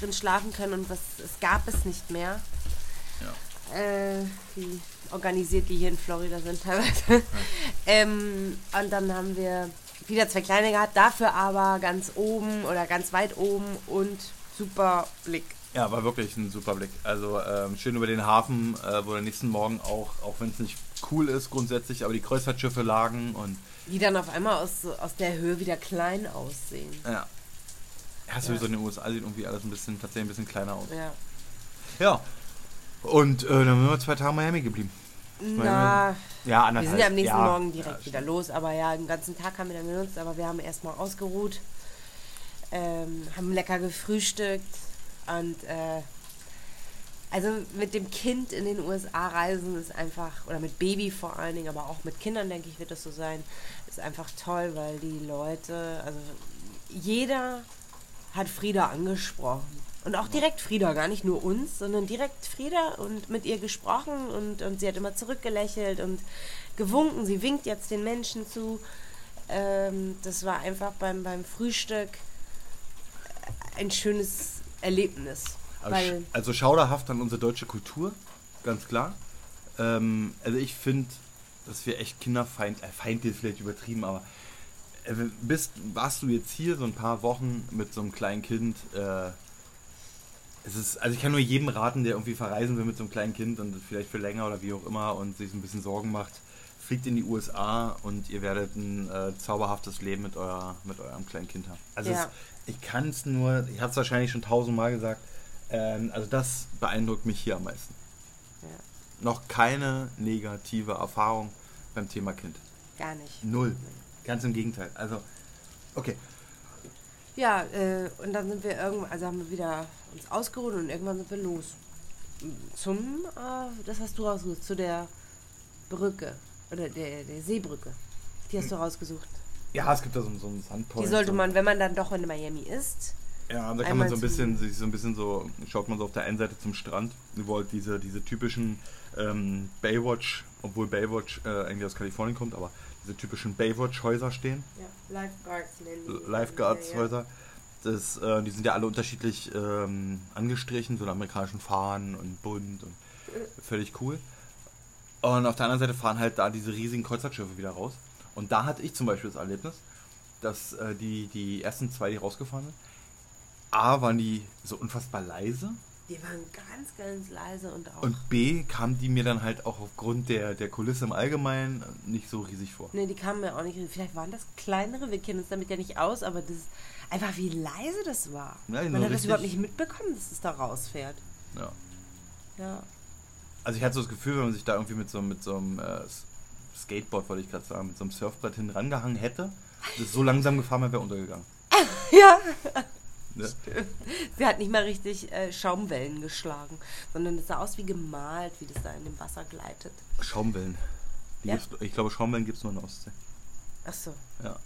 drin 0.00 0.12
schlafen 0.14 0.54
können 0.54 0.72
und 0.72 0.88
was 0.88 1.00
es 1.18 1.38
gab 1.42 1.68
es 1.68 1.84
nicht 1.84 2.10
mehr. 2.10 2.40
Äh, 3.74 4.24
wie 4.56 4.80
organisiert 5.12 5.68
die 5.68 5.76
hier 5.76 5.88
in 5.88 5.98
Florida 5.98 6.38
sind 6.40 6.62
teilweise. 6.62 7.22
ähm, 7.86 8.58
und 8.80 8.90
dann 8.90 9.12
haben 9.14 9.36
wir 9.36 9.70
wieder 10.06 10.28
zwei 10.28 10.40
kleine 10.40 10.70
gehabt, 10.72 10.96
dafür 10.96 11.34
aber 11.34 11.78
ganz 11.80 12.12
oben 12.14 12.64
oder 12.64 12.86
ganz 12.86 13.12
weit 13.12 13.36
oben 13.36 13.66
und 13.86 14.18
super 14.58 15.06
Blick. 15.24 15.44
ja, 15.74 15.90
war 15.92 16.02
wirklich 16.04 16.36
ein 16.36 16.50
super 16.50 16.74
Blick. 16.74 16.90
Also 17.04 17.40
ähm, 17.40 17.76
schön 17.76 17.96
über 17.96 18.06
den 18.06 18.24
Hafen, 18.26 18.74
äh, 18.84 19.04
wo 19.06 19.12
der 19.12 19.22
nächsten 19.22 19.48
Morgen 19.48 19.80
auch, 19.82 20.10
auch 20.22 20.34
wenn 20.40 20.50
es 20.50 20.58
nicht 20.58 20.76
cool 21.10 21.28
ist 21.28 21.50
grundsätzlich, 21.50 22.04
aber 22.04 22.12
die 22.12 22.20
Kreuzfahrtschiffe 22.20 22.82
lagen 22.82 23.34
und 23.34 23.56
Die 23.86 23.98
dann 23.98 24.16
auf 24.16 24.28
einmal 24.28 24.62
aus, 24.62 24.84
aus 25.00 25.14
der 25.16 25.34
Höhe 25.38 25.58
wieder 25.60 25.76
klein 25.76 26.26
aussehen. 26.26 26.92
ja. 27.04 27.26
Ja, 28.32 28.40
sowieso 28.40 28.66
in 28.66 28.72
den 28.72 28.80
USA 28.80 29.10
sieht 29.10 29.22
irgendwie 29.22 29.44
alles 29.44 29.64
ein 29.64 29.70
bisschen, 29.70 30.00
tatsächlich 30.00 30.24
ein 30.24 30.28
bisschen 30.28 30.46
kleiner 30.46 30.74
aus. 30.74 30.86
Ja. 30.92 31.12
Ja. 31.98 32.20
Und 33.02 33.44
äh, 33.44 33.48
dann 33.48 33.80
sind 33.80 33.90
wir 33.90 33.98
zwei 33.98 34.14
Tage 34.14 34.30
in 34.30 34.36
Miami 34.36 34.60
geblieben. 34.60 34.90
Na, 35.40 35.64
Ja, 35.64 36.16
Wir 36.44 36.62
anderthalb. 36.62 36.90
sind 36.90 36.98
ja 36.98 37.06
am 37.06 37.14
nächsten 37.14 37.36
ja, 37.36 37.44
Morgen 37.44 37.72
direkt 37.72 38.00
ja, 38.00 38.06
wieder 38.06 38.20
los, 38.20 38.50
aber 38.50 38.72
ja, 38.72 38.94
den 38.96 39.06
ganzen 39.06 39.36
Tag 39.36 39.58
haben 39.58 39.70
wir 39.70 39.76
dann 39.78 39.86
genutzt, 39.86 40.18
aber 40.18 40.36
wir 40.36 40.46
haben 40.46 40.60
erstmal 40.60 40.94
ausgeruht, 40.94 41.60
ähm, 42.72 43.26
haben 43.36 43.52
lecker 43.52 43.78
gefrühstückt 43.78 44.76
und 45.26 45.64
äh, 45.64 46.02
also 47.30 47.48
mit 47.74 47.94
dem 47.94 48.10
Kind 48.10 48.52
in 48.52 48.64
den 48.64 48.80
USA 48.80 49.28
reisen 49.28 49.80
ist 49.80 49.94
einfach, 49.94 50.46
oder 50.46 50.58
mit 50.58 50.78
Baby 50.78 51.10
vor 51.10 51.38
allen 51.38 51.54
Dingen, 51.54 51.68
aber 51.68 51.88
auch 51.88 52.02
mit 52.02 52.18
Kindern, 52.18 52.48
denke 52.48 52.68
ich, 52.68 52.78
wird 52.78 52.90
das 52.90 53.02
so 53.02 53.10
sein, 53.12 53.42
ist 53.86 54.00
einfach 54.00 54.28
toll, 54.42 54.72
weil 54.74 54.98
die 54.98 55.24
Leute, 55.26 56.02
also 56.04 56.18
jeder 56.88 57.62
hat 58.34 58.48
Frieda 58.48 58.88
angesprochen. 58.88 59.80
Und 60.04 60.16
auch 60.16 60.28
direkt 60.28 60.60
Frieda, 60.62 60.94
gar 60.94 61.08
nicht 61.08 61.24
nur 61.24 61.44
uns, 61.44 61.78
sondern 61.78 62.06
direkt 62.06 62.46
Frieda 62.46 62.94
und 62.96 63.28
mit 63.28 63.44
ihr 63.44 63.58
gesprochen 63.58 64.28
und, 64.28 64.62
und 64.62 64.80
sie 64.80 64.88
hat 64.88 64.96
immer 64.96 65.14
zurückgelächelt 65.14 66.00
und 66.00 66.20
gewunken. 66.76 67.26
Sie 67.26 67.42
winkt 67.42 67.66
jetzt 67.66 67.90
den 67.90 68.02
Menschen 68.02 68.46
zu. 68.48 68.80
Ähm, 69.50 70.16
das 70.22 70.44
war 70.44 70.60
einfach 70.60 70.92
beim, 70.92 71.22
beim 71.22 71.44
Frühstück 71.44 72.08
ein 73.76 73.90
schönes 73.90 74.62
Erlebnis. 74.80 75.44
Also, 75.82 75.96
sch- 75.96 76.22
also 76.32 76.52
schauderhaft 76.52 77.10
an 77.10 77.20
unsere 77.20 77.38
deutsche 77.38 77.66
Kultur, 77.66 78.12
ganz 78.64 78.86
klar. 78.88 79.14
Ähm, 79.78 80.34
also 80.44 80.56
ich 80.56 80.74
finde, 80.74 81.08
dass 81.66 81.84
wir 81.86 81.98
echt 82.00 82.20
kinderfeind, 82.20 82.82
äh, 82.82 82.86
Feind 82.88 83.24
ist 83.24 83.40
vielleicht 83.40 83.60
übertrieben, 83.60 84.04
aber 84.04 84.22
äh, 85.04 85.14
bist, 85.42 85.72
warst 85.94 86.22
du 86.22 86.28
jetzt 86.28 86.50
hier 86.50 86.76
so 86.76 86.84
ein 86.84 86.94
paar 86.94 87.22
Wochen 87.22 87.68
mit 87.70 87.92
so 87.92 88.00
einem 88.00 88.12
kleinen 88.12 88.42
Kind, 88.42 88.76
äh, 88.94 89.30
es 90.70 90.76
ist, 90.76 90.96
also 91.02 91.14
ich 91.14 91.20
kann 91.22 91.32
nur 91.32 91.40
jedem 91.40 91.68
raten, 91.68 92.04
der 92.04 92.12
irgendwie 92.14 92.34
verreisen 92.34 92.76
will 92.76 92.84
mit 92.84 92.96
so 92.96 93.02
einem 93.04 93.10
kleinen 93.10 93.32
Kind 93.34 93.60
und 93.60 93.74
vielleicht 93.88 94.10
für 94.10 94.18
länger 94.18 94.46
oder 94.46 94.62
wie 94.62 94.72
auch 94.72 94.84
immer 94.86 95.16
und 95.16 95.36
sich 95.36 95.52
ein 95.54 95.60
bisschen 95.62 95.82
Sorgen 95.82 96.10
macht, 96.10 96.32
fliegt 96.80 97.06
in 97.06 97.16
die 97.16 97.24
USA 97.24 97.96
und 98.02 98.28
ihr 98.30 98.42
werdet 98.42 98.74
ein 98.76 99.10
äh, 99.10 99.32
zauberhaftes 99.38 100.02
Leben 100.02 100.22
mit, 100.22 100.36
euer, 100.36 100.76
mit 100.84 100.98
eurem 101.00 101.26
kleinen 101.26 101.48
Kind 101.48 101.68
haben. 101.68 101.78
Also 101.94 102.10
Ja. 102.10 102.24
es, 102.24 102.74
ich 102.74 102.80
kann 102.80 103.08
es 103.08 103.26
nur, 103.26 103.66
ich 103.72 103.80
habe 103.80 103.90
es 103.90 103.96
wahrscheinlich 103.96 104.30
schon 104.30 104.42
tausendmal 104.42 104.92
gesagt, 104.92 105.20
ähm, 105.70 106.10
also 106.12 106.26
das 106.28 106.66
beeindruckt 106.80 107.26
mich 107.26 107.40
hier 107.40 107.56
am 107.56 107.64
meisten. 107.64 107.94
Ja. 108.62 108.68
Noch 109.20 109.46
keine 109.48 110.08
negative 110.18 110.92
Erfahrung 110.92 111.50
beim 111.94 112.08
Thema 112.08 112.32
Kind. 112.32 112.56
gar 112.98 113.14
nicht. 113.14 113.42
Null. 113.44 113.74
Ganz 114.24 114.44
im 114.44 114.52
Gegenteil. 114.52 114.90
Also, 114.94 115.20
okay. 115.94 116.16
Ja, 117.36 117.62
äh, 117.72 118.10
und 118.22 118.32
dann 118.32 118.48
sind 118.48 118.64
wir 118.64 118.76
irgendwann, 118.76 119.10
also 119.10 119.26
haben 119.26 119.38
wir 119.38 119.50
wieder 119.50 119.86
uns 120.12 120.30
ausgeruht 120.30 120.74
und 120.74 120.90
irgendwann 120.90 121.18
sind 121.18 121.30
wir 121.30 121.38
los. 121.38 121.74
Zum, 122.74 122.98
äh, 123.36 123.84
das 123.86 124.00
hast 124.00 124.18
du 124.18 124.26
rausgesucht, 124.26 124.64
zu 124.64 124.74
der 124.74 125.06
Brücke. 125.88 126.34
Oder 126.70 126.88
der, 126.88 127.24
der 127.24 127.42
Seebrücke. 127.42 127.92
Die 128.50 128.58
hast 128.58 128.70
du 128.70 128.76
rausgesucht. 128.76 129.28
Ja, 129.72 129.92
es 129.92 130.02
gibt 130.02 130.16
da 130.16 130.22
so, 130.22 130.30
so 130.38 130.46
einen 130.48 130.62
Sandpoint. 130.62 131.06
Die 131.06 131.10
sollte 131.10 131.30
so. 131.30 131.36
man, 131.36 131.54
wenn 131.54 131.64
man 131.64 131.78
dann 131.78 131.94
doch 131.94 132.12
in 132.12 132.26
Miami 132.26 132.62
ist. 132.62 133.14
Ja, 133.50 133.74
da 133.74 133.82
kann 133.82 133.98
man 133.98 134.08
so 134.08 134.14
ein 134.14 134.20
bisschen, 134.20 134.56
sich 134.56 134.76
so 134.76 134.84
ein 134.84 134.92
bisschen 134.92 135.14
so, 135.16 135.50
schaut 135.66 135.88
man 135.88 135.98
so 135.98 136.04
auf 136.04 136.12
der 136.12 136.22
einen 136.22 136.38
Seite 136.38 136.56
zum 136.58 136.72
Strand, 136.72 137.12
wo 137.34 137.56
halt 137.56 137.72
diese, 137.72 137.98
diese 137.98 138.24
typischen 138.24 138.78
ähm, 139.16 139.70
Baywatch, 139.82 140.44
obwohl 140.62 140.86
Baywatch 140.86 141.40
äh, 141.44 141.64
eigentlich 141.64 141.84
aus 141.84 141.96
Kalifornien 141.96 142.36
kommt, 142.36 142.54
aber 142.54 142.70
diese 143.04 143.16
typischen 143.16 143.54
Baywatch-Häuser 143.54 144.30
stehen. 144.30 144.62
Ja, 144.78 145.20
Lifeguards 145.20 145.80
nennen 145.80 146.06
die. 146.06 146.30
Lifeguards-Häuser. 146.30 147.26
Das, 147.82 148.18
äh, 148.18 148.42
die 148.42 148.50
sind 148.50 148.66
ja 148.66 148.74
alle 148.74 148.86
unterschiedlich 148.86 149.50
ähm, 149.54 150.20
angestrichen, 150.34 150.98
so 150.98 151.04
in 151.04 151.10
amerikanischen 151.10 151.60
Fahnen 151.60 152.14
und 152.14 152.42
bunt 152.42 152.82
und 152.82 152.94
völlig 153.62 154.00
cool. 154.00 154.18
Und 155.22 155.46
auf 155.46 155.56
der 155.56 155.66
anderen 155.66 155.80
Seite 155.80 155.94
fahren 155.94 156.18
halt 156.18 156.38
da 156.38 156.50
diese 156.50 156.72
riesigen 156.72 157.02
Kreuzfahrtschiffe 157.02 157.56
wieder 157.58 157.70
raus. 157.70 157.92
Und 158.34 158.52
da 158.52 158.64
hatte 158.64 158.82
ich 158.82 158.94
zum 158.94 159.06
Beispiel 159.06 159.30
das 159.30 159.38
Erlebnis, 159.38 159.74
dass 160.40 160.72
äh, 160.74 160.94
die, 160.94 161.28
die 161.28 161.62
ersten 161.62 161.90
zwei, 161.90 162.10
die 162.10 162.16
rausgefahren 162.16 162.66
sind, 162.66 162.74
A, 163.70 164.00
waren 164.00 164.18
die 164.18 164.42
so 164.64 164.76
unfassbar 164.76 165.20
leise 165.20 165.70
Die 166.10 166.20
waren 166.24 166.40
ganz, 166.52 166.88
ganz 166.98 167.30
leise 167.30 167.72
und 167.72 167.88
auch. 167.94 168.02
und 168.02 168.16
B, 168.28 168.64
kamen 168.64 168.98
die 168.98 169.08
mir 169.08 169.22
dann 169.22 169.44
halt 169.44 169.64
auch 169.64 169.78
aufgrund 169.78 170.28
der, 170.28 170.54
der 170.54 170.68
Kulisse 170.68 171.04
im 171.04 171.12
Allgemeinen 171.12 171.84
nicht 172.04 172.28
so 172.28 172.40
riesig 172.40 172.74
vor. 172.74 172.90
Ne, 172.92 173.06
die 173.06 173.14
kamen 173.14 173.40
mir 173.40 173.56
auch 173.56 173.62
nicht. 173.62 173.78
Vielleicht 173.88 174.16
waren 174.16 174.32
das 174.32 174.42
kleinere, 174.56 175.12
wir 175.12 175.20
kennen 175.20 175.38
uns 175.38 175.50
damit 175.50 175.70
ja 175.70 175.76
nicht 175.76 175.98
aus, 175.98 176.24
aber 176.24 176.40
das 176.40 176.50
ist 176.50 176.66
einfach 177.10 177.36
wie 177.36 177.50
leise 177.50 178.02
das 178.04 178.32
war. 178.32 178.56
Ja, 178.66 178.82
Man 178.88 179.04
hat 179.04 179.12
das 179.12 179.24
überhaupt 179.24 179.44
nicht 179.44 179.56
mitbekommen, 179.56 180.16
dass 180.16 180.32
es 180.32 180.40
da 180.40 180.50
rausfährt. 180.50 181.14
Ja. 181.54 181.70
Ja. 182.58 182.82
Also 183.62 183.76
ich 183.76 183.84
hatte 183.84 183.94
so 183.94 184.00
das 184.00 184.08
Gefühl, 184.08 184.38
wenn 184.38 184.44
man 184.46 184.52
sich 184.52 184.64
da 184.64 184.74
irgendwie 184.74 184.94
mit 184.94 185.10
so, 185.10 185.22
mit 185.22 185.44
so 185.44 185.58
einem 185.58 185.78
äh, 185.78 186.00
Skateboard, 186.76 187.28
wollte 187.28 187.44
ich 187.44 187.50
gerade 187.52 187.64
sagen, 187.64 187.86
mit 187.86 187.96
so 187.96 188.02
einem 188.02 188.10
Surfbrett 188.10 188.56
hin 188.56 188.70
rangehangen 188.70 189.16
hätte, 189.16 189.52
das 189.96 190.06
ist 190.06 190.12
so 190.12 190.24
langsam 190.24 190.56
gefahren, 190.56 190.80
man 190.80 190.90
wäre 190.90 191.02
untergegangen. 191.02 191.44
Ja. 192.10 192.40
Ne? 193.34 193.48
Sie 194.36 194.44
hat 194.46 194.58
nicht 194.58 194.70
mal 194.70 194.82
richtig 194.82 195.30
äh, 195.32 195.52
Schaumwellen 195.52 196.20
geschlagen, 196.20 196.78
sondern 197.12 197.38
es 197.38 197.46
sah 197.46 197.58
aus 197.58 197.78
wie 197.78 197.84
gemalt, 197.84 198.52
wie 198.60 198.66
das 198.66 198.82
da 198.82 198.92
in 198.92 199.04
dem 199.04 199.18
Wasser 199.20 199.44
gleitet. 199.44 199.92
Schaumwellen. 200.20 200.76
Ja? 201.44 201.58
ich 201.80 201.92
glaube, 201.94 202.10
Schaumwellen 202.10 202.44
gibt 202.44 202.58
es 202.58 202.64
nur 202.64 202.72
in 202.72 202.78
der 202.78 202.84
Ostsee. 202.84 203.10
Ach 203.84 203.94
so, 203.94 204.14
Ja. 204.42 204.58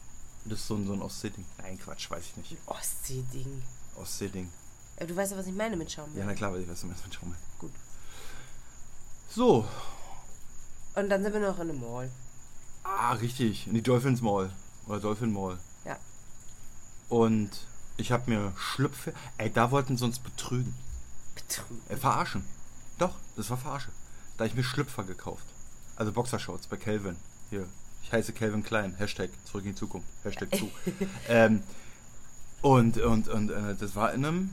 Das 0.47 0.59
ist 0.61 0.67
so 0.67 0.75
ein, 0.75 0.87
so 0.87 0.93
ein 0.93 1.01
Ostsee-Ding. 1.01 1.45
Nein, 1.59 1.79
Quatsch, 1.79 2.11
weiß 2.11 2.23
ich 2.25 2.37
nicht. 2.37 2.57
Ostsee-Ding. 2.67 3.63
Ostsee-Ding. 3.97 4.51
Äh, 4.97 5.07
Du 5.07 5.17
weißt 5.17 5.33
ja, 5.33 5.39
was 5.39 5.47
ich 5.47 5.55
meine 5.55 5.77
mit 5.77 5.89
Ja, 5.91 5.97
Schaumwellen. 6.03 6.27
na 6.27 6.35
klar, 6.35 6.53
weiß 6.53 6.61
ich, 6.63 6.69
was 6.69 6.81
du 6.83 6.87
meinst 6.87 7.05
mit 7.05 7.15
Schaumwellen. 7.15 7.43
Gut. 7.59 7.73
So. 9.31 9.67
Und 10.95 11.09
dann 11.09 11.23
sind 11.23 11.33
wir 11.33 11.41
noch 11.41 11.57
in 11.61 11.71
einem 11.71 11.81
Mall. 11.81 12.11
Ah, 12.83 13.13
richtig. 13.15 13.67
In 13.67 13.75
die 13.75 13.83
Dolphins 13.83 14.21
Mall. 14.21 14.53
Oder 14.87 15.01
Dolphin 15.01 15.33
Mall. 15.33 15.59
Ja. 15.87 15.97
Und 17.09 17.51
ich 17.97 18.13
habe 18.13 18.31
mir 18.31 18.53
Schlüpfe. 18.57 19.13
Ey, 19.39 19.51
da 19.53 19.71
wollten 19.71 19.97
sie 19.97 20.05
uns 20.05 20.19
betrügen. 20.19 20.75
Betrug. 21.35 21.67
Äh, 21.89 21.97
verarschen. 21.97 22.45
Doch, 22.99 23.15
das 23.37 23.51
war 23.51 23.57
Verarsche. 23.57 23.91
Da 24.37 24.45
hab 24.45 24.51
ich 24.51 24.57
mir 24.57 24.65
Schlüpfer 24.65 25.05
gekauft. 25.05 25.45
Also 25.97 26.13
Boxershorts 26.13 26.67
bei 26.67 26.77
Calvin. 26.77 27.17
Hier. 27.51 27.67
Ich 28.03 28.13
heiße 28.13 28.33
Calvin 28.33 28.63
Klein. 28.63 28.95
Hashtag 28.99 29.31
zurück 29.45 29.65
in 29.65 29.71
die 29.71 29.77
Zukunft. 29.77 30.07
Hashtag 30.25 30.55
zu. 30.57 30.71
ähm, 31.29 31.63
und 32.63 32.99
und, 32.99 33.29
und 33.29 33.51
äh, 33.51 33.75
das 33.79 33.95
war 33.97 34.13
in 34.13 34.25
einem. 34.25 34.51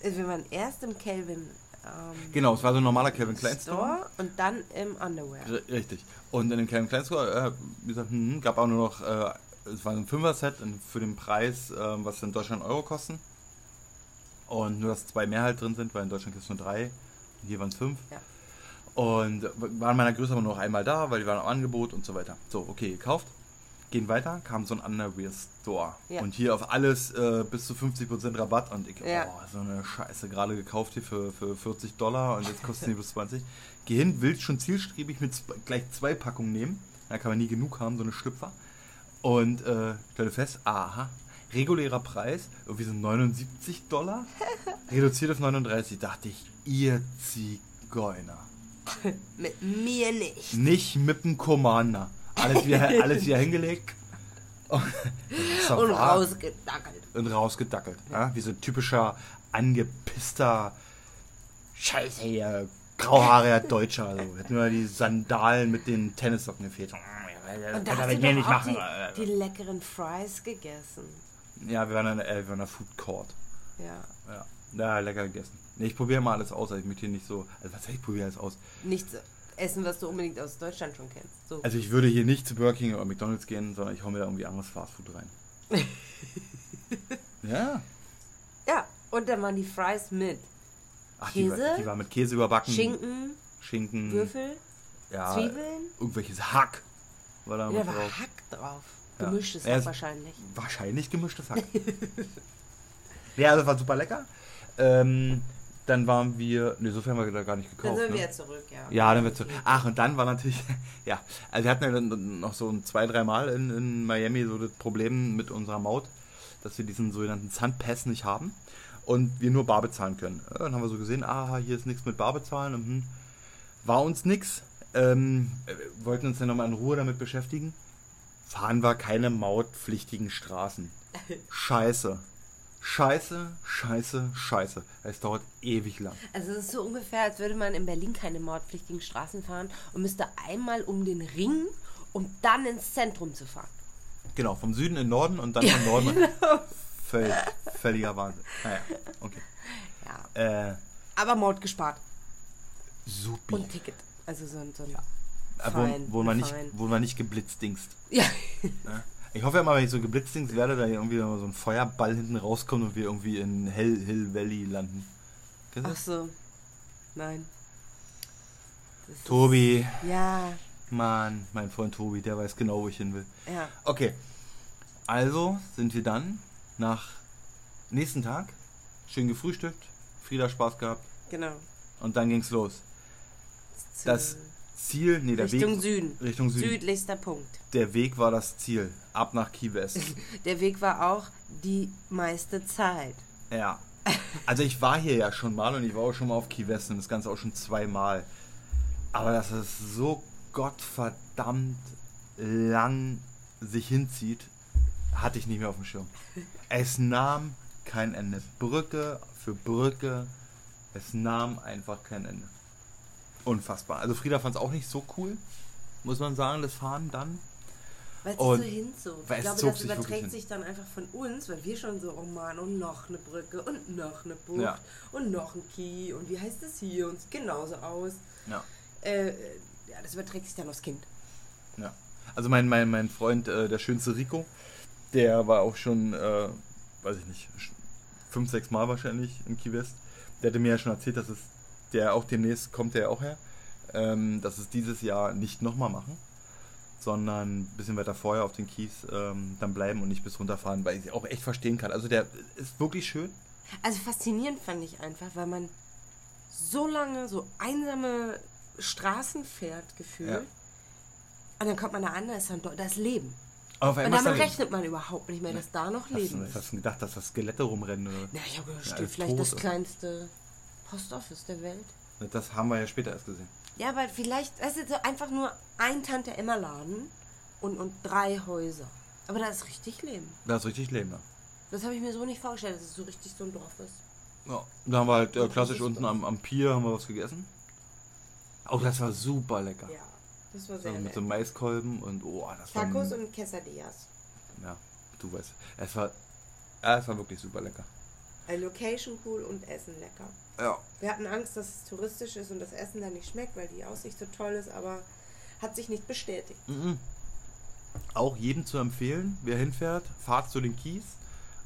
Äh, 0.00 0.10
Wir 0.16 0.26
waren 0.28 0.44
erst 0.50 0.82
im 0.82 0.96
Calvin 0.98 1.48
ähm, 1.84 2.32
Genau, 2.32 2.54
es 2.54 2.62
war 2.62 2.72
so 2.72 2.78
ein 2.78 2.84
normaler 2.84 3.10
Calvin 3.10 3.36
Klein 3.36 3.58
Store. 3.58 3.76
Store 3.78 4.10
und 4.18 4.38
dann 4.38 4.56
im 4.74 4.96
Underwear. 4.96 5.46
R- 5.48 5.62
Richtig. 5.68 6.04
Und 6.30 6.50
in 6.50 6.58
dem 6.58 6.66
Calvin 6.68 6.88
Klein 6.88 7.04
Store, 7.04 7.30
äh, 7.30 7.52
wie 7.82 7.88
gesagt, 7.88 8.10
hm, 8.10 8.40
gab 8.40 8.58
auch 8.58 8.66
nur 8.66 8.88
noch, 8.88 9.00
äh, 9.00 9.32
es 9.72 9.84
war 9.84 9.92
ein 9.92 10.06
Fünfer-Set 10.06 10.56
für 10.90 11.00
den 11.00 11.16
Preis, 11.16 11.70
äh, 11.70 11.76
was 12.04 12.22
in 12.22 12.32
Deutschland 12.32 12.62
Euro 12.62 12.82
kosten. 12.82 13.18
Und 14.48 14.80
nur, 14.80 14.90
dass 14.90 15.06
zwei 15.06 15.26
mehr 15.26 15.42
halt 15.42 15.60
drin 15.60 15.74
sind, 15.74 15.94
weil 15.94 16.04
in 16.04 16.08
Deutschland 16.08 16.34
gibt 16.34 16.42
es 16.42 16.48
nur 16.48 16.58
drei. 16.58 16.84
Und 17.42 17.48
hier 17.48 17.58
waren 17.60 17.68
es 17.68 17.74
fünf. 17.76 17.98
Ja. 18.10 18.20
Und 18.94 19.44
waren 19.80 19.96
meiner 19.96 20.12
Größe 20.12 20.32
aber 20.32 20.42
nur 20.42 20.54
noch 20.54 20.60
einmal 20.60 20.82
da, 20.84 21.10
weil 21.10 21.20
die 21.20 21.26
waren 21.26 21.40
im 21.40 21.46
Angebot 21.46 21.92
und 21.92 22.04
so 22.04 22.14
weiter. 22.14 22.36
So, 22.48 22.66
okay, 22.68 22.90
gekauft. 22.90 23.26
Gehen 23.90 24.08
weiter, 24.08 24.40
kam 24.44 24.66
so 24.66 24.74
ein 24.74 24.80
Underwear 24.80 25.30
Store. 25.62 25.94
Ja. 26.08 26.20
Und 26.20 26.34
hier 26.34 26.54
auf 26.54 26.72
alles 26.72 27.10
äh, 27.12 27.44
bis 27.50 27.66
zu 27.66 27.74
50% 27.74 28.38
Rabatt. 28.38 28.70
Und 28.72 28.88
ich, 28.88 28.98
Ja. 29.00 29.26
oh, 29.28 29.40
so 29.52 29.60
eine 29.60 29.84
Scheiße, 29.84 30.28
gerade 30.28 30.56
gekauft 30.56 30.94
hier 30.94 31.02
für, 31.02 31.32
für 31.32 31.56
40 31.56 31.96
Dollar 31.96 32.36
und 32.36 32.46
jetzt 32.48 32.62
kosten 32.62 32.86
die 32.86 32.94
bis 32.94 33.10
20. 33.10 33.42
Geh 33.86 33.96
hin, 33.96 34.20
will 34.20 34.38
schon 34.38 34.58
zielstrebig 34.58 35.20
mit 35.20 35.32
gleich 35.64 35.90
zwei 35.92 36.14
Packungen 36.14 36.52
nehmen. 36.52 36.82
Da 37.08 37.16
kann 37.18 37.30
man 37.30 37.38
nie 37.38 37.46
genug 37.48 37.80
haben, 37.80 37.96
so 37.96 38.02
eine 38.02 38.12
Schlüpfer. 38.12 38.52
Und 39.28 39.60
äh, 39.66 39.92
stelle 40.14 40.30
fest, 40.30 40.58
aha, 40.64 41.10
regulärer 41.52 42.00
Preis, 42.00 42.48
irgendwie 42.64 42.84
so 42.84 42.94
79 42.94 43.86
Dollar, 43.90 44.24
reduziert 44.90 45.30
auf 45.30 45.38
39. 45.38 45.98
Dachte 45.98 46.30
ich, 46.30 46.46
ihr 46.64 47.02
Zigeuner. 47.22 48.38
Mit 49.36 49.60
mir 49.60 50.12
nicht. 50.12 50.54
Nicht 50.54 50.96
mit 50.96 51.24
dem 51.24 51.36
Commander. 51.36 52.08
Alles 52.36 52.64
wieder, 52.64 52.88
alles 53.02 53.26
wieder 53.26 53.36
hingelegt. 53.36 53.94
Und, 54.70 55.90
rausgedackelt. 55.90 57.02
und 57.12 57.26
rausgedackelt. 57.26 57.98
Ja? 58.10 58.34
Wie 58.34 58.40
so 58.40 58.48
ein 58.48 58.62
typischer 58.62 59.14
angepisster 59.52 60.72
Scheiße 61.74 62.22
hier, 62.22 62.66
grauhaariger 62.96 63.60
Deutscher. 63.60 64.08
Also. 64.08 64.38
Hätten 64.38 64.54
nur 64.54 64.70
die 64.70 64.86
Sandalen 64.86 65.70
mit 65.70 65.86
den 65.86 66.16
Tennissocken 66.16 66.64
gefehlt. 66.64 66.94
Und 67.54 67.84
Kann 67.84 67.84
da 67.84 67.96
hast 67.96 68.12
du 68.12 68.18
mir 68.18 68.28
doch 68.28 68.34
nicht 68.34 68.46
auch 68.46 68.50
machen. 68.50 68.76
die, 69.16 69.24
die 69.24 69.32
leckeren 69.32 69.80
Fries 69.80 70.42
gegessen. 70.42 71.04
Ja, 71.66 71.88
wir 71.88 71.94
waren 71.96 72.06
in, 72.06 72.20
äh, 72.20 72.36
wir 72.36 72.44
waren 72.48 72.52
in 72.54 72.58
der 72.58 72.66
Food 72.66 72.96
Court. 72.96 73.34
Ja. 73.78 74.04
Ja, 74.28 74.46
ja 74.76 74.98
lecker 75.00 75.26
gegessen. 75.28 75.58
Nee, 75.76 75.86
ich 75.86 75.96
probiere 75.96 76.20
mal 76.20 76.34
alles 76.34 76.52
aus. 76.52 76.70
Also 76.70 76.80
ich 76.80 76.84
möchte 76.84 77.00
hier 77.00 77.08
nicht 77.10 77.26
so. 77.26 77.46
Also 77.60 77.74
was 77.74 77.82
heißt, 77.82 77.90
ich 77.94 78.02
probiere 78.02 78.24
alles 78.24 78.38
aus? 78.38 78.58
Nichts 78.82 79.14
essen, 79.56 79.84
was 79.84 79.98
du 79.98 80.08
unbedingt 80.08 80.38
aus 80.38 80.58
Deutschland 80.58 80.96
schon 80.96 81.08
kennst. 81.10 81.48
So. 81.48 81.62
Also 81.62 81.78
ich 81.78 81.90
würde 81.90 82.08
hier 82.08 82.24
nicht 82.24 82.46
zu 82.46 82.54
Burger 82.54 82.74
King 82.76 82.94
oder 82.94 83.04
McDonalds 83.04 83.46
gehen, 83.46 83.74
sondern 83.74 83.94
ich 83.94 84.02
hau 84.04 84.10
mir 84.10 84.18
da 84.18 84.24
irgendwie 84.24 84.46
anderes 84.46 84.68
Fastfood 84.68 85.06
rein. 85.14 85.28
ja. 87.42 87.82
ja, 88.66 88.86
und 89.10 89.28
dann 89.28 89.42
waren 89.42 89.56
die 89.56 89.64
Fries 89.64 90.10
mit 90.10 90.38
Ach, 91.18 91.32
die, 91.32 91.50
war, 91.50 91.56
Käse? 91.56 91.76
die 91.78 91.86
war 91.86 91.96
mit 91.96 92.10
Käse 92.10 92.34
überbacken. 92.34 92.72
Schinken, 92.72 93.30
Schinken. 93.60 94.12
Würfel, 94.12 94.56
Ja, 95.10 95.34
Zwiebeln. 95.34 95.82
Irgendwelches 96.00 96.52
Hack 96.52 96.82
war 97.48 97.58
da 97.58 97.64
Da 97.64 97.70
mit 97.70 97.86
war 97.86 97.94
drauf. 97.94 98.18
Hack 98.18 98.50
drauf. 98.50 98.82
Ja. 99.18 99.30
Gemischtes 99.30 99.66
Hack 99.66 99.84
wahrscheinlich. 99.84 100.34
Wahrscheinlich 100.54 101.10
gemischtes 101.10 101.50
Hack. 101.50 101.64
ja, 103.36 103.56
das 103.56 103.66
war 103.66 103.76
super 103.76 103.96
lecker. 103.96 104.24
Ähm, 104.78 105.42
dann 105.86 106.06
waren 106.06 106.38
wir. 106.38 106.76
Ne, 106.78 106.92
so 106.92 107.00
viel 107.00 107.12
haben 107.12 107.24
wir 107.24 107.32
da 107.32 107.42
gar 107.42 107.56
nicht 107.56 107.70
gekauft. 107.70 107.88
Dann 107.88 107.96
sind 107.96 108.10
ne? 108.10 108.14
wir 108.14 108.20
jetzt 108.22 108.36
zurück, 108.36 108.64
ja. 108.70 108.86
Ja, 108.90 109.14
dann 109.14 109.24
wird 109.24 109.36
zurück. 109.36 109.50
Ach, 109.64 109.84
und 109.86 109.98
dann 109.98 110.16
war 110.16 110.24
natürlich, 110.24 110.62
ja, 111.04 111.20
also 111.50 111.64
wir 111.64 111.70
hatten 111.70 111.84
ja 111.84 111.90
dann 111.90 112.40
noch 112.40 112.54
so 112.54 112.70
ein 112.70 112.84
zwei, 112.84 113.06
drei 113.06 113.24
Mal 113.24 113.48
in, 113.48 113.70
in 113.70 114.04
Miami 114.04 114.44
so 114.44 114.58
das 114.58 114.70
Problem 114.72 115.34
mit 115.36 115.50
unserer 115.50 115.78
Maut, 115.78 116.04
dass 116.62 116.78
wir 116.78 116.84
diesen 116.84 117.12
sogenannten 117.12 117.50
Sandpass 117.50 118.06
nicht 118.06 118.24
haben 118.24 118.54
und 119.06 119.40
wir 119.40 119.50
nur 119.50 119.64
bar 119.64 119.80
bezahlen 119.82 120.16
können. 120.18 120.42
Ja, 120.50 120.58
Dann 120.58 120.74
haben 120.74 120.82
wir 120.82 120.88
so 120.88 120.98
gesehen, 120.98 121.24
aha, 121.24 121.56
hier 121.56 121.76
ist 121.76 121.86
nichts 121.86 122.04
mit 122.04 122.16
bar 122.16 122.34
bezahlen. 122.34 122.74
und, 122.74 122.84
hm, 122.84 123.02
War 123.84 124.02
uns 124.02 124.24
nix. 124.24 124.62
Ähm, 124.94 125.50
äh, 125.66 125.74
wollten 126.04 126.26
uns 126.26 126.38
dann 126.38 126.48
nochmal 126.48 126.66
in 126.66 126.72
Ruhe 126.74 126.96
damit 126.96 127.18
beschäftigen. 127.18 127.74
Fahren 128.46 128.82
wir 128.82 128.94
keine 128.94 129.30
mautpflichtigen 129.30 130.30
Straßen. 130.30 130.90
Scheiße. 131.50 132.18
Scheiße, 132.80 133.50
scheiße, 133.64 134.30
scheiße. 134.34 134.82
Es 135.02 135.20
dauert 135.20 135.42
ewig 135.60 135.98
lang. 136.00 136.14
Also 136.32 136.52
es 136.52 136.58
ist 136.66 136.70
so 136.70 136.82
ungefähr, 136.82 137.22
als 137.22 137.38
würde 137.38 137.54
man 137.56 137.74
in 137.74 137.84
Berlin 137.84 138.12
keine 138.12 138.38
mautpflichtigen 138.40 139.00
Straßen 139.02 139.42
fahren 139.42 139.68
und 139.92 140.02
müsste 140.02 140.26
einmal 140.48 140.82
um 140.82 141.04
den 141.04 141.20
Ring, 141.20 141.64
um 142.12 142.30
dann 142.40 142.64
ins 142.66 142.94
Zentrum 142.94 143.34
zu 143.34 143.46
fahren. 143.46 143.68
Genau, 144.36 144.54
vom 144.54 144.72
Süden 144.74 144.96
in 144.96 145.02
den 145.04 145.08
Norden 145.08 145.38
und 145.40 145.54
dann 145.54 145.66
vom 145.66 145.84
Norden. 145.86 146.28
Völlig, 147.08 147.34
völliger 147.80 148.16
Wahnsinn. 148.16 148.44
Naja, 148.62 148.80
okay. 149.20 149.42
Ja. 150.06 150.70
Äh, 150.70 150.76
Aber 151.16 151.34
Maut 151.34 151.60
gespart. 151.60 151.98
supi. 153.06 153.54
Und 153.54 153.68
Ticket. 153.70 153.94
Also 154.28 154.46
so 154.46 154.58
ein, 154.58 154.74
so 154.76 154.82
ein 154.84 154.90
Äh, 154.90 155.70
fein, 155.70 156.04
wo, 156.08 156.18
wo, 156.18 156.22
man 156.22 156.36
nicht, 156.36 156.54
wo 156.72 156.86
man 156.86 157.00
nicht 157.00 157.16
geblitzdingst. 157.16 157.88
Ja. 158.10 158.24
Ne? 158.62 159.02
Ich 159.32 159.42
hoffe 159.42 159.56
ja 159.58 159.62
mal, 159.62 159.76
wenn 159.76 159.84
ich 159.84 159.90
so 159.90 160.00
geblitzdingst 160.00 160.54
werde, 160.54 160.76
da 160.76 160.86
irgendwie 160.86 161.18
so 161.18 161.44
ein 161.44 161.52
Feuerball 161.54 162.14
hinten 162.14 162.36
rauskommt 162.36 162.82
und 162.84 162.94
wir 162.94 163.04
irgendwie 163.04 163.38
in 163.38 163.66
Hell 163.68 163.96
Hill 164.04 164.34
Valley 164.34 164.64
landen. 164.64 165.04
Ach 165.82 165.96
so. 165.96 166.28
Nein. 167.14 167.46
Das 169.06 169.16
ist- 169.16 169.26
Tobi, 169.26 169.86
Ja, 170.06 170.52
Mann, 170.90 171.46
mein 171.54 171.70
Freund 171.70 171.94
Tobi, 171.94 172.20
der 172.20 172.36
weiß 172.36 172.54
genau, 172.56 172.82
wo 172.82 172.88
ich 172.88 172.96
hin 172.98 173.14
will. 173.14 173.24
ja. 173.46 173.68
Okay, 173.84 174.12
also 175.06 175.58
sind 175.76 175.94
wir 175.94 176.02
dann 176.02 176.38
nach 176.78 177.08
nächsten 177.90 178.22
Tag 178.22 178.52
schön 179.08 179.28
gefrühstückt, 179.28 179.82
Frieda 180.24 180.48
Spaß 180.48 180.78
gehabt 180.78 181.02
Genau. 181.30 181.52
und 182.00 182.16
dann 182.16 182.28
ging's 182.28 182.50
los. 182.50 182.80
Das 184.04 184.36
Ziel, 184.76 185.20
nee, 185.20 185.36
der 185.36 185.50
Richtung 185.50 185.74
Weg, 185.74 185.82
Süden. 185.82 186.16
Richtung 186.20 186.50
Süden. 186.50 186.70
Südlichster 186.70 187.16
Punkt. 187.16 187.58
Der 187.72 187.92
Weg 187.94 188.16
war 188.16 188.30
das 188.30 188.56
Ziel, 188.56 188.90
ab 189.12 189.34
nach 189.34 189.50
Key 189.52 189.72
West. 189.74 189.98
Der 190.44 190.60
Weg 190.60 190.80
war 190.80 191.10
auch 191.12 191.26
die 191.64 191.90
meiste 192.10 192.64
Zeit. 192.66 193.14
ja. 193.50 193.78
Also 194.46 194.62
ich 194.62 194.80
war 194.80 194.98
hier 194.98 195.16
ja 195.16 195.30
schon 195.32 195.54
mal 195.54 195.74
und 195.74 195.84
ich 195.84 195.94
war 195.94 196.02
auch 196.02 196.14
schon 196.14 196.28
mal 196.28 196.34
auf 196.36 196.48
Key 196.48 196.66
West 196.66 196.88
und 196.88 196.96
das 196.96 197.10
Ganze 197.10 197.28
auch 197.28 197.36
schon 197.36 197.54
zweimal. 197.54 198.24
Aber 199.12 199.32
dass 199.32 199.50
es 199.50 199.66
so 199.94 200.22
gottverdammt 200.52 201.76
lang 202.38 203.18
sich 203.60 203.88
hinzieht, 203.88 204.46
hatte 205.12 205.38
ich 205.38 205.46
nicht 205.46 205.58
mehr 205.58 205.68
auf 205.68 205.76
dem 205.76 205.84
Schirm. 205.84 206.06
Es 206.70 206.96
nahm 206.96 207.54
kein 207.84 208.14
Ende. 208.14 208.40
Brücke 208.58 209.20
für 209.44 209.52
Brücke, 209.54 210.26
es 210.94 211.12
nahm 211.12 211.58
einfach 211.58 212.02
kein 212.02 212.24
Ende. 212.24 212.48
Unfassbar. 213.48 213.98
Also 214.00 214.14
Frieda 214.14 214.38
fand 214.38 214.54
es 214.56 214.60
auch 214.60 214.70
nicht 214.70 214.88
so 214.88 215.04
cool, 215.16 215.36
muss 216.04 216.18
man 216.20 216.36
sagen, 216.36 216.62
das 216.62 216.74
Fahren 216.74 217.10
dann. 217.10 217.38
Weil 218.24 218.34
es 218.34 218.38
Und- 218.40 218.58
so 218.58 218.64
hinzog. 218.64 219.14
Ich 219.20 219.26
glaube, 219.40 219.60
das 219.62 219.78
sich 219.78 219.84
überträgt 219.84 220.30
sich 220.30 220.46
dann 220.48 220.62
einfach 220.62 220.82
von 220.94 221.04
uns, 221.12 221.48
weil 221.48 221.64
wir 221.64 221.76
schon 221.76 222.00
so, 222.00 222.12
oh 222.12 222.24
Mann, 222.26 222.58
und 222.58 222.78
noch 222.78 223.08
eine 223.08 223.18
Brücke 223.18 223.62
und 223.62 223.96
noch 223.96 224.24
eine 224.24 224.34
Bucht 224.34 224.60
Ja. 224.60 224.78
und 225.12 225.30
noch 225.30 225.54
ein 225.54 225.62
Key 225.74 226.12
und 226.12 226.28
wie 226.28 226.38
heißt 226.38 226.62
es 226.62 226.78
hier 226.80 227.08
und 227.08 227.20
sieht 227.20 227.30
genauso 227.30 227.76
aus. 227.76 228.12
Ja. 228.48 228.62
Äh, 229.02 229.28
ja, 229.88 230.02
das 230.02 230.14
überträgt 230.14 230.46
sich 230.46 230.54
dann 230.56 230.68
aufs 230.68 230.82
Kind. 230.82 231.02
Ja. 231.76 231.94
Also 232.34 232.48
mein, 232.48 232.68
mein, 232.68 232.90
mein 232.90 233.08
Freund, 233.08 233.48
äh, 233.48 233.68
der 233.68 233.78
schönste 233.78 234.14
Rico, 234.16 234.44
der 235.14 235.46
war 235.46 235.62
auch 235.62 235.76
schon, 235.76 236.12
äh, 236.12 236.48
weiß 237.02 237.16
ich 237.16 237.26
nicht, 237.26 237.48
fünf, 238.30 238.50
sechs 238.50 238.70
Mal 238.70 238.88
wahrscheinlich 238.88 239.40
in 239.46 239.56
Key 239.58 239.72
West. 239.72 239.92
Der 240.42 240.50
hatte 240.50 240.58
mir 240.58 240.70
ja 240.72 240.78
schon 240.78 240.92
erzählt, 240.92 241.16
dass 241.16 241.28
es, 241.28 241.38
der 241.92 242.14
auch 242.14 242.24
demnächst 242.24 242.72
kommt 242.72 242.94
der 242.94 243.10
auch 243.10 243.20
her, 243.22 243.36
ähm, 243.94 244.40
dass 244.40 244.58
es 244.58 244.68
dieses 244.68 245.00
Jahr 245.02 245.32
nicht 245.34 245.62
nochmal 245.62 245.90
machen. 245.90 246.16
sondern 247.00 247.60
ein 247.60 247.64
bisschen 247.76 247.96
weiter 247.96 248.12
vorher 248.14 248.44
auf 248.44 248.52
den 248.54 248.66
Kies 248.66 248.90
ähm, 249.12 249.56
dann 249.60 249.72
bleiben 249.72 250.02
und 250.02 250.08
nicht 250.08 250.24
bis 250.24 250.38
runterfahren, 250.40 250.84
weil 250.84 250.96
ich 250.96 251.04
sie 251.04 251.10
auch 251.12 251.24
echt 251.24 251.42
verstehen 251.42 251.78
kann. 251.78 251.92
Also 251.92 252.08
der 252.08 252.26
ist 252.56 252.78
wirklich 252.80 253.06
schön. 253.08 253.30
Also 253.82 253.98
faszinierend 254.00 254.60
fand 254.60 254.82
ich 254.82 254.98
einfach, 255.00 255.28
weil 255.34 255.46
man 255.46 255.68
so 256.50 256.88
lange 256.88 257.28
so 257.28 257.46
einsame 257.58 258.40
Straßen 258.80 259.44
fährt, 259.44 259.84
gefühlt. 259.96 260.28
Ja. 260.30 260.38
Und 261.60 261.66
dann 261.68 261.76
kommt 261.76 261.92
man 261.92 262.02
da 262.02 262.08
an, 262.08 262.26
da 262.26 262.34
ist 262.34 262.50
dann 262.50 262.60
dort 262.62 262.78
das 262.78 262.96
Leben. 262.96 263.32
Aber 263.80 264.04
Und 264.04 264.10
damit 264.10 264.18
ist 264.18 264.24
da- 264.26 264.30
rechnet 264.32 264.70
man 264.72 264.82
überhaupt 264.82 265.28
nicht 265.28 265.40
mehr, 265.40 265.52
dass 265.52 265.70
da 265.70 265.90
noch 265.92 266.02
Hast 266.06 266.10
du, 266.10 266.16
Leben 266.16 266.48
hast 266.52 266.56
ist. 266.64 266.72
du 266.72 266.76
gedacht, 266.76 267.00
dass 267.00 267.14
da 267.14 267.20
Skelette 267.22 267.62
rumrennen? 267.62 268.08
Oder? 268.08 268.28
Na, 268.32 268.40
ich 268.44 268.58
habe 268.58 268.72
Ja, 268.72 268.80
steht 268.82 268.98
alles 268.98 269.12
vielleicht 269.14 269.38
das 269.38 269.50
Tote. 269.50 270.28
Kleinste 270.88 271.08
Postoffice 271.08 271.44
der 271.46 271.62
Welt. 271.62 271.84
Das 272.32 272.52
haben 272.52 272.68
wir 272.68 272.80
ja 272.80 272.86
später 272.86 273.12
erst 273.12 273.26
gesehen. 273.26 273.48
Ja, 273.76 273.90
aber 273.90 274.08
vielleicht, 274.08 274.60
weißt 274.60 274.76
du, 274.78 274.86
so 274.88 274.94
einfach 275.02 275.30
nur 275.30 275.52
ein 275.78 276.02
Tante-Emma-Laden 276.02 277.08
und, 277.60 277.78
und 277.78 277.92
drei 278.02 278.40
Häuser. 278.44 278.88
Aber 279.28 279.38
da 279.38 279.46
ist 279.46 279.66
richtig 279.66 280.02
Leben. 280.02 280.28
Da 280.46 280.56
ist 280.56 280.66
richtig 280.66 280.90
Leben 280.90 281.10
da. 281.10 281.20
Das 281.70 281.84
habe 281.84 281.94
ich 281.94 282.00
mir 282.00 282.12
so 282.12 282.24
nicht 282.24 282.40
vorgestellt, 282.40 282.76
dass 282.76 282.82
es 282.82 282.94
so 282.94 283.02
richtig 283.04 283.32
so 283.38 283.44
ein 283.44 283.52
Dorf 283.52 283.78
ist. 283.78 283.92
Ja. 284.46 284.64
Da 284.86 284.98
haben 284.98 285.06
wir 285.06 285.14
halt 285.14 285.36
äh, 285.36 285.48
klassisch 285.48 285.76
das 285.78 285.80
ist 285.80 285.86
unten 285.86 286.04
am, 286.04 286.24
am 286.24 286.38
Pier 286.38 286.74
haben 286.74 286.82
wir 286.84 286.94
was 286.94 287.06
gegessen. 287.06 287.46
Auch 288.64 288.82
das 288.82 288.98
war 289.00 289.12
super 289.12 289.60
lecker. 289.62 289.88
Ja, 289.90 290.00
das 290.52 290.68
war 290.68 290.76
Also 290.76 290.82
sehr 290.84 290.92
mit 290.92 291.04
nett. 291.04 291.14
so 291.14 291.20
Maiskolben 291.20 292.02
und 292.02 292.24
oh, 292.24 292.48
das 292.58 292.74
war. 292.74 292.84
Tacos 292.84 293.12
und 293.12 293.32
Quesadillas. 293.32 294.06
Ja, 294.62 294.76
du 295.18 295.32
weißt. 295.32 295.50
Es 295.76 295.94
war. 295.96 296.10
Ja, 296.82 296.98
es 296.98 297.08
war 297.08 297.16
wirklich 297.16 297.38
super 297.38 297.60
lecker. 297.60 297.84
Location 298.56 299.18
cool 299.24 299.42
und 299.42 299.68
Essen 299.68 299.94
lecker. 300.00 300.28
Ja. 300.58 300.78
Wir 301.00 301.10
hatten 301.10 301.26
Angst, 301.26 301.56
dass 301.56 301.68
es 301.68 301.84
touristisch 301.84 302.36
ist 302.36 302.50
und 302.50 302.60
das 302.60 302.72
Essen 302.72 303.00
da 303.00 303.10
nicht 303.10 303.30
schmeckt, 303.30 303.56
weil 303.56 303.68
die 303.68 303.84
Aussicht 303.84 304.18
so 304.18 304.26
toll 304.36 304.52
ist, 304.52 304.70
aber 304.70 305.00
hat 305.60 305.76
sich 305.76 305.88
nicht 305.88 306.06
bestätigt. 306.06 306.60
Mhm. 306.66 306.98
Auch 308.14 308.36
jedem 308.36 308.66
zu 308.66 308.78
empfehlen, 308.78 309.38
wer 309.42 309.56
hinfährt, 309.56 310.04
fahrt 310.24 310.50
zu 310.50 310.60
den 310.60 310.76
Kies. 310.76 311.04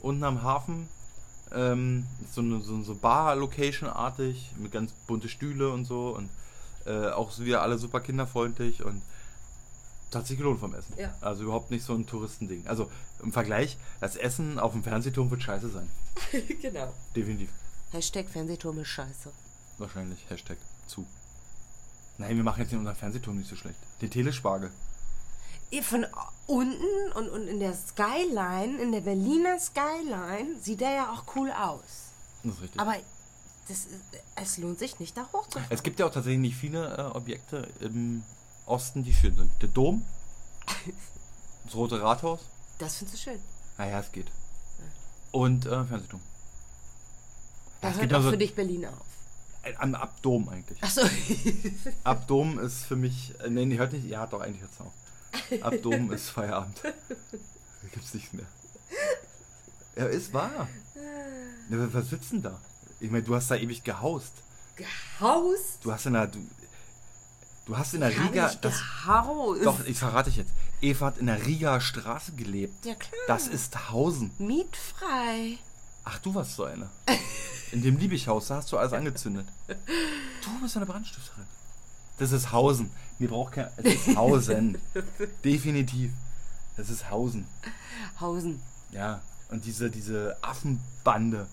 Unten 0.00 0.24
am 0.24 0.42
Hafen 0.42 0.88
ähm, 1.52 2.06
ist 2.24 2.34
so 2.34 2.40
eine 2.40 2.60
so, 2.60 2.82
so 2.82 2.94
Bar-Location-artig 2.94 4.52
mit 4.58 4.72
ganz 4.72 4.92
bunte 5.06 5.28
Stühle 5.28 5.70
und 5.70 5.84
so 5.84 6.16
und 6.16 6.30
äh, 6.86 7.10
auch 7.10 7.38
wieder 7.38 7.62
alle 7.62 7.78
super 7.78 8.00
kinderfreundlich 8.00 8.84
und 8.84 9.02
hat 10.14 10.26
sich 10.26 10.36
gelohnt 10.36 10.60
vom 10.60 10.74
Essen. 10.74 10.94
Ja. 10.96 11.14
Also 11.20 11.44
überhaupt 11.44 11.70
nicht 11.70 11.84
so 11.84 11.94
ein 11.94 12.06
Touristending. 12.06 12.66
Also 12.66 12.90
im 13.22 13.32
Vergleich, 13.32 13.78
das 14.00 14.16
Essen 14.16 14.58
auf 14.58 14.72
dem 14.72 14.82
Fernsehturm 14.82 15.30
wird 15.30 15.42
scheiße 15.42 15.68
sein. 15.68 15.88
genau. 16.60 16.92
Definitiv. 17.14 17.50
Hashtag 17.92 18.28
Fernsehturm 18.28 18.78
ist 18.78 18.88
scheiße. 18.88 19.30
Wahrscheinlich. 19.78 20.18
Hashtag 20.28 20.58
zu. 20.86 21.06
Nein, 22.18 22.36
wir 22.36 22.44
machen 22.44 22.60
jetzt 22.60 22.72
den 22.72 22.78
unseren 22.78 22.96
Fernsehturm 22.96 23.38
nicht 23.38 23.48
so 23.48 23.56
schlecht. 23.56 23.78
Den 24.00 24.10
Telespargel. 24.10 24.70
Von 25.82 26.06
unten 26.46 27.12
und, 27.14 27.30
und 27.30 27.48
in 27.48 27.58
der 27.58 27.74
Skyline, 27.74 28.80
in 28.80 28.92
der 28.92 29.00
Berliner 29.00 29.58
Skyline, 29.58 30.56
sieht 30.60 30.82
der 30.82 30.90
ja 30.90 31.12
auch 31.12 31.24
cool 31.34 31.50
aus. 31.50 32.12
Das 32.42 32.54
ist 32.54 32.62
richtig. 32.62 32.80
Aber 32.80 32.94
das 33.68 33.78
ist, 33.78 33.88
es 34.36 34.58
lohnt 34.58 34.78
sich 34.78 34.98
nicht, 34.98 35.16
da 35.16 35.28
hochzufahren. 35.32 35.66
Es 35.70 35.82
gibt 35.82 35.98
ja 35.98 36.06
auch 36.06 36.12
tatsächlich 36.12 36.40
nicht 36.40 36.56
viele 36.56 36.96
äh, 36.96 37.16
Objekte 37.16 37.68
im 37.80 38.22
Osten, 38.72 39.04
die 39.04 39.12
schön 39.12 39.34
sind. 39.36 39.50
Der 39.60 39.68
Dom, 39.68 40.04
das 41.64 41.74
Rote 41.74 42.00
Rathaus, 42.02 42.40
Das 42.78 42.96
findest 42.96 43.18
du 43.18 43.30
schön. 43.30 43.40
naja, 43.78 44.00
es 44.00 44.10
geht. 44.12 44.30
Und 45.30 45.66
äh, 45.66 45.84
Fernsehturm. 45.84 46.22
Das 47.80 47.90
es 47.92 47.96
hört 47.96 48.02
gibt 48.02 48.12
auch 48.14 48.16
also 48.18 48.30
für 48.30 48.38
dich 48.38 48.54
Berlin 48.54 48.86
auf. 48.86 49.06
äh, 49.62 49.74
am 49.76 49.94
ab 49.94 50.14
Dom 50.22 50.48
eigentlich. 50.48 50.82
Achso. 50.82 51.02
Ab 52.04 52.26
Dom 52.26 52.58
ist 52.58 52.84
für 52.84 52.96
mich, 52.96 53.34
äh, 53.40 53.50
nee, 53.50 53.76
hört 53.76 53.92
nicht, 53.92 54.06
ja 54.06 54.26
doch, 54.26 54.40
eigentlich 54.40 54.62
hört's 54.62 54.80
auf. 54.80 54.92
Ab 55.62 55.74
Dom 55.82 56.12
ist 56.12 56.28
Feierabend. 56.30 56.78
Da 56.84 57.88
gibt's 57.92 58.14
nichts 58.14 58.32
mehr. 58.32 58.46
Ja, 59.96 60.06
ist 60.06 60.32
wahr. 60.32 60.68
Ja, 61.70 61.92
was 61.92 62.08
sitzt 62.10 62.32
denn 62.32 62.42
da? 62.42 62.58
Ich 63.00 63.10
meine, 63.10 63.24
du 63.24 63.34
hast 63.34 63.50
da 63.50 63.56
ewig 63.56 63.82
gehaust. 63.84 64.32
Gehaust? 64.76 65.78
Du 65.82 65.92
hast 65.92 66.06
in 66.06 66.12
der, 66.14 66.26
du, 66.28 66.38
du 67.66 67.76
hast 67.76 67.94
in 67.94 68.00
der 68.00 68.10
Ich 68.10 68.18
habe 68.18 68.28
Riga, 68.30 68.52
das, 68.60 68.80
gehaust. 68.80 69.64
Doch, 69.64 69.84
ich 69.84 69.98
verrate 69.98 70.30
dich 70.30 70.38
jetzt. 70.38 70.52
Eva 70.80 71.06
hat 71.06 71.18
in 71.18 71.26
der 71.26 71.46
Riga 71.46 71.80
Straße 71.80 72.32
gelebt. 72.32 72.84
Ja, 72.84 72.94
klar. 72.94 73.20
Das 73.28 73.46
ist 73.46 73.90
Hausen. 73.90 74.32
Mietfrei. 74.38 75.58
Ach, 76.04 76.18
du 76.18 76.34
warst 76.34 76.56
so 76.56 76.64
eine. 76.64 76.90
In 77.70 77.82
dem 77.82 77.96
Liebighaus, 77.96 78.48
da 78.48 78.56
hast 78.56 78.72
du 78.72 78.78
alles 78.78 78.92
angezündet. 78.92 79.46
Du 79.66 80.60
bist 80.60 80.76
eine 80.76 80.86
Brandstifterin. 80.86 81.46
Das 82.18 82.32
ist 82.32 82.52
Hausen. 82.52 82.90
Mir 83.18 83.28
braucht 83.28 83.54
kein. 83.54 83.68
Es 83.76 84.06
ist 84.06 84.16
Hausen. 84.16 84.78
Definitiv. 85.44 86.12
Das 86.76 86.90
ist 86.90 87.10
Hausen. 87.10 87.46
Hausen. 88.20 88.60
Ja. 88.90 89.22
Und 89.50 89.64
diese, 89.64 89.90
diese 89.90 90.36
Affenbande. 90.42 91.46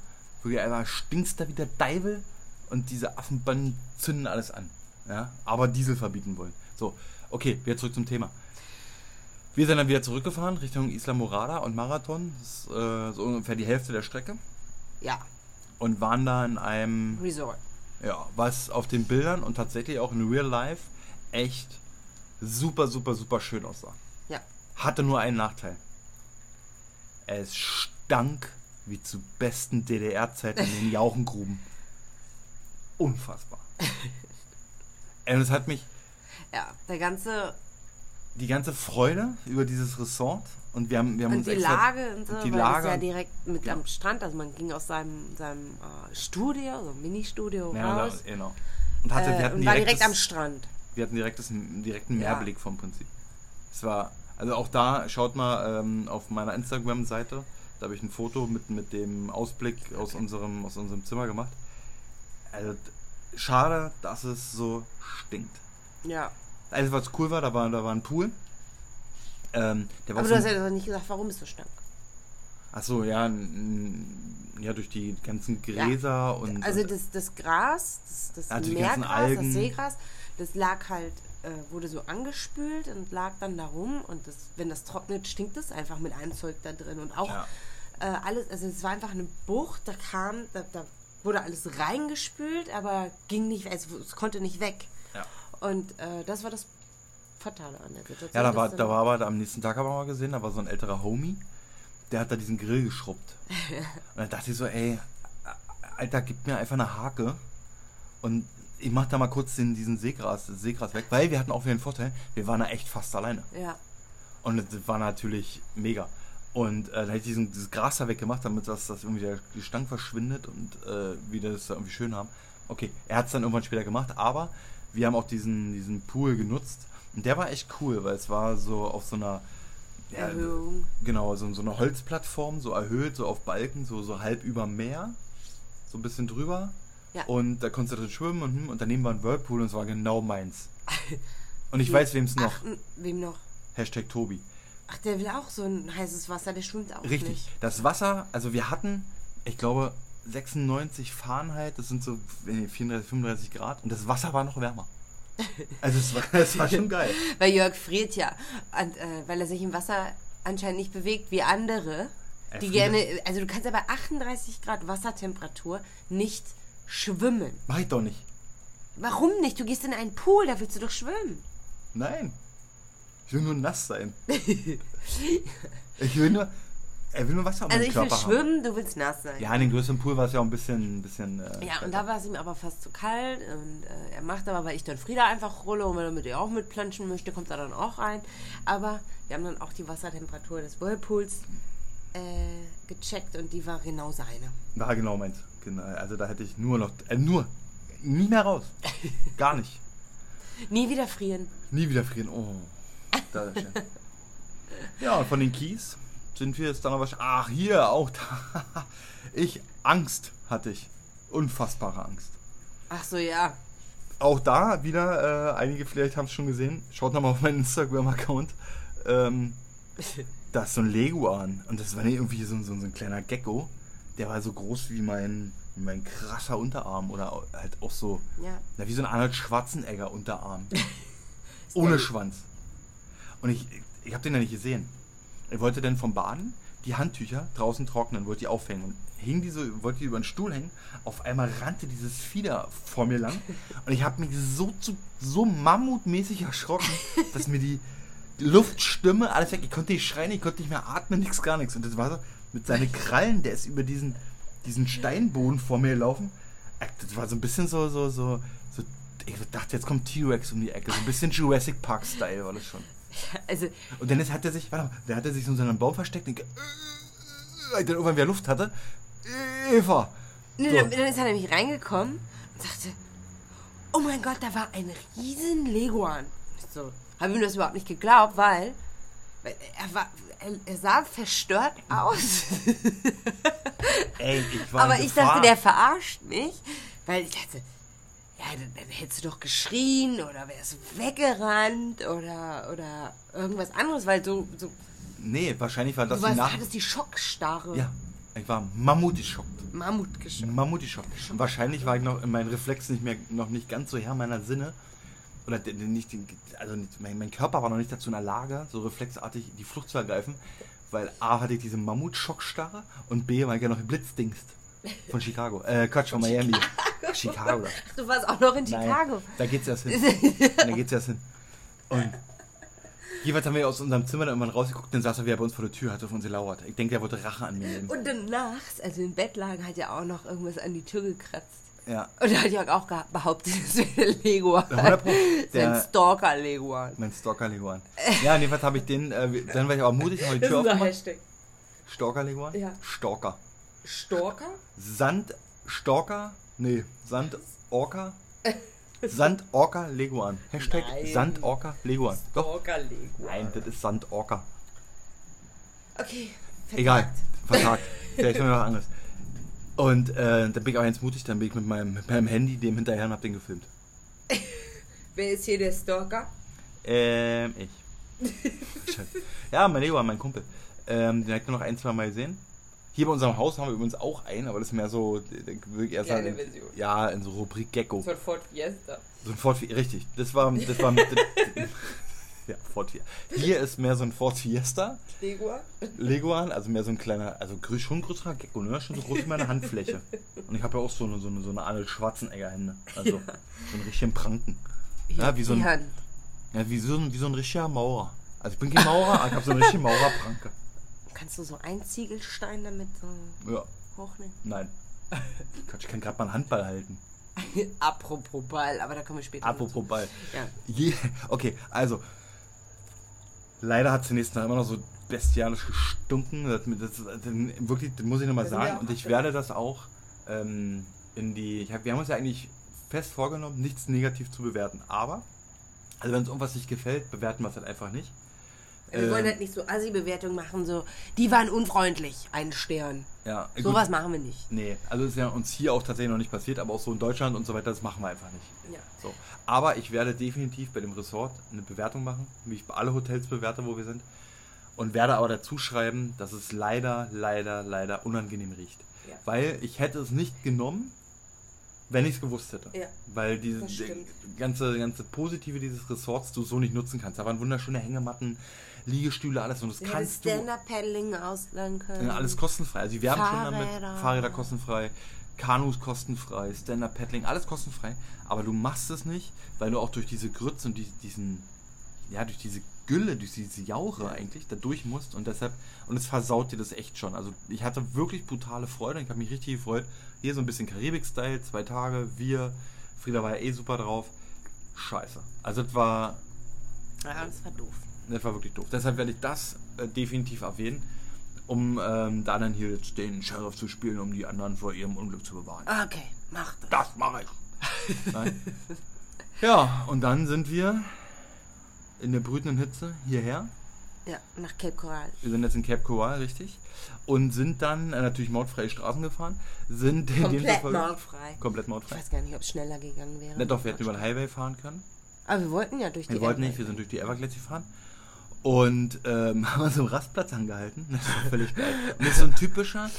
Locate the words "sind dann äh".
507.32-508.02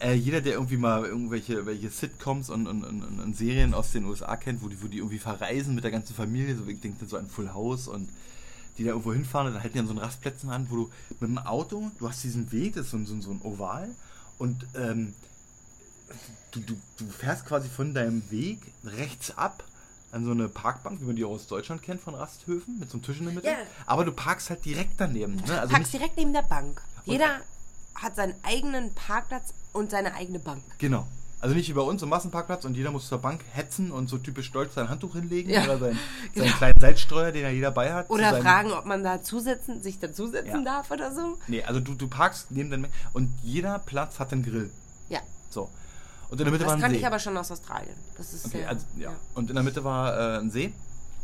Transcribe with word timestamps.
äh, 0.00 0.14
jeder, 0.14 0.40
der 0.40 0.54
irgendwie 0.54 0.76
mal 0.76 1.04
irgendwelche 1.04 1.66
welche 1.66 1.90
Sitcoms 1.90 2.50
und, 2.50 2.66
und, 2.66 2.84
und, 2.84 3.02
und 3.02 3.36
Serien 3.36 3.74
aus 3.74 3.92
den 3.92 4.04
USA 4.04 4.36
kennt, 4.36 4.62
wo 4.62 4.68
die, 4.68 4.80
wo 4.82 4.86
die 4.86 4.98
irgendwie 4.98 5.18
verreisen 5.18 5.74
mit 5.74 5.84
der 5.84 5.90
ganzen 5.90 6.14
Familie, 6.14 6.56
so 6.56 6.66
ich 6.66 6.80
denke 6.80 7.04
so 7.06 7.16
an 7.16 7.28
Full 7.28 7.52
House 7.52 7.88
und 7.88 8.08
die 8.76 8.82
da 8.84 8.90
irgendwo 8.90 9.12
hinfahren 9.12 9.52
dann 9.52 9.62
halten 9.62 9.74
die 9.74 9.78
an 9.80 9.86
so 9.86 9.92
einen 9.92 10.00
Rastplätzen 10.00 10.50
an, 10.50 10.66
wo 10.68 10.76
du 10.76 10.90
mit 11.20 11.30
dem 11.30 11.38
Auto, 11.38 11.90
du 11.98 12.08
hast 12.08 12.24
diesen 12.24 12.50
Weg, 12.50 12.74
das 12.74 12.86
ist 12.86 12.90
so, 12.90 12.96
ein- 12.96 13.06
so, 13.06 13.14
ein- 13.14 13.22
so 13.22 13.30
ein 13.30 13.40
Oval 13.42 13.88
und 14.38 14.66
ähm, 14.74 15.14
du, 16.50 16.60
du, 16.60 16.74
du 16.98 17.06
fährst 17.06 17.46
quasi 17.46 17.68
von 17.68 17.94
deinem 17.94 18.22
Weg 18.30 18.58
rechts 18.84 19.36
ab 19.38 19.62
an 20.14 20.24
so 20.24 20.30
eine 20.30 20.48
Parkbank, 20.48 21.00
wie 21.00 21.04
man 21.06 21.16
die 21.16 21.24
auch 21.24 21.30
aus 21.32 21.46
Deutschland 21.46 21.82
kennt, 21.82 22.00
von 22.00 22.14
Rasthöfen, 22.14 22.78
mit 22.78 22.88
so 22.90 22.96
einem 22.98 23.02
Tisch 23.04 23.18
in 23.18 23.24
der 23.26 23.34
Mitte. 23.34 23.48
Ja. 23.48 23.56
Aber 23.86 24.04
du 24.04 24.12
parkst 24.12 24.48
halt 24.50 24.64
direkt 24.64 24.92
daneben. 24.98 25.36
Ne? 25.36 25.60
Also 25.60 25.72
Parkst 25.74 25.92
direkt 25.92 26.16
neben 26.16 26.32
der 26.32 26.42
Bank. 26.42 26.80
Jeder 27.04 27.40
hat 27.94 28.16
seinen 28.16 28.34
eigenen 28.42 28.94
Parkplatz 28.94 29.52
und 29.72 29.90
seine 29.90 30.14
eigene 30.14 30.38
Bank. 30.38 30.62
genau. 30.78 31.06
Also 31.40 31.54
nicht 31.54 31.68
wie 31.68 31.74
bei 31.74 31.82
uns 31.82 32.02
im 32.02 32.08
Massenparkplatz 32.08 32.64
und 32.64 32.74
jeder 32.74 32.90
muss 32.90 33.06
zur 33.06 33.18
Bank 33.18 33.42
hetzen 33.52 33.90
und 33.92 34.08
so 34.08 34.16
typisch 34.16 34.46
stolz 34.46 34.72
sein 34.76 34.88
Handtuch 34.88 35.12
hinlegen 35.12 35.50
Ja. 35.50 35.64
oder 35.64 35.78
sein, 35.78 35.98
seinen 36.34 36.52
kleinen 36.56 36.80
Salzstreuer, 36.80 37.32
den 37.32 37.42
ja 37.42 37.50
jeder 37.50 37.70
bei 37.70 37.92
hat. 37.92 38.08
Oder 38.08 38.40
fragen, 38.40 38.72
ob 38.72 38.86
man 38.86 39.04
da 39.04 39.20
zusetzen, 39.22 39.82
sich 39.82 39.98
dazusetzen 39.98 40.64
Ja. 40.64 40.76
darf 40.76 40.90
oder 40.90 41.12
so. 41.14 41.36
Nee, 41.46 41.62
also 41.62 41.80
du, 41.80 41.92
du 41.92 42.08
parkst 42.08 42.50
neben 42.50 42.70
deinem 42.70 42.86
und 43.12 43.28
jeder 43.42 43.78
Platz 43.78 44.20
hat 44.20 44.32
einen 44.32 44.42
Grill. 44.42 44.70
Ja. 45.10 45.20
So. 45.50 45.68
Und 46.30 46.40
in 46.40 46.44
der 46.44 46.52
Mitte 46.52 46.64
war 46.64 46.72
Das 46.72 46.74
ein 46.76 46.80
kannte 46.80 46.94
See. 46.96 47.00
ich 47.00 47.06
aber 47.06 47.18
schon 47.18 47.36
aus 47.36 47.50
Australien. 47.50 47.94
Das 48.16 48.32
ist 48.32 48.46
Okay, 48.46 48.58
sehr, 48.58 48.68
also, 48.68 48.86
ja. 48.98 49.12
Und 49.34 49.50
in 49.50 49.54
der 49.54 49.64
Mitte 49.64 49.84
war 49.84 50.16
äh, 50.36 50.38
ein 50.38 50.50
See 50.50 50.72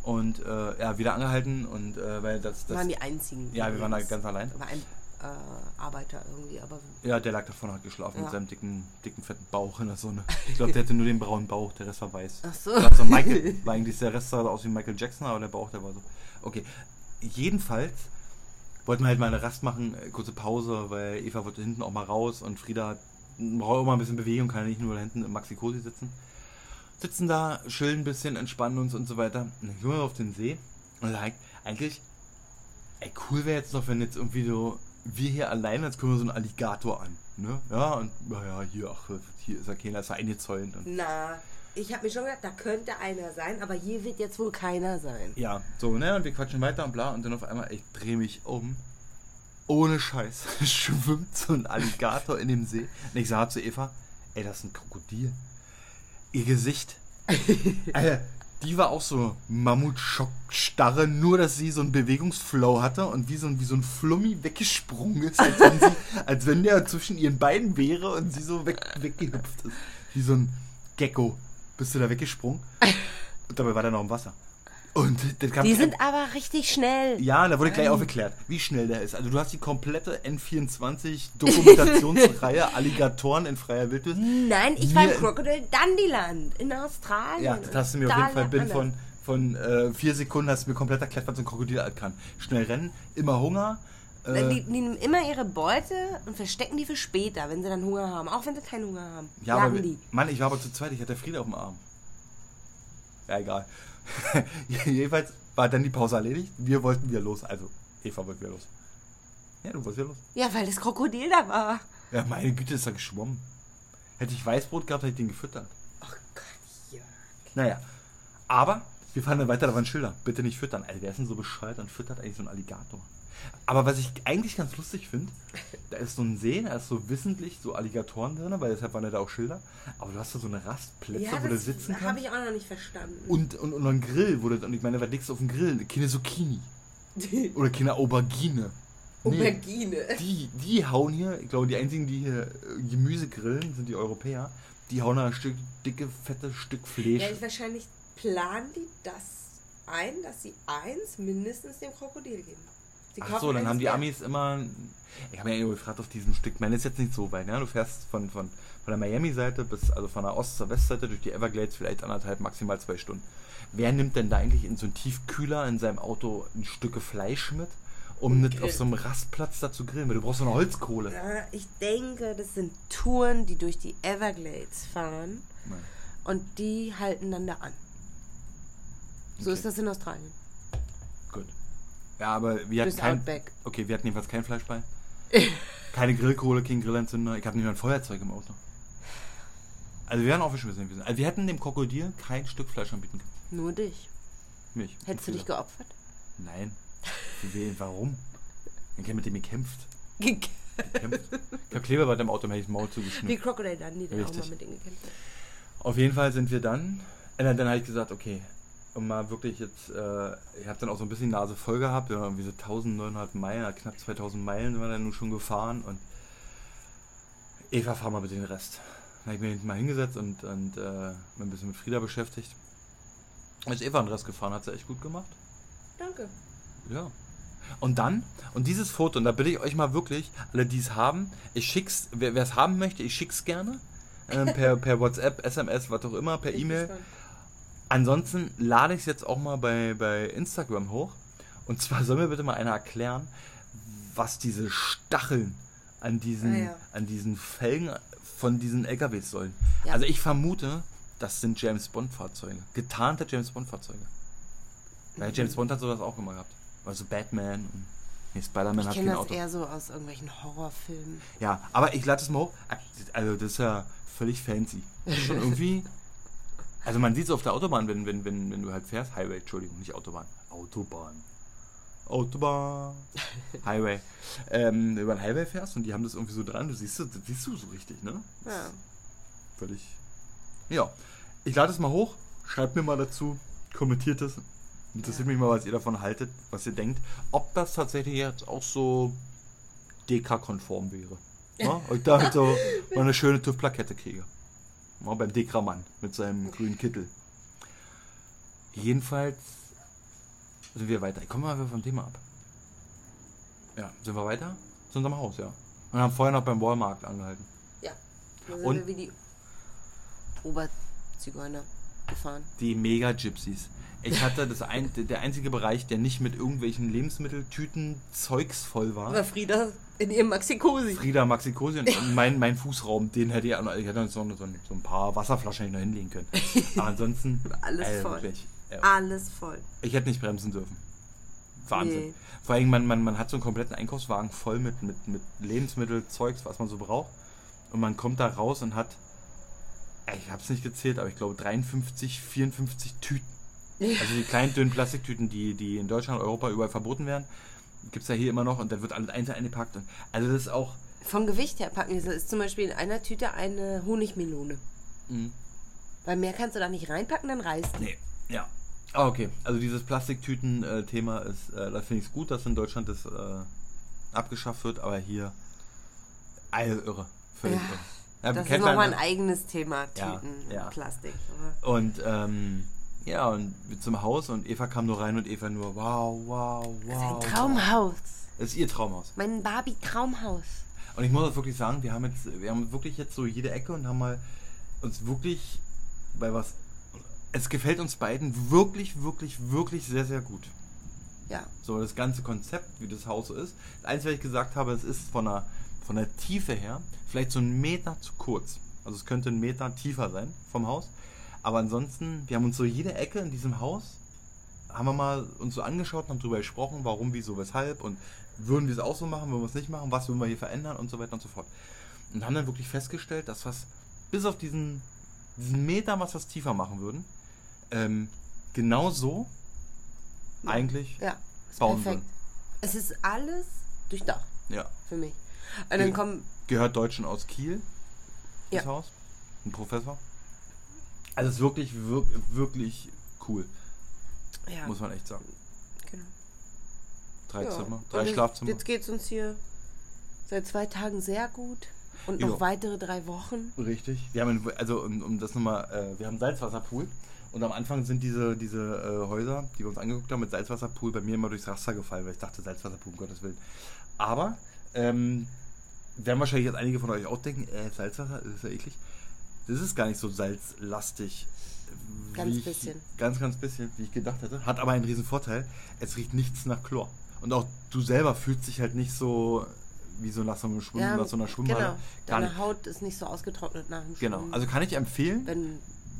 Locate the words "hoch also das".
262.41-263.53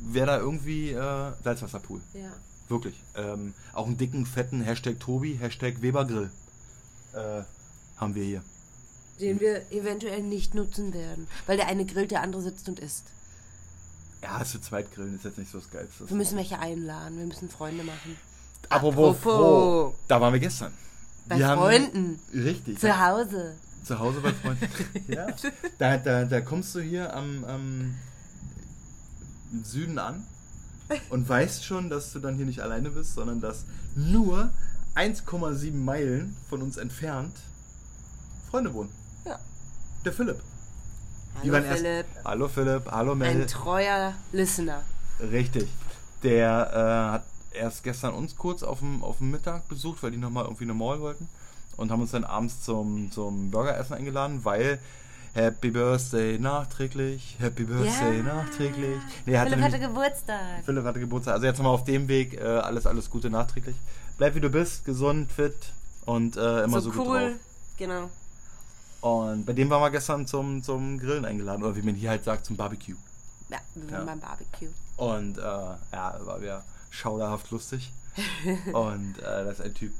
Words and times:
wer 0.09 0.25
da 0.25 0.39
irgendwie 0.39 0.91
äh, 0.91 1.31
Salzwasserpool. 1.43 2.01
ja. 2.13 2.31
Wirklich. 2.69 2.95
Ähm, 3.15 3.53
auch 3.73 3.85
einen 3.85 3.97
dicken, 3.97 4.25
fetten 4.25 4.61
Hashtag 4.61 4.97
Tobi, 4.97 5.33
Hashtag 5.35 5.81
Webergrill 5.81 6.31
äh, 7.13 7.41
haben 7.97 8.15
wir 8.15 8.23
hier. 8.23 8.43
Den 9.19 9.41
wir 9.41 9.69
eventuell 9.73 10.23
nicht 10.23 10.55
nutzen 10.55 10.93
werden. 10.93 11.27
Weil 11.47 11.57
der 11.57 11.67
eine 11.67 11.85
grillt, 11.85 12.11
der 12.11 12.21
andere 12.21 12.41
sitzt 12.41 12.69
und 12.69 12.79
isst. 12.79 13.03
Ja, 14.21 14.39
ist 14.41 14.51
für 14.51 14.61
Zweitgrillen 14.61 15.15
ist 15.15 15.25
jetzt 15.25 15.37
nicht 15.37 15.51
so 15.51 15.59
das 15.59 15.69
Geilste. 15.69 16.07
Wir 16.09 16.15
müssen 16.15 16.37
welche 16.37 16.59
einladen. 16.59 17.17
Wir 17.17 17.25
müssen 17.25 17.49
Freunde 17.49 17.83
machen. 17.83 18.17
Apropos, 18.69 19.17
Apropos. 19.17 19.93
da 20.07 20.21
waren 20.21 20.33
wir 20.33 20.39
gestern. 20.39 20.71
Bei 21.27 21.37
Wir 21.39 21.47
haben- 21.47 21.59
Freunden. 21.61 22.19
Richtig. 22.33 22.79
Zu 22.79 22.99
Hause. 22.99 23.55
Zu 23.83 23.97
Hause 23.99 24.19
bei 24.21 24.31
Freunden. 24.31 24.67
ja. 25.07 25.27
Da, 25.79 25.97
da, 25.97 26.25
da 26.25 26.41
kommst 26.41 26.75
du 26.75 26.81
hier 26.81 27.15
am, 27.15 27.43
am 27.45 27.95
Süden 29.63 29.97
an 29.97 30.23
und 31.09 31.27
weißt 31.27 31.65
schon, 31.65 31.89
dass 31.89 32.13
du 32.13 32.19
dann 32.19 32.35
hier 32.35 32.45
nicht 32.45 32.59
alleine 32.61 32.91
bist, 32.91 33.15
sondern 33.15 33.41
dass 33.41 33.65
nur 33.95 34.51
1,7 34.95 35.73
Meilen 35.73 36.35
von 36.49 36.61
uns 36.61 36.77
entfernt 36.77 37.35
Freunde 38.49 38.73
wohnen. 38.73 38.89
Ja. 39.25 39.39
Der 40.05 40.13
Philipp. 40.13 40.41
Hallo 41.39 41.53
waren 41.53 41.65
erst- 41.65 41.77
Philipp. 41.81 42.05
Hallo 42.25 42.47
Philipp, 42.47 42.91
hallo 42.91 43.15
Mel. 43.15 43.29
Ein 43.41 43.47
treuer 43.47 44.13
Listener. 44.31 44.81
Richtig. 45.19 45.67
Der 46.23 46.71
äh, 46.73 47.11
hat 47.13 47.23
erst 47.53 47.83
gestern 47.83 48.13
uns 48.13 48.35
kurz 48.35 48.63
auf 48.63 48.79
dem, 48.79 49.03
auf 49.03 49.17
dem 49.17 49.31
Mittag 49.31 49.67
besucht, 49.67 50.03
weil 50.03 50.11
die 50.11 50.17
nochmal 50.17 50.43
irgendwie 50.45 50.65
eine 50.65 50.73
Mall 50.73 50.99
wollten. 51.01 51.27
Und 51.77 51.89
haben 51.91 52.01
uns 52.01 52.11
dann 52.11 52.23
abends 52.25 52.61
zum, 52.63 53.11
zum 53.11 53.49
Burgeressen 53.49 53.95
eingeladen, 53.95 54.41
weil 54.43 54.79
Happy 55.33 55.71
Birthday 55.71 56.37
nachträglich, 56.37 57.37
Happy 57.39 57.63
Birthday 57.63 58.17
Ja. 58.17 58.23
nachträglich. 58.23 58.97
Nee, 59.25 59.37
hatte 59.37 59.51
Philipp 59.51 59.63
hatte 59.65 59.77
nämlich- 59.77 59.89
Geburtstag. 59.89 60.39
Philipp 60.65 60.83
hatte 60.83 60.99
Geburtstag. 60.99 61.33
Also 61.35 61.45
jetzt 61.47 61.57
nochmal 61.57 61.73
auf 61.73 61.85
dem 61.85 62.07
Weg, 62.07 62.33
äh, 62.39 62.43
alles, 62.43 62.85
alles 62.85 63.09
Gute 63.09 63.29
nachträglich. 63.29 63.75
Bleib 64.17 64.35
wie 64.35 64.41
du 64.41 64.49
bist, 64.49 64.85
gesund, 64.85 65.31
fit 65.31 65.55
und 66.05 66.35
äh, 66.37 66.63
immer 66.65 66.81
so, 66.81 66.91
so 66.91 66.97
gut 66.99 67.07
cool. 67.07 67.19
drauf. 67.19 67.31
Genau. 67.77 68.09
Und 69.01 69.45
bei 69.45 69.53
dem 69.53 69.69
waren 69.69 69.81
wir 69.81 69.89
gestern 69.91 70.27
zum, 70.27 70.61
zum 70.63 70.97
Grillen 70.99 71.25
eingeladen, 71.25 71.63
oder 71.63 71.75
wie 71.75 71.81
man 71.81 71.95
hier 71.95 72.11
halt 72.11 72.23
sagt, 72.23 72.45
zum 72.45 72.55
Barbecue. 72.57 72.95
Ja, 73.49 73.57
wir 73.75 73.85
Ja. 73.91 73.97
waren 73.97 74.05
beim 74.05 74.19
Barbecue. 74.19 74.69
Und 74.97 75.37
äh, 75.37 75.41
ja, 75.41 76.19
war 76.25 76.39
wieder 76.41 76.63
schauderhaft 76.89 77.49
lustig. 77.51 77.91
Und 78.73 79.17
äh, 79.19 79.43
das 79.45 79.59
ist 79.59 79.65
ein 79.65 79.73
Typ. 79.73 79.93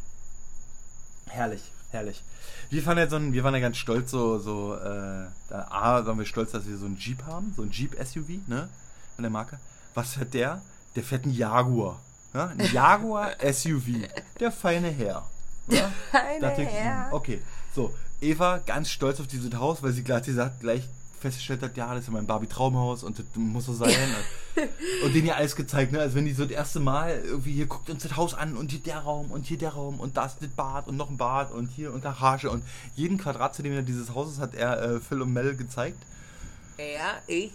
Herrlich, 1.28 1.72
herrlich. 1.92 2.24
Wir 2.70 2.86
waren 2.86 2.98
ja, 2.98 3.08
so 3.10 3.16
ein, 3.16 3.34
wir 3.34 3.44
waren 3.44 3.54
ja 3.54 3.60
ganz 3.62 3.78
stolz, 3.78 4.12
so, 4.12 4.38
so 4.40 4.76
äh, 4.76 5.28
A, 5.54 6.06
waren 6.06 6.18
wir 6.20 6.26
stolz, 6.26 6.52
dass 6.52 6.68
wir 6.68 6.78
so 6.78 6.86
einen 6.86 6.98
Jeep 6.98 7.24
haben, 7.26 7.54
so 7.56 7.64
ein 7.64 7.72
Jeep-SUV, 7.72 8.48
ne? 8.48 8.70
Von 9.16 9.24
der 9.24 9.32
Marke. 9.32 9.60
Was 9.94 10.14
fährt 10.14 10.34
der? 10.34 10.62
Der 10.96 11.04
fährt 11.04 11.24
einen 11.24 11.34
Jaguar. 11.34 12.00
Ja? 12.34 12.48
Ein 12.48 12.60
Jaguar 12.72 13.32
SUV. 13.42 14.08
Der 14.40 14.52
feine 14.52 14.90
Herr. 14.90 15.26
Ja? 15.68 15.92
Feine 16.12 16.66
Herr. 16.66 17.10
Okay, 17.14 17.42
so. 17.74 17.94
Eva 18.22 18.60
ganz 18.60 18.90
stolz 18.90 19.20
auf 19.20 19.28
dieses 19.28 19.54
Haus, 19.54 19.82
weil 19.82 19.92
sie 19.92 20.04
gleich 20.04 20.24
gesagt, 20.24 20.62
gleich 20.62 20.84
festgestellt 21.22 21.62
hat, 21.62 21.78
ja, 21.78 21.94
das 21.94 22.02
ist 22.02 22.08
ja 22.08 22.14
mein 22.14 22.26
Barbie-Traumhaus 22.26 23.04
und 23.04 23.20
das 23.20 23.26
muss 23.36 23.68
so 23.68 23.74
sein. 23.74 23.94
und 25.04 25.14
denen 25.14 25.28
ja 25.28 25.36
alles 25.36 25.56
gezeigt, 25.56 25.92
ne? 25.92 26.00
Als 26.00 26.16
wenn 26.16 26.26
die 26.26 26.34
so 26.34 26.44
das 26.44 26.52
erste 26.52 26.80
Mal 26.80 27.22
irgendwie 27.24 27.54
hier 27.54 27.68
guckt 27.68 27.90
uns 27.90 28.04
das 28.04 28.18
Haus 28.18 28.34
an 28.34 28.58
und 28.58 28.72
hier 28.72 28.80
der 28.80 29.00
Raum 29.00 29.32
und 29.32 29.46
hier 29.46 29.58
der 29.58 29.70
Raum 29.72 30.00
und 30.00 30.18
das 30.18 30.40
das 30.40 30.50
Bad 30.50 30.88
und 30.88 30.98
noch 30.98 31.10
ein 31.10 31.18
Bad 31.18 31.52
und 31.52 31.68
hier 31.68 31.94
und 31.94 32.02
Garage 32.02 32.50
und 32.50 32.64
jeden 32.96 33.18
Quadratzentimeter 33.18 33.84
dieses 33.84 34.14
Hauses 34.14 34.40
hat 34.40 34.56
er 34.56 34.82
äh, 34.82 35.00
Phil 35.00 35.22
und 35.22 35.32
Mel 35.32 35.56
gezeigt. 35.56 36.02
Er, 36.78 37.22
ich. 37.28 37.52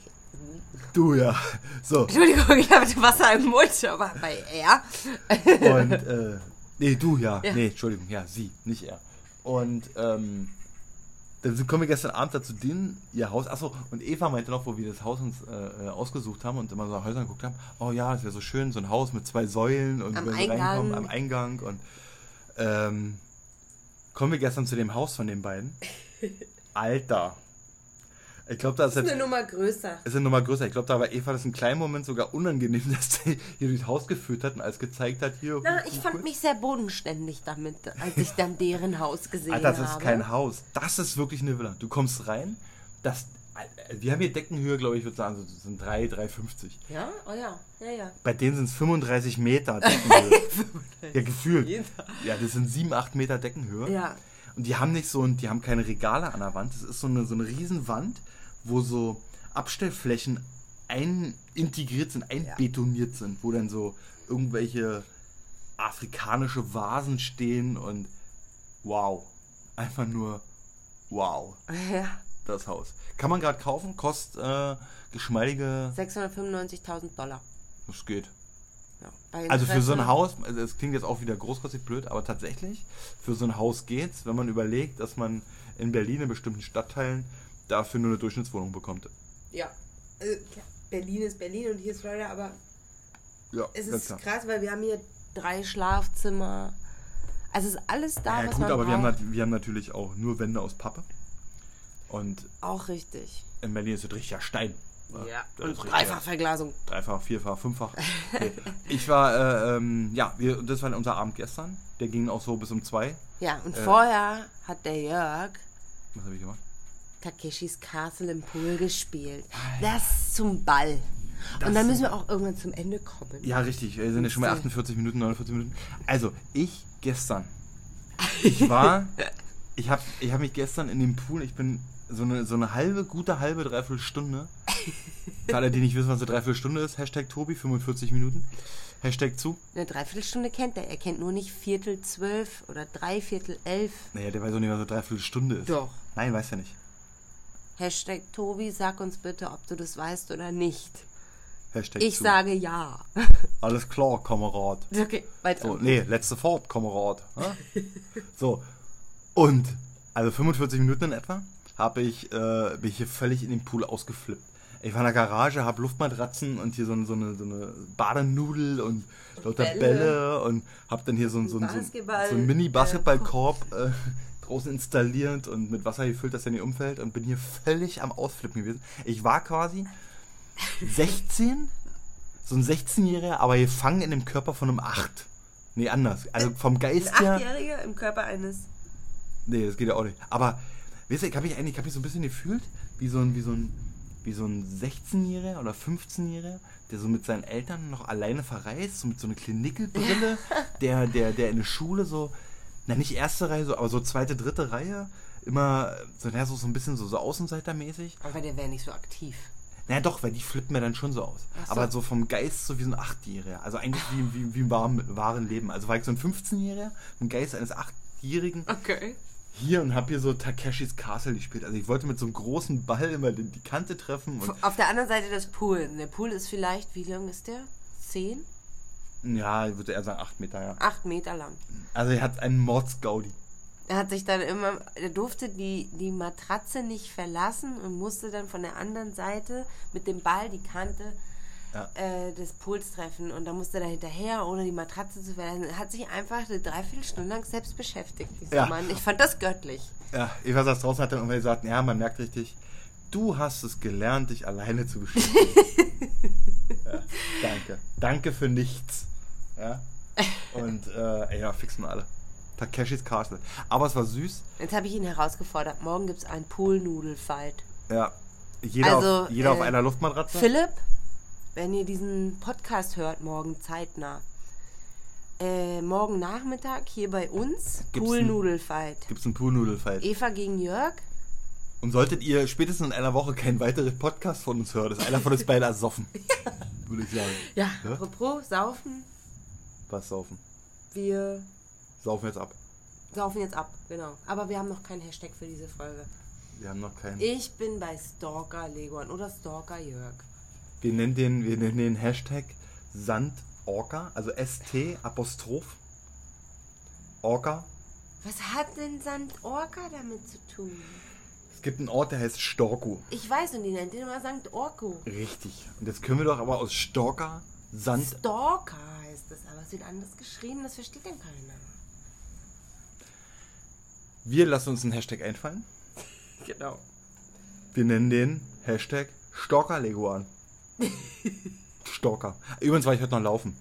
Du 0.92 1.14
ja. 1.14 1.34
So. 1.82 2.02
Entschuldigung, 2.02 2.58
ich 2.58 2.70
habe 2.70 2.86
Wasser 3.02 3.34
im 3.34 3.46
Mund, 3.46 3.84
aber 3.90 4.12
bei 4.20 4.36
er. 4.52 4.82
Und, 5.80 5.92
äh, 5.92 6.38
nee, 6.78 6.94
du 6.94 7.16
ja. 7.16 7.40
Ja. 7.42 7.52
Nee, 7.52 7.68
Entschuldigung, 7.68 8.06
ja, 8.08 8.24
sie, 8.26 8.50
nicht 8.64 8.84
er. 8.84 9.00
Und, 9.46 9.90
ähm, 9.96 10.48
dann 11.42 11.66
kommen 11.68 11.82
wir 11.82 11.86
gestern 11.86 12.10
Abend 12.10 12.34
dazu 12.34 12.52
denen, 12.52 13.00
ihr 13.12 13.30
Haus, 13.30 13.46
achso, 13.46 13.72
und 13.92 14.02
Eva 14.02 14.28
meinte 14.28 14.50
noch, 14.50 14.66
wo 14.66 14.76
wir 14.76 14.88
das 14.88 15.04
Haus 15.04 15.20
uns 15.20 15.36
äh, 15.48 15.84
äh, 15.84 15.88
ausgesucht 15.88 16.44
haben 16.44 16.58
und 16.58 16.72
immer 16.72 16.88
so 16.88 16.94
nach 16.94 17.04
Häusern 17.04 17.22
geguckt 17.22 17.44
haben, 17.44 17.54
oh 17.78 17.92
ja, 17.92 18.12
das 18.12 18.24
wäre 18.24 18.32
so 18.32 18.40
schön, 18.40 18.72
so 18.72 18.80
ein 18.80 18.88
Haus 18.88 19.12
mit 19.12 19.24
zwei 19.24 19.46
Säulen 19.46 20.02
und 20.02 20.16
Am 20.16 20.26
wenn 20.26 20.34
wir 20.34 20.40
Eingang. 20.40 20.60
reinkommen, 20.60 20.94
am 20.94 21.06
Eingang 21.06 21.60
und, 21.60 21.80
ähm, 22.58 23.18
kommen 24.14 24.32
wir 24.32 24.40
gestern 24.40 24.66
zu 24.66 24.74
dem 24.74 24.94
Haus 24.94 25.14
von 25.14 25.28
den 25.28 25.42
beiden. 25.42 25.72
Alter. 26.74 27.36
Ich 28.48 28.58
glaube, 28.58 28.76
da 28.76 28.84
ist 28.86 28.96
Das 28.96 29.02
ist 29.04 29.10
jetzt 29.10 29.12
eine 29.14 29.22
Nummer 29.24 29.42
größer. 29.42 29.98
ist 30.04 30.12
eine 30.14 30.20
Nummer 30.22 30.40
größer. 30.40 30.66
Ich 30.66 30.72
glaube, 30.72 30.86
da 30.86 31.00
war 31.00 31.10
Eva 31.12 31.32
das 31.32 31.42
einen 31.44 31.52
kleinen 31.52 31.78
Moment 31.80 32.06
sogar 32.06 32.32
unangenehm, 32.32 32.82
dass 32.94 33.20
sie 33.24 33.38
hier 33.58 33.68
durchs 33.68 33.86
Haus 33.86 34.06
geführt 34.06 34.44
hat 34.44 34.54
und 34.54 34.60
alles 34.60 34.78
gezeigt 34.78 35.20
hat. 35.22 35.32
Hier, 35.40 35.60
Na, 35.64 35.84
ich 35.86 35.98
fand 35.98 36.22
mich 36.22 36.38
sehr 36.38 36.54
bodenständig 36.54 37.42
damit, 37.44 37.76
als 38.00 38.16
ich 38.16 38.30
dann 38.32 38.56
deren 38.58 38.98
Haus 39.00 39.30
gesehen 39.30 39.52
Alter, 39.52 39.68
habe. 39.68 39.78
das 39.82 39.90
ist 39.92 39.98
kein 40.00 40.28
Haus. 40.28 40.62
Das 40.74 40.98
ist 41.00 41.16
wirklich 41.16 41.42
eine 41.42 41.58
Villa. 41.58 41.74
Du 41.80 41.88
kommst 41.88 42.28
rein, 42.28 42.56
das, 43.02 43.26
wir 43.98 44.12
haben 44.12 44.20
hier 44.20 44.32
Deckenhöhe, 44.32 44.76
glaube 44.78 44.96
ich, 44.98 45.02
würde 45.04 45.16
sagen, 45.16 45.36
so, 45.36 45.42
das 45.42 45.62
sind 45.64 45.80
3, 45.80 46.04
3,50. 46.04 46.28
Ja? 46.88 47.08
Oh 47.26 47.32
ja, 47.34 47.58
ja, 47.80 47.92
ja. 47.92 48.10
Bei 48.22 48.32
denen 48.32 48.54
sind 48.54 48.66
es 48.66 48.72
35 48.74 49.38
Meter 49.38 49.80
Deckenhöhe. 49.80 50.40
ja, 51.14 51.22
gefühlt. 51.22 51.68
Ja, 52.24 52.36
das 52.40 52.52
sind 52.52 52.68
7, 52.70 52.92
8 52.92 53.14
Meter 53.16 53.38
Deckenhöhe. 53.38 53.90
Ja. 53.90 54.14
Und 54.54 54.66
die 54.66 54.76
haben 54.76 54.92
nicht 54.92 55.08
so, 55.08 55.22
ein- 55.22 55.36
die 55.36 55.48
haben 55.48 55.60
keine 55.62 55.86
Regale 55.86 56.32
an 56.32 56.40
der 56.40 56.54
Wand. 56.54 56.72
Das 56.74 56.82
ist 56.88 57.00
so 57.00 57.06
eine, 57.08 57.26
so 57.26 57.34
eine 57.34 57.46
Riesenwand, 57.46 58.18
wo 58.68 58.80
so 58.80 59.20
Abstellflächen 59.54 60.44
ein 60.88 61.34
integriert 61.54 62.12
sind, 62.12 62.30
einbetoniert 62.30 63.16
sind, 63.16 63.42
wo 63.42 63.52
dann 63.52 63.68
so 63.68 63.94
irgendwelche 64.28 65.02
afrikanische 65.76 66.74
Vasen 66.74 67.18
stehen 67.18 67.76
und 67.76 68.06
wow. 68.82 69.24
Einfach 69.76 70.06
nur 70.06 70.40
wow. 71.10 71.56
Ja. 71.92 72.06
Das 72.46 72.66
Haus. 72.66 72.94
Kann 73.16 73.30
man 73.30 73.40
gerade 73.40 73.58
kaufen, 73.58 73.96
kostet 73.96 74.40
äh, 74.42 74.76
geschmeidige. 75.12 75.92
695.000 75.96 77.16
Dollar. 77.16 77.40
Das 77.86 78.06
geht. 78.06 78.28
Ja. 79.00 79.48
Also 79.48 79.66
für 79.66 79.82
so 79.82 79.92
ein 79.92 80.06
Haus, 80.06 80.36
also 80.42 80.60
es 80.60 80.78
klingt 80.78 80.94
jetzt 80.94 81.04
auch 81.04 81.20
wieder 81.20 81.36
großkotzig 81.36 81.84
blöd, 81.84 82.06
aber 82.06 82.24
tatsächlich, 82.24 82.84
für 83.20 83.34
so 83.34 83.44
ein 83.44 83.56
Haus 83.56 83.86
geht's, 83.86 84.24
wenn 84.24 84.36
man 84.36 84.48
überlegt, 84.48 85.00
dass 85.00 85.16
man 85.16 85.42
in 85.78 85.92
Berlin 85.92 86.22
in 86.22 86.28
bestimmten 86.28 86.62
Stadtteilen 86.62 87.24
dafür 87.68 88.00
nur 88.00 88.10
eine 88.10 88.18
Durchschnittswohnung 88.18 88.72
bekommt. 88.72 89.08
Ja. 89.52 89.70
Also, 90.20 90.32
klar, 90.52 90.64
Berlin 90.90 91.22
ist 91.22 91.38
Berlin 91.38 91.70
und 91.72 91.78
hier 91.78 91.92
ist 91.92 92.00
Florida, 92.00 92.28
aber 92.30 92.50
Ja, 93.52 93.66
es 93.74 93.86
ist 93.88 94.06
klar. 94.06 94.18
krass, 94.18 94.46
weil 94.46 94.62
wir 94.62 94.70
haben 94.70 94.82
hier 94.82 95.00
drei 95.34 95.62
Schlafzimmer. 95.62 96.72
Also 97.52 97.68
es 97.68 97.74
ist 97.74 97.80
alles 97.86 98.14
da, 98.16 98.42
Ja, 98.42 98.48
was 98.48 98.54
gut, 98.56 98.60
man 98.62 98.72
aber 98.72 98.86
wir 98.86 98.92
haben, 98.92 99.02
braucht. 99.02 99.32
wir 99.32 99.42
haben 99.42 99.50
natürlich 99.50 99.94
auch 99.94 100.14
nur 100.16 100.38
Wände 100.38 100.60
aus 100.60 100.74
Pappe. 100.74 101.02
Und 102.08 102.46
Auch 102.60 102.88
richtig. 102.88 103.44
in 103.62 103.74
Berlin 103.74 103.94
ist 103.94 104.04
es 104.04 104.12
richtiger 104.12 104.40
Stein. 104.40 104.74
Ja. 105.28 105.44
Das 105.56 105.66
Und 105.78 105.90
Dreifachverglasung. 105.90 106.72
Dreifach, 106.86 107.22
vierfach, 107.22 107.58
fünffach. 107.58 107.92
Nee. 108.40 108.52
Ich 108.88 109.08
war, 109.08 109.34
äh, 109.72 109.76
ähm, 109.76 110.10
ja, 110.14 110.34
wir, 110.36 110.62
das 110.62 110.82
war 110.82 110.94
unser 110.96 111.14
Abend 111.16 111.34
gestern. 111.36 111.76
Der 112.00 112.08
ging 112.08 112.28
auch 112.28 112.40
so 112.40 112.56
bis 112.56 112.70
um 112.70 112.82
zwei. 112.84 113.14
Ja, 113.40 113.60
und 113.64 113.76
Äh. 113.76 113.82
vorher 113.84 114.46
hat 114.66 114.84
der 114.84 115.00
Jörg 115.00 115.50
Was 116.14 116.24
habe 116.24 116.34
ich 116.34 116.40
gemacht? 116.40 116.58
Takeshis 117.26 117.80
Castle 117.80 118.30
im 118.30 118.42
Pool 118.42 118.76
gespielt. 118.76 119.44
Das 119.80 120.32
zum 120.34 120.64
Ball. 120.64 120.98
und 121.66 121.74
dann 121.74 121.86
müssen 121.88 122.02
wir 122.02 122.12
auch 122.12 122.28
irgendwann 122.28 122.56
zum 122.56 122.72
Ende 122.72 123.00
kommen. 123.00 123.42
Ja, 123.42 123.58
richtig. 123.58 123.96
Wir 123.96 124.12
sind 124.12 124.22
ja 124.22 124.30
schon 124.30 124.42
bei 124.42 124.48
So. 124.48 124.54
48 124.56 124.96
Minuten, 124.96 125.18
49 125.18 125.54
Minuten. 125.54 125.74
Also, 126.06 126.32
ich 126.52 126.84
gestern. 127.00 127.44
Ich 128.42 128.68
war. 128.68 129.06
ich 129.74 129.90
habe 129.90 130.02
ich 130.20 130.32
hab 130.32 130.40
mich 130.40 130.52
gestern 130.52 130.88
in 130.88 131.00
dem 131.00 131.16
Pool, 131.16 131.42
ich 131.42 131.54
bin 131.54 131.80
so 132.08 132.22
eine, 132.22 132.46
so 132.46 132.54
eine 132.54 132.72
halbe, 132.74 133.04
gute 133.04 133.40
halbe, 133.40 133.64
dreiviertel 133.64 133.98
Stunde. 133.98 134.48
Für 135.48 135.56
alle, 135.56 135.70
die 135.70 135.80
nicht 135.80 135.94
wissen, 135.94 136.08
was 136.08 136.18
eine 136.18 136.26
Dreiviertelstunde 136.26 136.80
ist, 136.80 136.96
Hashtag 136.98 137.28
Tobi, 137.28 137.54
45 137.54 138.12
Minuten. 138.12 138.44
Hashtag 139.02 139.38
zu. 139.38 139.58
Eine 139.74 139.84
Dreiviertelstunde 139.84 140.50
kennt 140.50 140.76
er. 140.76 140.88
Er 140.88 140.96
kennt 140.96 141.18
nur 141.18 141.32
nicht 141.32 141.50
Viertel 141.50 142.00
zwölf 142.00 142.62
oder 142.68 142.86
Dreiviertel 142.86 143.58
elf. 143.64 143.92
Naja, 144.14 144.30
der 144.30 144.42
weiß 144.42 144.54
auch 144.54 144.60
nicht, 144.60 144.70
was 144.70 144.76
eine 144.76 144.86
Dreiviertelstunde 144.86 145.56
ist. 145.56 145.68
Doch. 145.68 145.90
Nein, 146.14 146.32
weiß 146.32 146.52
er 146.52 146.58
nicht. 146.58 146.74
Hashtag 147.78 148.22
Tobi, 148.32 148.70
sag 148.70 149.00
uns 149.00 149.18
bitte, 149.18 149.50
ob 149.50 149.66
du 149.66 149.76
das 149.76 149.96
weißt 149.96 150.30
oder 150.30 150.50
nicht. 150.52 150.90
Hashtag 151.72 152.02
Ich 152.02 152.16
zu. 152.16 152.22
sage 152.24 152.52
ja. 152.54 152.98
Alles 153.60 153.88
klar, 153.88 154.22
Kamerad. 154.22 154.78
Okay, 154.98 155.24
weiter. 155.42 155.68
So, 155.68 155.76
nee, 155.76 156.00
letzte 156.00 156.36
Fahrt, 156.36 156.68
Kamerad. 156.68 157.22
So, 158.38 158.62
und, 159.34 159.66
also 160.14 160.30
45 160.30 160.80
Minuten 160.80 161.04
in 161.04 161.12
etwa, 161.12 161.42
habe 161.76 162.00
ich, 162.00 162.32
äh, 162.32 162.76
bin 162.80 162.88
ich 162.90 162.96
hier 162.96 163.06
völlig 163.06 163.42
in 163.42 163.50
den 163.50 163.64
Pool 163.64 163.84
ausgeflippt. 163.84 164.42
Ich 164.82 164.92
war 164.94 165.00
in 165.00 165.04
der 165.06 165.12
Garage, 165.14 165.64
habe 165.64 165.82
Luftmatratzen 165.82 166.58
und 166.58 166.74
hier 166.74 166.86
so, 166.86 166.92
eine- 166.92 167.06
so, 167.06 167.12
eine, 167.14 167.34
so 167.34 167.44
eine 167.44 167.72
Badenudel 167.96 168.80
und 168.80 169.04
lauter 169.44 169.64
Bälle, 169.64 169.78
Bälle. 169.80 170.42
und 170.42 170.62
habe 170.88 171.02
dann 171.06 171.16
hier 171.16 171.28
so, 171.28 171.42
so, 171.46 171.58
so, 171.58 171.66
so 171.66 172.00
einen 172.34 172.46
Mini-Basketballkorb 172.46 173.56
äh, 173.72 173.90
draußen 174.46 174.70
installiert 174.70 175.48
und 175.48 175.70
mit 175.70 175.84
Wasser 175.84 176.06
gefüllt, 176.06 176.34
dass 176.34 176.46
er 176.46 176.52
nicht 176.52 176.62
umfällt 176.62 176.98
und 176.98 177.12
bin 177.12 177.24
hier 177.24 177.38
völlig 177.64 178.02
am 178.02 178.12
Ausflippen 178.12 178.62
gewesen. 178.62 178.82
Ich 179.04 179.24
war 179.24 179.42
quasi 179.42 179.86
16, 180.94 181.68
so 182.44 182.54
ein 182.54 182.64
16-Jähriger, 182.64 183.38
aber 183.38 183.58
gefangen 183.58 184.02
in 184.02 184.10
dem 184.10 184.24
Körper 184.24 184.54
von 184.54 184.68
einem 184.68 184.80
8. 184.80 185.26
Nee, 185.74 185.90
anders. 185.90 186.26
Also 186.32 186.50
vom 186.52 186.74
Ein 186.74 186.78
Geist 186.78 187.20
her. 187.20 187.34
Achtjähriger 187.34 187.82
im 187.82 187.94
Körper 187.94 188.24
eines. 188.24 188.60
Nee, 189.46 189.66
das 189.66 189.76
geht 189.76 189.88
ja 189.88 189.94
auch 189.94 190.04
nicht. 190.04 190.16
Aber, 190.30 190.58
weißt 191.08 191.22
du, 191.22 191.26
ich 191.26 191.36
habe 191.36 191.46
mich 191.46 191.56
eigentlich, 191.56 191.72
ich 191.72 191.78
habe 191.78 191.86
mich 191.86 191.94
so 191.94 192.00
ein 192.00 192.02
bisschen 192.02 192.22
gefühlt, 192.22 192.62
wie 192.98 193.08
so 193.08 193.18
ein, 193.18 193.34
wie 193.34 193.42
so 193.42 193.52
ein, 193.52 193.72
wie 194.24 194.32
so 194.32 194.46
ein 194.46 194.64
16-Jähriger 194.64 195.60
oder 195.60 195.72
15-Jähriger, 195.72 196.58
der 196.90 196.98
so 196.98 197.08
mit 197.08 197.24
seinen 197.24 197.44
Eltern 197.44 197.90
noch 197.90 198.08
alleine 198.08 198.42
verreist, 198.42 199.00
so 199.00 199.08
mit 199.08 199.20
so 199.20 199.26
einer 199.26 199.36
Klinickelbrille, 199.36 200.38
der, 200.80 201.06
der, 201.06 201.32
der 201.32 201.50
in 201.50 201.58
der 201.58 201.64
Schule 201.64 202.06
so, 202.06 202.32
na 202.86 202.94
nicht 202.94 203.12
erste 203.14 203.50
Reihe, 203.50 203.64
so, 203.64 203.76
aber 203.76 203.88
so 203.88 204.00
zweite, 204.00 204.36
dritte 204.36 204.70
Reihe, 204.72 205.08
immer, 205.42 205.96
so, 206.18 206.28
na, 206.32 206.46
so, 206.46 206.56
so 206.56 206.66
ein 206.66 206.72
bisschen 206.72 206.96
so, 206.96 207.06
so 207.06 207.18
Außenseitermäßig. 207.18 208.16
Aber 208.22 208.40
der 208.40 208.56
wäre 208.56 208.68
nicht 208.68 208.84
so 208.84 208.92
aktiv. 208.92 209.36
Naja, 209.88 210.00
doch, 210.00 210.22
weil 210.22 210.32
die 210.32 210.40
flippen 210.40 210.72
mir 210.72 210.80
dann 210.80 210.96
schon 210.96 211.12
so 211.12 211.22
aus. 211.22 211.40
So. 211.66 211.72
Aber 211.72 211.90
so 211.90 212.00
vom 212.00 212.26
Geist 212.26 212.66
so 212.66 212.78
wie 212.78 212.82
so 212.82 212.90
ein 212.90 212.98
Achtjähriger. 212.98 213.62
Also 213.62 213.78
eigentlich 213.78 214.02
wie, 214.12 214.34
wie, 214.34 214.54
wie 214.54 214.60
im 214.60 214.70
wahren, 214.70 215.02
wahren 215.14 215.48
Leben. 215.48 215.70
Also 215.70 215.86
war 215.86 215.96
ich 215.96 216.04
so 216.04 216.10
ein 216.10 216.18
15-Jähriger, 216.18 216.90
im 217.20 217.28
Geist 217.28 217.54
eines 217.54 217.70
Achtjährigen 217.70 218.64
Okay. 218.68 219.14
hier 219.52 219.82
und 219.82 219.94
hab 219.94 220.08
hier 220.08 220.18
so 220.18 220.32
Takeshis 220.32 220.96
Castle 220.96 221.34
gespielt. 221.34 221.64
Also 221.64 221.76
ich 221.76 221.86
wollte 221.86 222.06
mit 222.08 222.18
so 222.18 222.26
einem 222.26 222.32
großen 222.32 222.84
Ball 222.84 223.10
immer 223.10 223.30
die, 223.30 223.60
Kante 223.60 223.96
treffen. 223.96 224.40
Und 224.40 224.64
Auf 224.64 224.74
der 224.74 224.88
anderen 224.88 225.08
Seite 225.08 225.30
des 225.30 225.46
Pools. 225.46 225.88
Der 225.96 226.06
Pool 226.06 226.32
ist 226.32 226.48
vielleicht, 226.48 226.92
wie 226.96 227.04
lang 227.04 227.28
ist 227.28 227.46
der? 227.46 227.60
Zehn? 228.00 228.44
Ja, 229.34 229.66
ich 229.66 229.76
würde 229.76 229.92
eher 229.92 230.04
sagen 230.04 230.20
8 230.20 230.40
Meter, 230.40 230.62
ja. 230.62 230.74
Acht 230.78 231.04
Meter 231.04 231.36
lang. 231.36 231.52
Also 231.94 232.12
er 232.12 232.20
hat 232.20 232.40
einen 232.40 232.58
Mordsgaudi. 232.58 233.32
Er 233.88 233.96
hat 233.98 234.10
sich 234.10 234.24
dann 234.24 234.40
immer, 234.40 234.72
er 234.96 235.10
durfte 235.10 235.48
die, 235.48 235.88
die 235.92 236.10
Matratze 236.10 236.82
nicht 236.82 237.10
verlassen 237.12 237.76
und 237.84 237.98
musste 237.98 238.30
dann 238.30 238.48
von 238.48 238.62
der 238.62 238.76
anderen 238.76 239.14
Seite 239.14 239.64
mit 239.92 240.06
dem 240.08 240.20
Ball 240.20 240.48
die 240.50 240.60
Kante 240.62 241.04
Ja. 241.72 241.88
äh, 241.94 242.32
des 242.32 242.52
Pools 242.52 242.92
treffen. 242.92 243.30
Und 243.30 243.44
da 243.44 243.52
musste 243.52 243.78
er 243.78 243.86
hinterher, 243.86 244.44
ohne 244.46 244.64
die 244.64 244.72
Matratze 244.72 245.22
zu 245.22 245.34
verlassen. 245.34 245.62
Er 245.64 245.78
hat 245.78 245.92
sich 245.92 246.08
einfach 246.08 246.48
eine 246.48 246.58
Dreiviertelstunde 246.60 247.28
lang 247.28 247.44
selbst 247.44 247.76
beschäftigt, 247.76 248.30
dieser 248.40 248.56
Ja. 248.56 248.66
Mann. 248.66 248.90
Ich 248.90 248.98
fand 249.00 249.20
das 249.20 249.38
göttlich. 249.38 249.82
Ja, 250.12 250.30
ich 250.42 250.54
weiß, 250.54 250.64
das 250.66 250.80
draußen 250.80 251.02
hat 251.02 251.12
dann 251.12 251.18
irgendwann 251.20 251.38
gesagt, 251.38 251.64
ja, 251.64 251.80
man 251.82 251.98
merkt 251.98 252.18
richtig, 252.18 252.56
du 253.12 253.36
hast 253.38 253.62
es 253.62 253.78
gelernt, 253.80 254.30
dich 254.30 254.48
alleine 254.48 254.86
zu 254.88 254.98
beschäftigen. 255.00 255.46
ja, 256.84 257.02
danke. 257.42 257.78
Danke 257.98 258.32
für 258.32 258.48
nichts. 258.48 259.04
Ja. 259.58 259.80
Und 260.54 260.86
äh, 260.88 261.22
ey, 261.34 261.40
ja, 261.40 261.52
fixen 261.52 261.82
wir 261.84 261.90
alle. 261.90 262.04
Takeshis 262.56 263.04
Castle. 263.04 263.38
Aber 263.68 263.86
es 263.86 263.94
war 263.94 264.04
süß. 264.04 264.42
Jetzt 264.58 264.74
habe 264.74 264.86
ich 264.86 264.94
ihn 264.94 265.04
herausgefordert. 265.04 265.82
Morgen 265.82 266.06
gibt 266.06 266.20
es 266.20 266.24
einen 266.24 266.44
Poolnudelfight. 266.44 267.54
Ja. 267.90 268.12
Jeder, 268.62 268.96
Also, 268.96 269.22
auf, 269.24 269.30
jeder 269.30 269.52
auf 269.52 269.58
äh, 269.58 269.62
einer 269.64 269.82
Luftmatratze. 269.82 270.38
Philipp, 270.38 270.70
wenn 271.54 271.74
ihr 271.74 271.84
diesen 271.84 272.38
Podcast 272.40 272.96
hört, 272.96 273.20
morgen 273.22 273.60
zeitnah. 273.60 274.20
Äh, 275.38 275.82
morgen 275.82 276.18
Nachmittag 276.18 276.88
hier 276.88 277.10
bei 277.10 277.28
uns 277.28 277.84
Poolnudelfight. 277.92 279.06
Gibt 279.08 279.20
es 279.20 279.26
einen 279.26 279.34
Poolnudelfight. 279.34 280.02
Eva 280.02 280.30
gegen 280.30 280.58
Jörg. 280.58 280.94
Und 281.82 281.92
solltet 281.92 282.22
ihr 282.22 282.46
spätestens 282.46 282.86
in 282.86 282.92
einer 282.94 283.12
Woche 283.12 283.34
keinen 283.34 283.60
weiteren 283.60 283.98
Podcast 283.98 284.42
von 284.42 284.60
uns 284.60 284.72
hören, 284.72 284.92
ist 284.92 285.06
einer 285.06 285.20
von 285.20 285.32
uns 285.32 285.44
beiden 285.44 285.62
ersoffen. 285.62 286.06
Würde 286.88 287.02
ich 287.02 287.10
sagen. 287.10 287.30
Ja, 287.54 287.70
Ja? 287.84 287.92
apropos 287.92 288.48
saufen. 288.48 289.04
Was 289.90 290.08
saufen? 290.08 290.38
Wir 290.92 291.42
Saufen 292.02 292.26
jetzt 292.26 292.38
ab. 292.38 292.52
saufen 293.14 293.40
jetzt 293.40 293.54
ab, 293.54 293.70
genau. 293.88 294.12
Aber 294.26 294.48
wir 294.48 294.58
haben 294.58 294.68
noch 294.68 294.82
keinen 294.82 295.02
Hashtag 295.02 295.30
für 295.38 295.46
diese 295.46 295.68
Folge. 295.68 296.04
Wir 296.58 296.70
haben 296.70 296.80
noch 296.80 296.94
keinen. 296.96 297.20
Ich 297.20 297.50
bin 297.52 297.78
bei 297.80 297.96
Stalker 297.98 298.68
Legon 298.68 299.10
oder 299.10 299.28
Stalker 299.30 299.78
Jörg. 299.78 300.14
Wir 300.80 300.92
nennen 300.92 301.14
den, 301.14 301.44
wir 301.44 301.56
nennen 301.56 301.78
den 301.78 301.96
Hashtag 301.96 302.44
Sandorca, 302.94 304.10
also 304.14 304.30
ST 304.32 304.98
Apostroph. 305.02 305.76
Orca. 307.22 307.64
Was 308.24 308.40
hat 308.40 308.66
denn 308.76 309.00
St. 309.00 309.34
Orca 309.44 309.88
damit 309.90 310.26
zu 310.28 310.38
tun? 310.54 310.70
Es 311.54 311.62
gibt 311.62 311.78
einen 311.78 311.88
Ort, 311.88 312.12
der 312.12 312.18
heißt 312.20 312.40
Storko. 312.40 313.02
Ich 313.10 313.28
weiß 313.28 313.54
und 313.54 313.64
die 313.64 313.70
nennt 313.72 313.92
den 313.92 314.02
immer 314.02 314.20
St. 314.20 314.52
Orko. 314.52 315.00
Richtig. 315.06 315.66
Und 315.80 315.86
jetzt 315.86 316.02
können 316.02 316.18
wir 316.18 316.24
doch 316.24 316.38
aber 316.38 316.58
aus 316.58 316.72
Storka 316.72 317.42
Sand. 317.72 318.06
Stalker 318.06 318.76
heißt 319.02 319.30
es, 319.30 319.38
aber 319.50 319.62
es 319.62 319.72
wird 319.72 319.82
anders 319.82 320.16
geschrieben, 320.16 320.62
das 320.62 320.74
versteht 320.74 321.04
denn 321.04 321.18
keiner. 321.18 321.54
Wir 324.24 324.46
lassen 324.46 324.70
uns 324.70 324.82
einen 324.82 324.92
Hashtag 324.92 325.22
einfallen. 325.22 325.64
Genau. 326.46 326.78
Wir 327.74 327.84
nennen 327.84 328.08
den 328.08 328.40
Hashtag 328.64 329.08
Stalker 329.32 329.80
Leguan. 329.80 330.26
Stalker. 331.90 332.36
Übrigens 332.60 332.86
war 332.86 332.94
ich 332.94 333.00
heute 333.00 333.12
noch 333.12 333.22
laufen. 333.22 333.56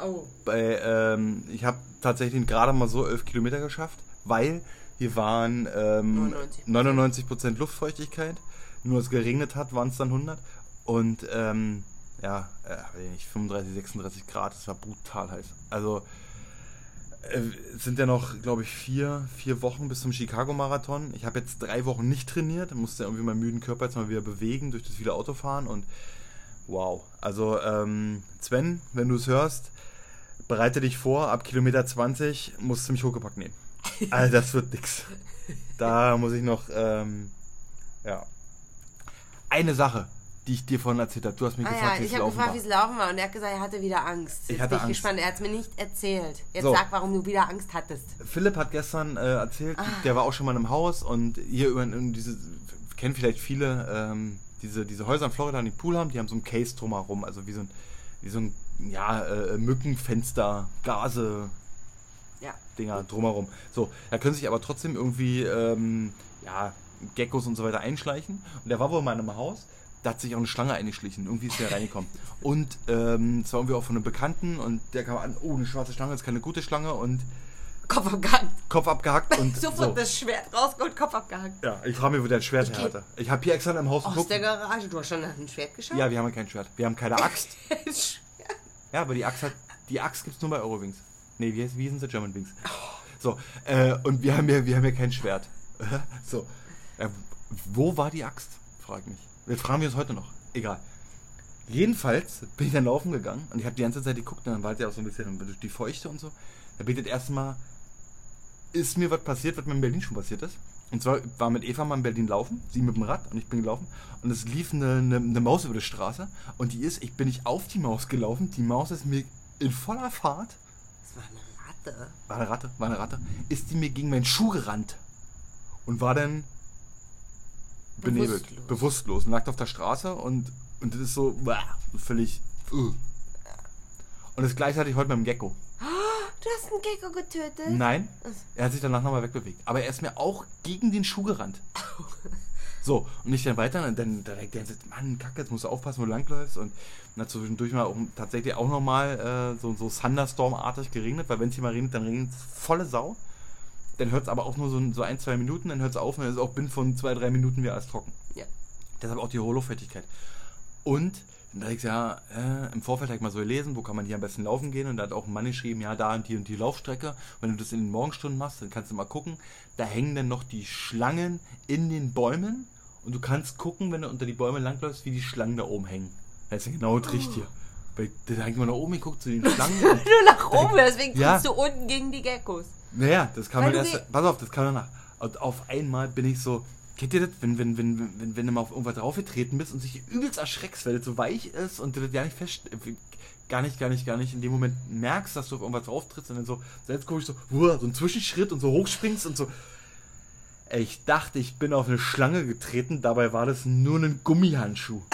Oh. 0.00 0.24
bei, 0.44 0.78
ähm, 0.80 1.42
ich 1.50 1.64
habe 1.64 1.78
tatsächlich 2.00 2.46
gerade 2.46 2.72
mal 2.72 2.86
so 2.86 3.06
11 3.06 3.24
Kilometer 3.24 3.58
geschafft, 3.58 3.98
weil 4.24 4.62
hier 4.98 5.16
waren 5.16 5.68
ähm, 5.74 6.34
99%. 6.68 7.24
99% 7.26 7.58
Luftfeuchtigkeit. 7.58 8.36
Nur 8.84 9.00
es 9.00 9.10
geregnet 9.10 9.56
hat, 9.56 9.72
waren 9.72 9.88
es 9.88 9.96
dann 9.96 10.08
100. 10.08 10.38
Und 10.84 11.26
ähm, 11.32 11.82
ja, 12.22 12.48
äh, 12.64 12.70
weiß 12.70 13.04
ich 13.04 13.10
nicht, 13.10 13.26
35, 13.26 13.74
36 13.74 14.26
Grad, 14.26 14.54
es 14.54 14.66
war 14.66 14.74
brutal 14.74 15.30
heiß. 15.30 15.46
Also 15.70 16.02
äh, 17.22 17.40
es 17.76 17.84
sind 17.84 17.98
ja 17.98 18.06
noch, 18.06 18.40
glaube 18.42 18.62
ich, 18.62 18.70
vier, 18.70 19.28
vier 19.36 19.62
Wochen 19.62 19.88
bis 19.88 20.00
zum 20.00 20.12
Chicago-Marathon. 20.12 21.12
Ich 21.14 21.24
habe 21.24 21.38
jetzt 21.38 21.62
drei 21.62 21.84
Wochen 21.84 22.08
nicht 22.08 22.28
trainiert, 22.28 22.74
musste 22.74 23.04
irgendwie 23.04 23.22
meinen 23.22 23.40
müden 23.40 23.60
Körper 23.60 23.86
jetzt 23.86 23.96
mal 23.96 24.08
wieder 24.08 24.20
bewegen 24.20 24.70
durch 24.70 24.82
das 24.82 24.96
viele 24.96 25.14
Autofahren 25.14 25.66
und 25.66 25.84
wow. 26.66 27.02
Also 27.20 27.60
ähm, 27.60 28.22
Sven, 28.40 28.80
wenn 28.92 29.08
du 29.08 29.16
es 29.16 29.26
hörst, 29.26 29.70
bereite 30.48 30.80
dich 30.80 30.98
vor, 30.98 31.28
ab 31.30 31.44
Kilometer 31.44 31.84
20 31.84 32.54
musst 32.58 32.88
du 32.88 32.92
mich 32.92 33.04
hochgepackt 33.04 33.36
nehmen. 33.36 33.54
Also 34.10 34.32
das 34.32 34.54
wird 34.54 34.72
nix. 34.72 35.04
Da 35.78 36.16
muss 36.16 36.32
ich 36.32 36.42
noch, 36.42 36.64
ähm, 36.70 37.30
ja. 38.04 38.26
Eine 39.48 39.74
Sache, 39.74 40.08
die 40.48 40.54
ich 40.54 40.66
dir 40.66 40.80
vorhin 40.80 40.98
erzählt 40.98 41.26
habe. 41.26 41.36
Du 41.36 41.46
hast 41.46 41.58
mich 41.58 41.66
Ah 41.66 41.70
gefragt, 41.70 41.94
ja, 41.96 42.00
wie 42.00 42.04
ich 42.06 42.10
es 42.10 42.14
habe 42.14 42.24
laufen 42.24 42.36
gefragt, 42.36 42.48
war. 42.48 42.54
wie 42.54 42.58
es 42.58 42.66
laufen 42.66 42.98
war 42.98 43.10
und 43.10 43.18
er 43.18 43.24
hat 43.24 43.32
gesagt, 43.32 43.52
er 43.52 43.60
hatte 43.60 43.80
wieder 43.82 44.04
Angst. 44.06 44.40
Ich 44.44 44.48
Jetzt 44.50 44.60
hatte 44.60 44.68
bin 44.70 44.76
ich 44.78 44.82
Angst. 44.82 44.88
gespannt, 45.02 45.18
er 45.20 45.26
hat 45.26 45.34
es 45.34 45.40
mir 45.40 45.48
nicht 45.50 45.70
erzählt. 45.78 46.42
Jetzt 46.52 46.64
So. 46.64 46.72
sag, 46.74 46.90
warum 46.90 47.12
du 47.12 47.24
wieder 47.26 47.48
Angst 47.48 47.68
hattest. 47.74 48.04
Philipp 48.26 48.56
hat 48.56 48.70
gestern 48.72 49.16
äh, 49.16 49.34
erzählt, 49.34 49.78
Ah. 49.78 49.84
der 50.04 50.16
war 50.16 50.22
auch 50.24 50.32
schon 50.32 50.46
mal 50.46 50.56
im 50.56 50.68
Haus 50.70 51.02
und 51.02 51.38
hier 51.48 51.68
über 51.68 51.84
diese, 51.86 52.36
kennen 52.96 53.14
vielleicht 53.14 53.38
viele, 53.38 53.86
ähm, 54.12 54.38
diese, 54.62 54.84
diese 54.84 55.06
Häuser 55.06 55.26
in 55.26 55.32
Florida, 55.32 55.62
die 55.62 55.70
Pool 55.70 55.96
haben, 55.96 56.10
die 56.10 56.18
haben 56.18 56.26
so 56.28 56.34
ein 56.34 56.42
Case 56.42 56.74
drumherum, 56.74 57.22
also 57.24 57.46
wie 57.46 57.52
so 57.52 57.60
ein, 57.60 57.70
wie 58.22 58.28
so 58.30 58.38
ein, 58.40 58.54
ja, 58.90 59.20
äh, 59.24 59.58
Mückenfenster, 59.58 60.68
Gase, 60.82 61.50
Ja. 62.40 62.54
Dinger 62.78 63.02
drumherum. 63.04 63.48
So, 63.72 63.90
da 64.10 64.18
können 64.18 64.34
sich 64.34 64.46
aber 64.48 64.60
trotzdem 64.60 64.96
irgendwie, 64.96 65.42
ähm, 65.42 66.12
ja, 66.44 66.72
Geckos 67.14 67.46
und 67.46 67.54
so 67.56 67.62
weiter 67.64 67.80
einschleichen. 67.80 68.42
Und 68.64 68.68
der 68.70 68.80
war 68.80 68.90
wohl 68.90 69.02
mal 69.02 69.12
in 69.12 69.20
einem 69.20 69.36
Haus, 69.36 69.66
da 70.02 70.10
hat 70.10 70.20
sich 70.20 70.34
auch 70.34 70.38
eine 70.38 70.46
Schlange 70.46 70.74
eingeschlichen. 70.74 71.24
Irgendwie 71.26 71.48
ist 71.48 71.58
der 71.60 71.72
reingekommen. 71.72 72.08
Und 72.40 72.78
ähm, 72.88 73.42
es 73.44 73.52
war 73.52 73.60
irgendwie 73.60 73.74
auch 73.74 73.84
von 73.84 73.96
einem 73.96 74.04
Bekannten 74.04 74.58
und 74.58 74.80
der 74.92 75.04
kam 75.04 75.18
an, 75.18 75.36
oh, 75.40 75.56
eine 75.56 75.66
schwarze 75.66 75.92
Schlange 75.92 76.14
ist 76.14 76.24
keine 76.24 76.40
gute 76.40 76.62
Schlange 76.62 76.94
und 76.94 77.20
Kopf 77.88 78.12
abgehackt. 78.12 78.46
Kopf 78.68 78.86
abgehackt 78.86 79.38
und 79.38 79.56
Sofort 79.60 79.76
so. 79.90 79.94
das 79.94 80.16
Schwert 80.16 80.52
rausgeholt, 80.52 80.94
Kopf 80.94 81.14
abgehackt. 81.14 81.64
Ja, 81.64 81.80
ich 81.84 81.96
frage 81.96 82.16
mich, 82.16 82.22
wo 82.22 82.28
der 82.28 82.38
ein 82.38 82.42
Schwert 82.42 82.70
her 82.70 82.84
hatte. 82.84 83.02
Ich 83.16 83.30
habe 83.30 83.42
hier 83.42 83.54
extra 83.54 83.70
im 83.72 83.88
Haus 83.88 84.04
Aus 84.04 84.12
geguckt. 84.12 84.30
der 84.30 84.40
Garage. 84.40 84.88
Du 84.88 84.98
hast 84.98 85.08
schon 85.08 85.22
nach 85.22 85.34
dem 85.34 85.48
Schwert 85.48 85.74
geschaut? 85.74 85.96
Ja, 85.96 86.10
wir 86.10 86.18
haben 86.18 86.32
kein 86.32 86.48
Schwert. 86.48 86.68
Wir 86.76 86.84
haben 86.84 86.96
keine 86.96 87.16
Axt. 87.22 87.56
Schwert. 87.68 88.20
Ja, 88.92 89.00
aber 89.00 89.14
die 89.14 89.24
Axt 89.24 89.42
hat, 89.42 89.52
die 89.88 90.00
Axt 90.00 90.24
gibt's 90.24 90.40
nur 90.42 90.50
bei 90.50 90.58
Eurowings. 90.58 90.96
Nee, 91.38 91.54
wie, 91.54 91.64
heißt, 91.64 91.78
wie 91.78 91.88
sind 91.88 92.00
sie 92.00 92.08
German 92.08 92.34
Wings? 92.34 92.50
Oh. 92.64 92.68
So, 93.20 93.38
äh, 93.64 93.94
und 94.04 94.22
wir 94.22 94.36
haben 94.36 94.48
ja, 94.48 94.64
wir 94.64 94.76
haben 94.76 94.84
ja 94.84 94.92
kein 94.92 95.10
Schwert. 95.10 95.48
so, 96.26 96.46
äh, 96.98 97.08
wo 97.72 97.96
war 97.96 98.10
die 98.10 98.22
Axt? 98.22 98.50
Frag 98.84 99.06
mich. 99.06 99.18
Das 99.48 99.60
fragen 99.60 99.80
wir 99.80 99.88
uns 99.88 99.96
heute 99.96 100.14
noch. 100.14 100.30
Egal. 100.52 100.78
Jedenfalls 101.68 102.40
bin 102.56 102.66
ich 102.66 102.72
dann 102.72 102.84
laufen 102.84 103.12
gegangen 103.12 103.46
und 103.50 103.58
ich 103.58 103.64
habe 103.64 103.76
die 103.76 103.82
ganze 103.82 104.02
Zeit 104.02 104.16
geguckt 104.16 104.46
und 104.46 104.52
dann 104.52 104.62
war 104.62 104.70
halt 104.70 104.80
ja 104.80 104.88
auch 104.88 104.92
so 104.92 105.00
ein 105.00 105.04
bisschen 105.04 105.38
die 105.62 105.68
Feuchte 105.68 106.08
und 106.08 106.20
so. 106.20 106.30
Da 106.78 106.84
bin 106.84 106.96
ich 106.96 107.04
das 107.04 107.10
erste 107.12 107.32
Mal 107.32 107.56
ist 108.72 108.98
mir 108.98 109.10
was 109.10 109.22
passiert, 109.22 109.56
was 109.56 109.64
mir 109.64 109.72
in 109.72 109.80
Berlin 109.80 110.02
schon 110.02 110.16
passiert 110.16 110.42
ist. 110.42 110.56
Und 110.90 111.02
zwar 111.02 111.20
war 111.38 111.50
mit 111.50 111.64
Eva 111.64 111.84
mal 111.84 111.96
in 111.96 112.02
Berlin 112.02 112.28
laufen, 112.28 112.62
sie 112.70 112.80
mit 112.80 112.96
dem 112.96 113.02
Rad 113.02 113.30
und 113.30 113.38
ich 113.38 113.46
bin 113.46 113.60
gelaufen. 113.60 113.86
Und 114.22 114.30
es 114.30 114.44
lief 114.46 114.72
eine, 114.72 114.98
eine, 114.98 115.16
eine 115.16 115.40
Maus 115.40 115.64
über 115.64 115.74
die 115.74 115.80
Straße. 115.80 116.28
Und 116.56 116.72
die 116.72 116.80
ist, 116.80 117.02
ich 117.02 117.14
bin 117.14 117.28
nicht 117.28 117.46
auf 117.46 117.66
die 117.68 117.78
Maus 117.78 118.08
gelaufen, 118.08 118.50
die 118.50 118.62
Maus 118.62 118.90
ist 118.90 119.04
mir 119.04 119.24
in 119.58 119.70
voller 119.70 120.10
Fahrt, 120.10 120.56
Das 121.02 121.16
war 121.16 121.24
eine 121.24 121.96
Ratte. 121.96 122.12
war 122.28 122.36
eine 122.36 122.48
Ratte, 122.50 122.70
war 122.78 122.86
eine 122.88 122.98
Ratte, 122.98 123.20
ist 123.48 123.70
die 123.70 123.74
mir 123.74 123.90
gegen 123.90 124.10
meinen 124.10 124.24
Schuh 124.24 124.48
gerannt. 124.50 124.96
Und 125.84 126.00
war 126.00 126.14
dann 126.14 126.44
benebelt, 128.00 128.42
Bewusstlos. 128.42 128.66
bewusstlos, 128.66 129.24
und 129.26 129.32
lag 129.32 129.46
auf 129.46 129.56
der 129.56 129.66
Straße 129.66 130.14
und, 130.14 130.50
und 130.80 130.94
das 130.94 131.00
ist 131.00 131.14
so, 131.14 131.36
bah, 131.42 131.76
völlig. 131.96 132.40
Uh. 132.72 132.92
Und 134.36 134.42
das 134.44 134.54
gleiche 134.54 134.78
hatte 134.80 134.90
ich 134.90 134.96
heute 134.96 135.08
mit 135.08 135.18
dem 135.18 135.24
Gecko. 135.24 135.54
Du 136.40 136.48
hast 136.56 136.72
einen 136.72 136.82
Gecko 136.82 137.10
getötet? 137.10 137.70
Nein, 137.70 138.08
er 138.54 138.66
hat 138.66 138.72
sich 138.72 138.80
danach 138.80 139.02
nochmal 139.02 139.24
wegbewegt. 139.24 139.60
Aber 139.64 139.82
er 139.82 139.90
ist 139.90 140.02
mir 140.02 140.16
auch 140.16 140.44
gegen 140.62 140.92
den 140.92 141.02
Schuh 141.02 141.24
gerannt. 141.24 141.60
So, 142.88 143.06
und 143.24 143.34
ich 143.34 143.42
dann 143.42 143.58
weiter 143.58 143.86
und 143.86 143.98
dann 143.98 144.24
direkt 144.24 144.54
der 144.54 144.64
sagt, 144.64 144.88
Mann, 144.88 145.18
Kacke, 145.18 145.42
jetzt 145.42 145.50
musst 145.50 145.64
du 145.64 145.68
aufpassen, 145.68 146.00
wo 146.00 146.04
du 146.06 146.10
langläufst. 146.10 146.56
Und 146.56 146.72
dann 147.14 147.24
hat 147.24 147.30
zwischendurch 147.30 147.72
mal 147.72 147.84
auch, 147.84 147.94
tatsächlich 148.16 148.54
auch 148.54 148.66
nochmal 148.66 149.56
äh, 149.58 149.60
so, 149.60 149.74
so 149.74 149.90
Thunderstorm-artig 149.90 150.90
geregnet, 150.90 151.28
weil 151.28 151.38
wenn 151.38 151.50
es 151.50 151.54
hier 151.54 151.64
mal 151.64 151.74
regnet, 151.74 151.92
dann 151.92 152.04
regnet 152.04 152.30
es 152.30 152.62
volle 152.64 152.86
Sau. 152.86 153.14
Dann 153.98 154.10
hört 154.10 154.24
es 154.24 154.28
aber 154.28 154.46
auch 154.46 154.56
nur 154.56 154.70
so, 154.70 154.80
so 154.92 155.02
ein, 155.02 155.18
zwei 155.18 155.36
Minuten, 155.36 155.68
dann 155.68 155.80
hört 155.80 155.90
es 155.90 155.96
auf 155.96 156.18
und 156.18 156.24
dann 156.24 156.32
ist 156.32 156.38
auch 156.38 156.50
binnen 156.50 156.68
von 156.68 156.96
zwei, 156.96 157.14
drei 157.14 157.30
Minuten 157.30 157.62
wieder 157.62 157.74
alles 157.74 157.88
trocken. 157.88 158.12
Ja. 158.34 158.44
Deshalb 159.02 159.18
auch 159.20 159.28
die 159.28 159.38
Holo-Fertigkeit. 159.40 160.04
Und 160.84 161.20
dann 161.52 161.60
dachte 161.62 161.74
ich, 161.74 161.82
ja, 161.82 162.20
äh, 162.36 162.72
im 162.72 162.82
Vorfeld 162.82 163.08
habe 163.10 163.16
ich 163.16 163.22
mal 163.22 163.30
so 163.30 163.38
gelesen, 163.38 163.74
wo 163.74 163.82
kann 163.82 163.96
man 163.96 164.06
hier 164.06 164.14
am 164.16 164.20
besten 164.20 164.44
laufen 164.44 164.70
gehen. 164.70 164.86
Und 164.86 164.96
da 164.98 165.04
hat 165.04 165.12
auch 165.12 165.26
ein 165.26 165.32
Mann 165.32 165.46
geschrieben, 165.46 165.80
ja, 165.80 165.94
da 165.96 166.14
und 166.14 166.28
die 166.28 166.36
und 166.36 166.46
die 166.46 166.56
Laufstrecke. 166.56 167.14
Wenn 167.40 167.50
du 167.50 167.56
das 167.56 167.72
in 167.72 167.80
den 167.80 167.90
Morgenstunden 167.90 168.38
machst, 168.38 168.60
dann 168.62 168.70
kannst 168.70 168.90
du 168.90 168.94
mal 168.94 169.04
gucken. 169.04 169.36
Da 169.76 169.84
hängen 169.84 170.14
dann 170.14 170.28
noch 170.28 170.44
die 170.44 170.64
Schlangen 170.66 171.40
in 171.66 171.88
den 171.90 172.12
Bäumen. 172.12 172.66
Und 173.04 173.14
du 173.14 173.20
kannst 173.20 173.56
gucken, 173.58 173.90
wenn 173.92 174.02
du 174.02 174.08
unter 174.08 174.26
die 174.26 174.32
Bäume 174.34 174.58
langläufst, 174.58 175.04
wie 175.06 175.10
die 175.10 175.22
Schlangen 175.22 175.56
da 175.56 175.64
oben 175.64 175.86
hängen. 175.86 176.10
Das 176.50 176.66
ist 176.66 176.72
genau 176.72 176.98
das 176.98 177.12
Richtige. 177.12 177.46
Weil 177.96 178.10
da 178.26 178.34
hängt 178.44 178.58
man 178.58 178.68
nach 178.68 178.74
oben, 178.74 178.94
ich 178.94 179.00
guckt 179.00 179.22
zu 179.22 179.30
den 179.30 179.44
Schlangen. 179.48 179.80
Nur 179.80 180.24
nach 180.26 180.50
oben, 180.50 180.76
deswegen 180.76 181.18
Ja. 181.18 181.32
kommst 181.32 181.46
du 181.46 181.52
unten 181.52 181.86
gegen 181.88 182.12
die 182.12 182.22
Geckos. 182.22 182.66
Naja, 182.92 183.30
das 183.34 183.48
kann 183.48 183.64
Weil 183.64 183.72
man 183.72 183.84
du 183.84 183.90
erst. 183.90 184.12
Pass 184.12 184.24
auf, 184.24 184.38
das 184.38 184.50
kann 184.50 184.64
man 184.64 184.74
nach. 184.74 184.88
Und 185.18 185.40
auf 185.40 185.68
einmal 185.68 186.08
bin 186.08 186.24
ich 186.24 186.40
so. 186.40 186.64
Kennt 186.96 187.14
ihr 187.14 187.20
das, 187.20 187.30
wenn, 187.40 187.58
wenn, 187.58 187.78
wenn, 187.78 188.20
wenn, 188.20 188.36
wenn 188.36 188.46
du 188.46 188.52
mal 188.52 188.62
auf 188.62 188.70
irgendwas 188.70 188.96
draufgetreten 188.96 189.56
bist 189.56 189.72
und 189.72 189.80
sich 189.80 190.02
übelst 190.08 190.38
erschreckst, 190.38 190.84
weil 190.84 190.96
das 190.96 191.04
so 191.04 191.16
weich 191.16 191.46
ist 191.46 191.78
und 191.78 191.94
du 191.94 192.00
das 192.00 192.10
gar 192.10 192.24
nicht 192.24 192.36
fest, 192.36 192.62
gar 193.48 193.62
nicht, 193.62 193.78
gar 193.78 193.88
nicht, 193.88 194.04
gar 194.04 194.16
nicht 194.16 194.34
in 194.34 194.40
dem 194.40 194.50
Moment 194.50 194.74
merkst, 194.90 195.36
dass 195.36 195.48
du 195.48 195.56
auf 195.56 195.62
irgendwas 195.62 195.84
drauf 195.84 196.08
trittst 196.08 196.30
und 196.30 196.38
dann 196.38 196.46
so, 196.46 196.60
selbst 196.88 197.06
gucke 197.06 197.20
ich 197.20 197.26
so, 197.26 197.36
so 197.50 197.70
einen 197.70 197.94
Zwischenschritt 197.94 198.50
und 198.50 198.58
so 198.58 198.72
hochspringst 198.72 199.26
und 199.26 199.36
so. 199.36 199.48
Ich 200.70 201.04
dachte, 201.04 201.38
ich 201.38 201.56
bin 201.56 201.72
auf 201.72 201.88
eine 201.88 201.98
Schlange 201.98 202.44
getreten, 202.44 203.00
dabei 203.00 203.32
war 203.32 203.46
das 203.46 203.64
nur 203.64 204.00
ein 204.00 204.20
Gummihandschuh. 204.24 205.02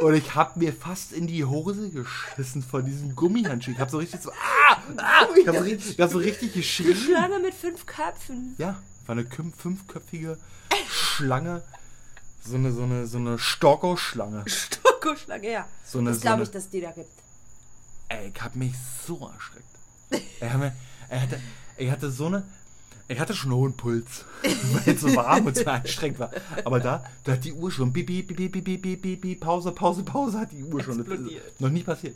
Und 0.00 0.14
ich 0.14 0.34
hab 0.34 0.56
mir 0.56 0.72
fast 0.72 1.12
in 1.12 1.26
die 1.26 1.44
Hose 1.44 1.90
geschissen 1.90 2.62
von 2.62 2.84
diesem 2.84 3.14
Gummihandschuh. 3.14 3.72
Ich 3.72 3.78
hab 3.78 3.90
so 3.90 3.98
richtig 3.98 4.22
so, 4.22 4.30
ah, 4.30 4.76
ah, 4.96 5.26
ich 5.36 5.46
hab 5.46 5.56
so 5.56 5.62
richtig, 5.62 5.90
ich 5.90 6.00
hab 6.00 6.10
so 6.10 6.18
richtig 6.18 6.54
geschrien. 6.54 6.96
Schlange 6.96 7.38
mit 7.38 7.54
fünf 7.54 7.84
Köpfen. 7.84 8.54
Ja, 8.56 8.82
war 9.06 9.12
eine 9.12 9.22
küm- 9.22 9.52
fünfköpfige 9.54 10.38
Schlange. 10.88 11.62
So 12.42 12.54
eine, 12.54 12.72
so 12.72 12.84
eine, 12.84 13.06
so 13.06 13.18
eine 13.18 13.38
Storko-Schlange. 13.38 14.44
Stockoschlange, 14.46 15.52
ja. 15.52 15.68
So 15.84 15.98
eine, 15.98 16.10
das 16.10 16.18
so 16.18 16.22
glaube 16.22 16.36
eine, 16.36 16.44
ich, 16.44 16.50
dass 16.50 16.70
die 16.70 16.80
da 16.80 16.92
gibt. 16.92 17.10
Ey, 18.08 18.32
ich 18.34 18.42
hab 18.42 18.56
mich 18.56 18.72
so 19.06 19.30
erschreckt. 19.30 20.30
Er, 20.40 20.54
hat 20.54 20.60
mir, 20.60 20.72
er, 21.10 21.20
hatte, 21.20 21.40
er 21.76 21.92
hatte 21.92 22.10
so 22.10 22.26
eine. 22.26 22.44
Ich 23.10 23.18
hatte 23.18 23.34
schon 23.34 23.50
einen 23.50 23.60
hohen 23.60 23.72
Puls, 23.72 24.24
weil 24.42 24.94
es 24.94 25.00
so 25.00 25.12
warm 25.16 25.44
und 25.46 25.56
so 25.56 25.64
anstrengend 25.64 26.20
war. 26.20 26.30
Aber 26.64 26.78
da, 26.78 27.04
da 27.24 27.32
hat 27.32 27.44
die 27.44 27.52
Uhr 27.52 27.72
schon 27.72 27.92
bip, 27.92 28.06
bip, 28.06 28.28
bip, 28.28 28.52
bip, 28.52 28.64
bip, 28.64 29.02
bip, 29.02 29.20
bip, 29.20 29.40
Pause, 29.40 29.72
Pause, 29.72 30.04
Pause, 30.04 30.38
hat 30.38 30.52
die 30.52 30.62
Uhr 30.62 30.80
schon. 30.80 31.04
noch 31.58 31.70
nie 31.70 31.82
passiert. 31.82 32.14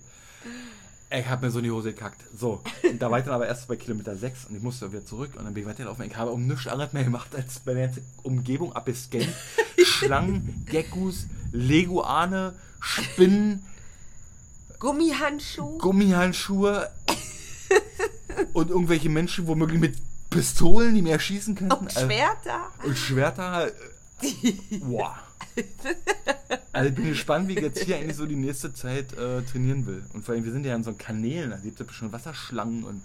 Ich 1.11 1.28
habe 1.28 1.47
mir 1.47 1.51
so 1.51 1.59
in 1.59 1.64
die 1.64 1.72
Hose 1.72 1.92
gekackt. 1.92 2.20
So, 2.38 2.62
und 2.88 3.03
da 3.03 3.11
war 3.11 3.18
ich 3.18 3.24
dann 3.24 3.34
aber 3.34 3.49
erst 3.49 3.66
bei 3.66 3.74
Kilometer 3.74 4.14
6 4.14 4.47
und 4.47 4.57
ich 4.57 4.62
musste 4.62 4.92
wieder 4.92 5.05
zurück 5.05 5.32
und 5.36 5.45
dann 5.45 5.53
bin 5.53 5.64
ich 5.64 5.68
weitergelaufen. 5.68 6.05
Ich 6.07 6.16
habe 6.16 6.30
um 6.30 6.47
nichts 6.47 6.68
anderes 6.68 6.92
mehr 6.92 7.03
gemacht, 7.03 7.34
als 7.34 7.61
meine 7.66 7.80
ganze 7.80 8.03
Umgebung 8.22 8.72
abgescannt. 8.72 9.28
Schlangen, 9.84 10.64
Geckos, 10.70 11.26
Leguane, 11.51 12.55
Spinnen. 12.78 13.66
Gummihandschuhe. 14.78 15.78
Gummihandschuhe. 15.78 16.88
und 18.53 18.70
irgendwelche 18.70 19.09
Menschen 19.09 19.49
womöglich 19.49 19.80
mit 19.80 19.97
Pistolen, 20.35 20.95
die 20.95 21.03
mir 21.03 21.12
erschießen 21.12 21.55
könnten. 21.55 21.74
und 21.74 21.93
Schwerter. 21.93 22.70
Äh, 22.82 22.87
und 22.87 22.99
Schwerter. 22.99 23.68
Äh, 23.68 24.53
boah. 24.80 25.18
Also 26.72 26.89
ich 26.89 26.95
bin 26.97 27.07
gespannt, 27.07 27.49
wie 27.49 27.55
ich 27.55 27.61
jetzt 27.62 27.85
hier 27.85 27.97
eigentlich 27.97 28.16
so 28.16 28.26
die 28.26 28.37
nächste 28.37 28.74
Zeit 28.74 29.12
äh, 29.12 29.43
trainieren 29.43 29.87
will. 29.87 30.05
Und 30.12 30.24
vor 30.24 30.35
allem, 30.35 30.45
wir 30.45 30.53
sind 30.53 30.66
ja 30.66 30.74
in 30.74 30.82
so 30.82 30.93
Kanälen, 30.95 31.51
da 31.51 31.57
gibt 31.59 31.80
es 31.80 31.93
schon 31.93 32.12
Wasserschlangen 32.12 32.85
und. 32.85 33.03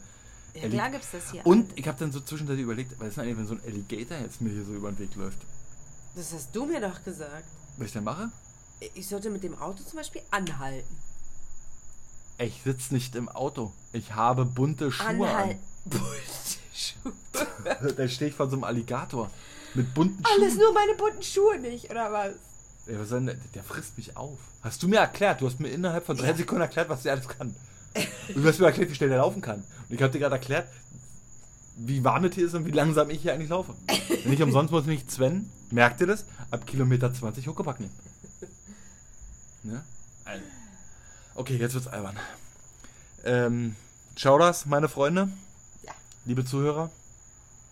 Ja, 0.56 0.68
klar 0.68 0.90
gibt's 0.90 1.10
das 1.12 1.32
hier. 1.32 1.46
Und 1.46 1.72
ich 1.78 1.88
habe 1.88 2.00
dann 2.00 2.12
so 2.12 2.20
zwischendurch 2.20 2.60
überlegt, 2.60 3.00
was 3.00 3.10
ist 3.10 3.18
denn 3.18 3.26
eigentlich, 3.26 3.38
wenn 3.38 3.48
so 3.48 3.54
ein 3.54 3.62
Alligator 3.66 4.18
jetzt 4.18 4.42
mir 4.42 4.50
hier 4.50 4.66
so 4.66 4.74
über 4.74 4.92
den 4.92 4.98
Weg 4.98 5.16
läuft? 5.16 5.38
Das 6.16 6.34
hast 6.34 6.56
du 6.56 6.66
mir 6.66 6.82
doch 6.82 7.04
gesagt. 7.04 7.46
Was 7.78 7.88
ich 7.88 7.94
dann 7.94 8.04
mache? 8.04 8.32
Ich 8.96 9.08
sollte 9.08 9.30
mit 9.30 9.44
dem 9.44 9.56
Auto 9.60 9.84
zum 9.84 9.98
Beispiel 9.98 10.22
anhalten. 10.32 10.96
Ich 12.40 12.62
sitze 12.64 12.94
nicht 12.94 13.16
im 13.16 13.30
Auto. 13.30 13.74
Ich 13.94 14.16
habe 14.16 14.46
bunte 14.46 14.92
Schuhe 14.92 15.08
Anhalten. 15.08 15.60
an. 15.92 16.00
Da 17.98 18.08
stehe 18.08 18.30
ich 18.30 18.36
vor 18.36 18.50
so 18.50 18.56
einem 18.56 18.64
Alligator. 18.64 19.30
Mit 19.74 19.94
bunten 19.94 20.24
Alles 20.26 20.54
Schuhen. 20.54 20.62
nur 20.64 20.74
meine 20.74 20.94
bunten 20.96 21.24
Schuhe 21.24 21.60
nicht, 21.60 21.90
oder 21.90 22.12
was? 22.12 22.34
Ey, 22.88 23.00
was 23.00 23.10
soll 23.10 23.20
denn 23.20 23.28
der, 23.28 23.36
der 23.54 23.64
frisst 23.64 23.98
mich 23.98 24.18
auf. 24.18 24.38
Hast 24.62 24.82
du 24.82 24.88
mir 24.88 25.00
erklärt? 25.00 25.42
Du 25.42 25.48
hast 25.48 25.60
mir 25.60 25.70
innerhalb 25.70 26.06
von 26.06 26.18
drei 26.18 26.34
Sekunden 26.34 26.62
erklärt, 26.62 26.90
was 26.90 27.04
der 27.04 27.14
alles 27.14 27.28
kann. 27.28 27.56
Und 28.34 28.44
du 28.44 28.48
hast 28.48 28.60
mir 28.60 28.66
erklärt, 28.66 28.90
wie 28.90 28.96
schnell 28.96 29.10
der 29.10 29.20
laufen 29.20 29.42
kann. 29.42 29.64
Und 29.90 29.96
ich 29.96 30.02
habe 30.02 30.12
dir 30.12 30.20
gerade 30.20 30.36
erklärt, 30.36 30.68
wie 31.78 32.04
warm 32.04 32.26
es 32.26 32.36
hier 32.36 32.46
ist 32.46 32.54
und 32.56 32.66
wie 32.66 32.72
langsam 32.72 33.10
ich 33.10 33.22
hier 33.22 33.34
eigentlich 33.34 33.50
laufe. 33.50 33.74
Nicht 34.26 34.42
umsonst 34.42 34.72
muss 34.72 34.86
mich 34.86 35.06
Sven, 35.10 35.50
merkt 35.72 36.02
ihr 36.02 36.08
das, 36.08 36.26
ab 36.52 36.66
Kilometer 36.66 37.14
20 37.14 37.48
Huckepack 37.48 37.80
nehmen. 37.80 37.94
Ne? 39.64 39.84
Also. 40.26 40.44
Okay, 41.36 41.58
jetzt 41.58 41.74
wird's 41.74 41.88
albern. 41.88 42.18
Ähm, 43.24 43.76
schau 44.16 44.38
das, 44.40 44.66
meine 44.66 44.90
Freunde. 44.90 45.30
Liebe 46.30 46.46
Zuhörer. 46.46 46.92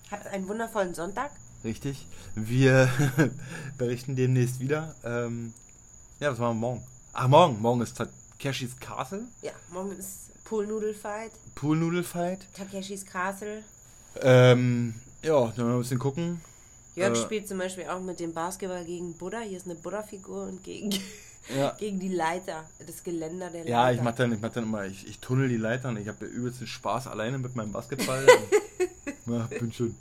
Habt 0.10 0.26
einen 0.28 0.47
wundervollen 0.47 0.95
Sonntag. 0.95 1.30
Richtig. 1.64 2.08
Wir 2.34 2.89
berichten 3.78 4.16
demnächst 4.16 4.60
wieder. 4.60 4.95
Ähm, 5.03 5.53
ja, 6.20 6.32
was 6.32 6.39
machen 6.39 6.55
wir 6.58 6.68
morgen? 6.68 6.84
Ach, 7.14 7.28
morgen. 7.28 7.62
Morgen 7.62 7.82
ist 7.82 7.95
Takeshis 8.39 8.80
Castle. 8.80 9.26
Ja, 9.43 9.51
morgen 9.72 9.91
ist 9.91 10.43
Poolnudelfight. 10.45 11.32
Poolnudelfight. 11.53 12.47
Takeshis 12.55 13.05
Castle. 13.05 13.64
Ähm, 14.22 14.95
ja, 15.22 15.53
dann 15.55 15.68
mal 15.68 15.74
ein 15.76 15.80
bisschen 15.82 15.99
gucken. 15.99 16.41
Jörg 16.95 17.14
Äh. 17.16 17.22
spielt 17.22 17.47
zum 17.47 17.60
Beispiel 17.60 17.86
auch 17.86 18.01
mit 18.01 18.20
dem 18.20 18.34
Basketball 18.34 18.84
gegen 18.86 19.14
Buddha. 19.14 19.41
Hier 19.41 19.58
ist 19.58 19.66
eine 19.68 19.76
Buddha-Figur 19.76 20.47
und 20.47 20.64
gegen, 20.64 20.95
Ja. 21.56 21.72
gegen 21.80 22.00
die 22.00 22.10
Leiter, 22.10 22.66
das 22.86 23.04
Geländer 23.04 23.50
der 23.50 23.62
Leiter. 23.62 23.70
Ja, 23.72 23.91
ich 23.91 24.02
mach 24.02 24.16
dann, 24.16 24.32
ich 24.32 24.41
mach 24.41 24.52
dann 24.52 24.64
immer, 24.64 24.86
ich, 24.86 25.08
ich 25.08 25.20
tunnel 25.20 25.50
die 25.50 25.58
Leitern. 25.58 25.98
Ich 25.98 26.08
habe 26.08 26.26
übelst 26.26 26.62
den 26.62 26.68
Spaß 26.68 27.08
alleine 27.08 27.38
mit 27.38 27.56
meinem 27.56 27.72
Basketball. 27.72 28.26
ja, 29.26 29.48
bin 29.48 29.72
schon 29.72 29.95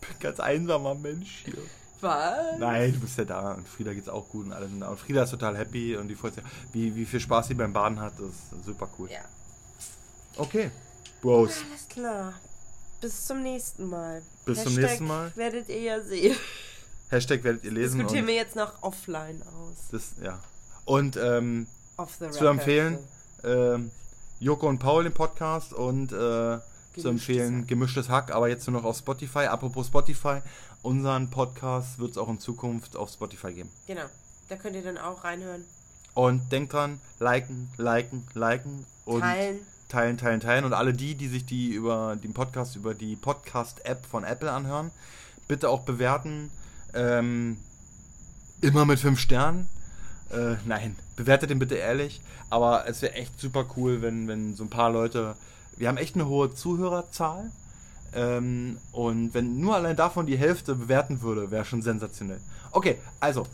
bin 0.00 0.18
ganz 0.20 0.40
einsamer 0.40 0.94
Mensch 0.94 1.42
hier. 1.44 1.58
Was? 2.00 2.58
Nein, 2.58 2.94
du 2.94 3.00
bist 3.00 3.18
ja 3.18 3.24
da 3.24 3.52
und 3.52 3.68
Frieda 3.68 3.92
geht's 3.92 4.08
auch 4.08 4.28
gut 4.28 4.46
und 4.46 4.52
alle 4.52 4.68
sind 4.68 4.80
da. 4.80 4.88
Und 4.88 4.98
Frieda 4.98 5.24
ist 5.24 5.30
total 5.30 5.56
happy 5.56 5.96
und 5.96 6.08
die 6.08 6.14
freut 6.14 6.34
sich, 6.34 6.44
wie, 6.72 6.94
wie 6.94 7.04
viel 7.04 7.20
Spaß 7.20 7.48
sie 7.48 7.54
beim 7.54 7.72
Baden 7.72 8.00
hat, 8.00 8.14
das 8.18 8.28
ist 8.28 8.64
super 8.64 8.88
cool. 8.98 9.10
Ja. 9.10 9.20
Okay, 10.36 10.70
Bros. 11.20 11.62
Alles 11.70 11.88
klar. 11.88 12.34
Bis 13.00 13.26
zum 13.26 13.42
nächsten 13.42 13.86
Mal. 13.86 14.22
Bis 14.44 14.62
zum 14.62 14.74
nächsten 14.74 15.06
Mal. 15.06 15.32
werdet 15.34 15.68
ihr 15.68 15.80
ja 15.80 16.00
sehen. 16.00 16.36
Hashtag 17.10 17.42
werdet 17.44 17.64
ihr 17.64 17.72
lesen. 17.72 17.98
Diskutieren 17.98 18.24
Und 18.24 18.28
wir 18.28 18.34
jetzt 18.34 18.56
noch 18.56 18.82
offline 18.82 19.42
aus. 19.42 19.88
das, 19.90 20.14
ja. 20.22 20.38
Und 20.90 21.16
ähm, 21.16 21.68
zu 22.32 22.48
empfehlen, 22.48 22.98
ähm, 23.44 23.92
Joko 24.40 24.68
und 24.68 24.80
Paul 24.80 25.04
den 25.04 25.12
Podcast 25.12 25.72
und 25.72 26.10
äh, 26.10 26.58
zu 26.98 27.08
empfehlen 27.08 27.60
Hack. 27.60 27.68
Gemischtes 27.68 28.08
Hack, 28.08 28.34
aber 28.34 28.48
jetzt 28.48 28.66
nur 28.66 28.80
noch 28.80 28.84
auf 28.84 28.98
Spotify. 28.98 29.46
Apropos 29.46 29.86
Spotify, 29.86 30.40
unseren 30.82 31.30
Podcast 31.30 32.00
wird 32.00 32.10
es 32.10 32.18
auch 32.18 32.28
in 32.28 32.40
Zukunft 32.40 32.96
auf 32.96 33.08
Spotify 33.08 33.54
geben. 33.54 33.70
Genau. 33.86 34.02
Da 34.48 34.56
könnt 34.56 34.74
ihr 34.74 34.82
dann 34.82 34.98
auch 34.98 35.22
reinhören. 35.22 35.64
Und 36.14 36.50
denkt 36.50 36.72
dran, 36.72 37.00
liken, 37.20 37.70
liken, 37.76 38.26
liken 38.34 38.84
und 39.04 39.20
Teilen. 39.20 39.60
teilen, 39.88 40.18
teilen, 40.18 40.40
teilen. 40.40 40.64
Und 40.64 40.72
alle 40.72 40.92
die, 40.92 41.14
die 41.14 41.28
sich 41.28 41.46
die 41.46 41.68
über 41.68 42.16
den 42.16 42.34
Podcast, 42.34 42.74
über 42.74 42.94
die 42.94 43.14
Podcast-App 43.14 44.06
von 44.06 44.24
Apple 44.24 44.50
anhören, 44.50 44.90
bitte 45.46 45.68
auch 45.68 45.82
bewerten. 45.82 46.50
Ähm, 46.94 47.58
immer 48.60 48.84
mit 48.86 48.98
fünf 48.98 49.20
Sternen. 49.20 49.68
Äh, 50.30 50.56
nein, 50.64 50.96
bewertet 51.16 51.50
den 51.50 51.58
bitte 51.58 51.74
ehrlich. 51.74 52.20
Aber 52.50 52.86
es 52.88 53.02
wäre 53.02 53.14
echt 53.14 53.40
super 53.40 53.66
cool, 53.76 54.02
wenn, 54.02 54.28
wenn 54.28 54.54
so 54.54 54.64
ein 54.64 54.70
paar 54.70 54.90
Leute. 54.90 55.36
Wir 55.76 55.88
haben 55.88 55.96
echt 55.96 56.14
eine 56.14 56.26
hohe 56.26 56.52
Zuhörerzahl. 56.52 57.50
Ähm, 58.12 58.78
und 58.92 59.34
wenn 59.34 59.60
nur 59.60 59.76
allein 59.76 59.96
davon 59.96 60.26
die 60.26 60.36
Hälfte 60.36 60.74
bewerten 60.74 61.22
würde, 61.22 61.50
wäre 61.50 61.64
schon 61.64 61.82
sensationell. 61.82 62.40
Okay, 62.72 62.98
also. 63.20 63.46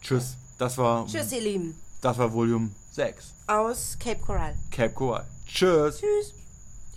Tschüss. 0.00 0.36
Das 0.58 0.76
war. 0.78 1.06
Tschüss, 1.06 1.32
ihr 1.32 1.40
Lieben. 1.40 1.74
Das 2.00 2.18
war 2.18 2.32
Volume 2.32 2.70
6. 2.92 3.32
Aus 3.46 3.96
Cape 3.98 4.20
Coral. 4.20 4.54
Cape 4.70 4.92
Coral. 4.92 5.24
Tschüss. 5.46 5.98
Tschüss. 6.00 6.34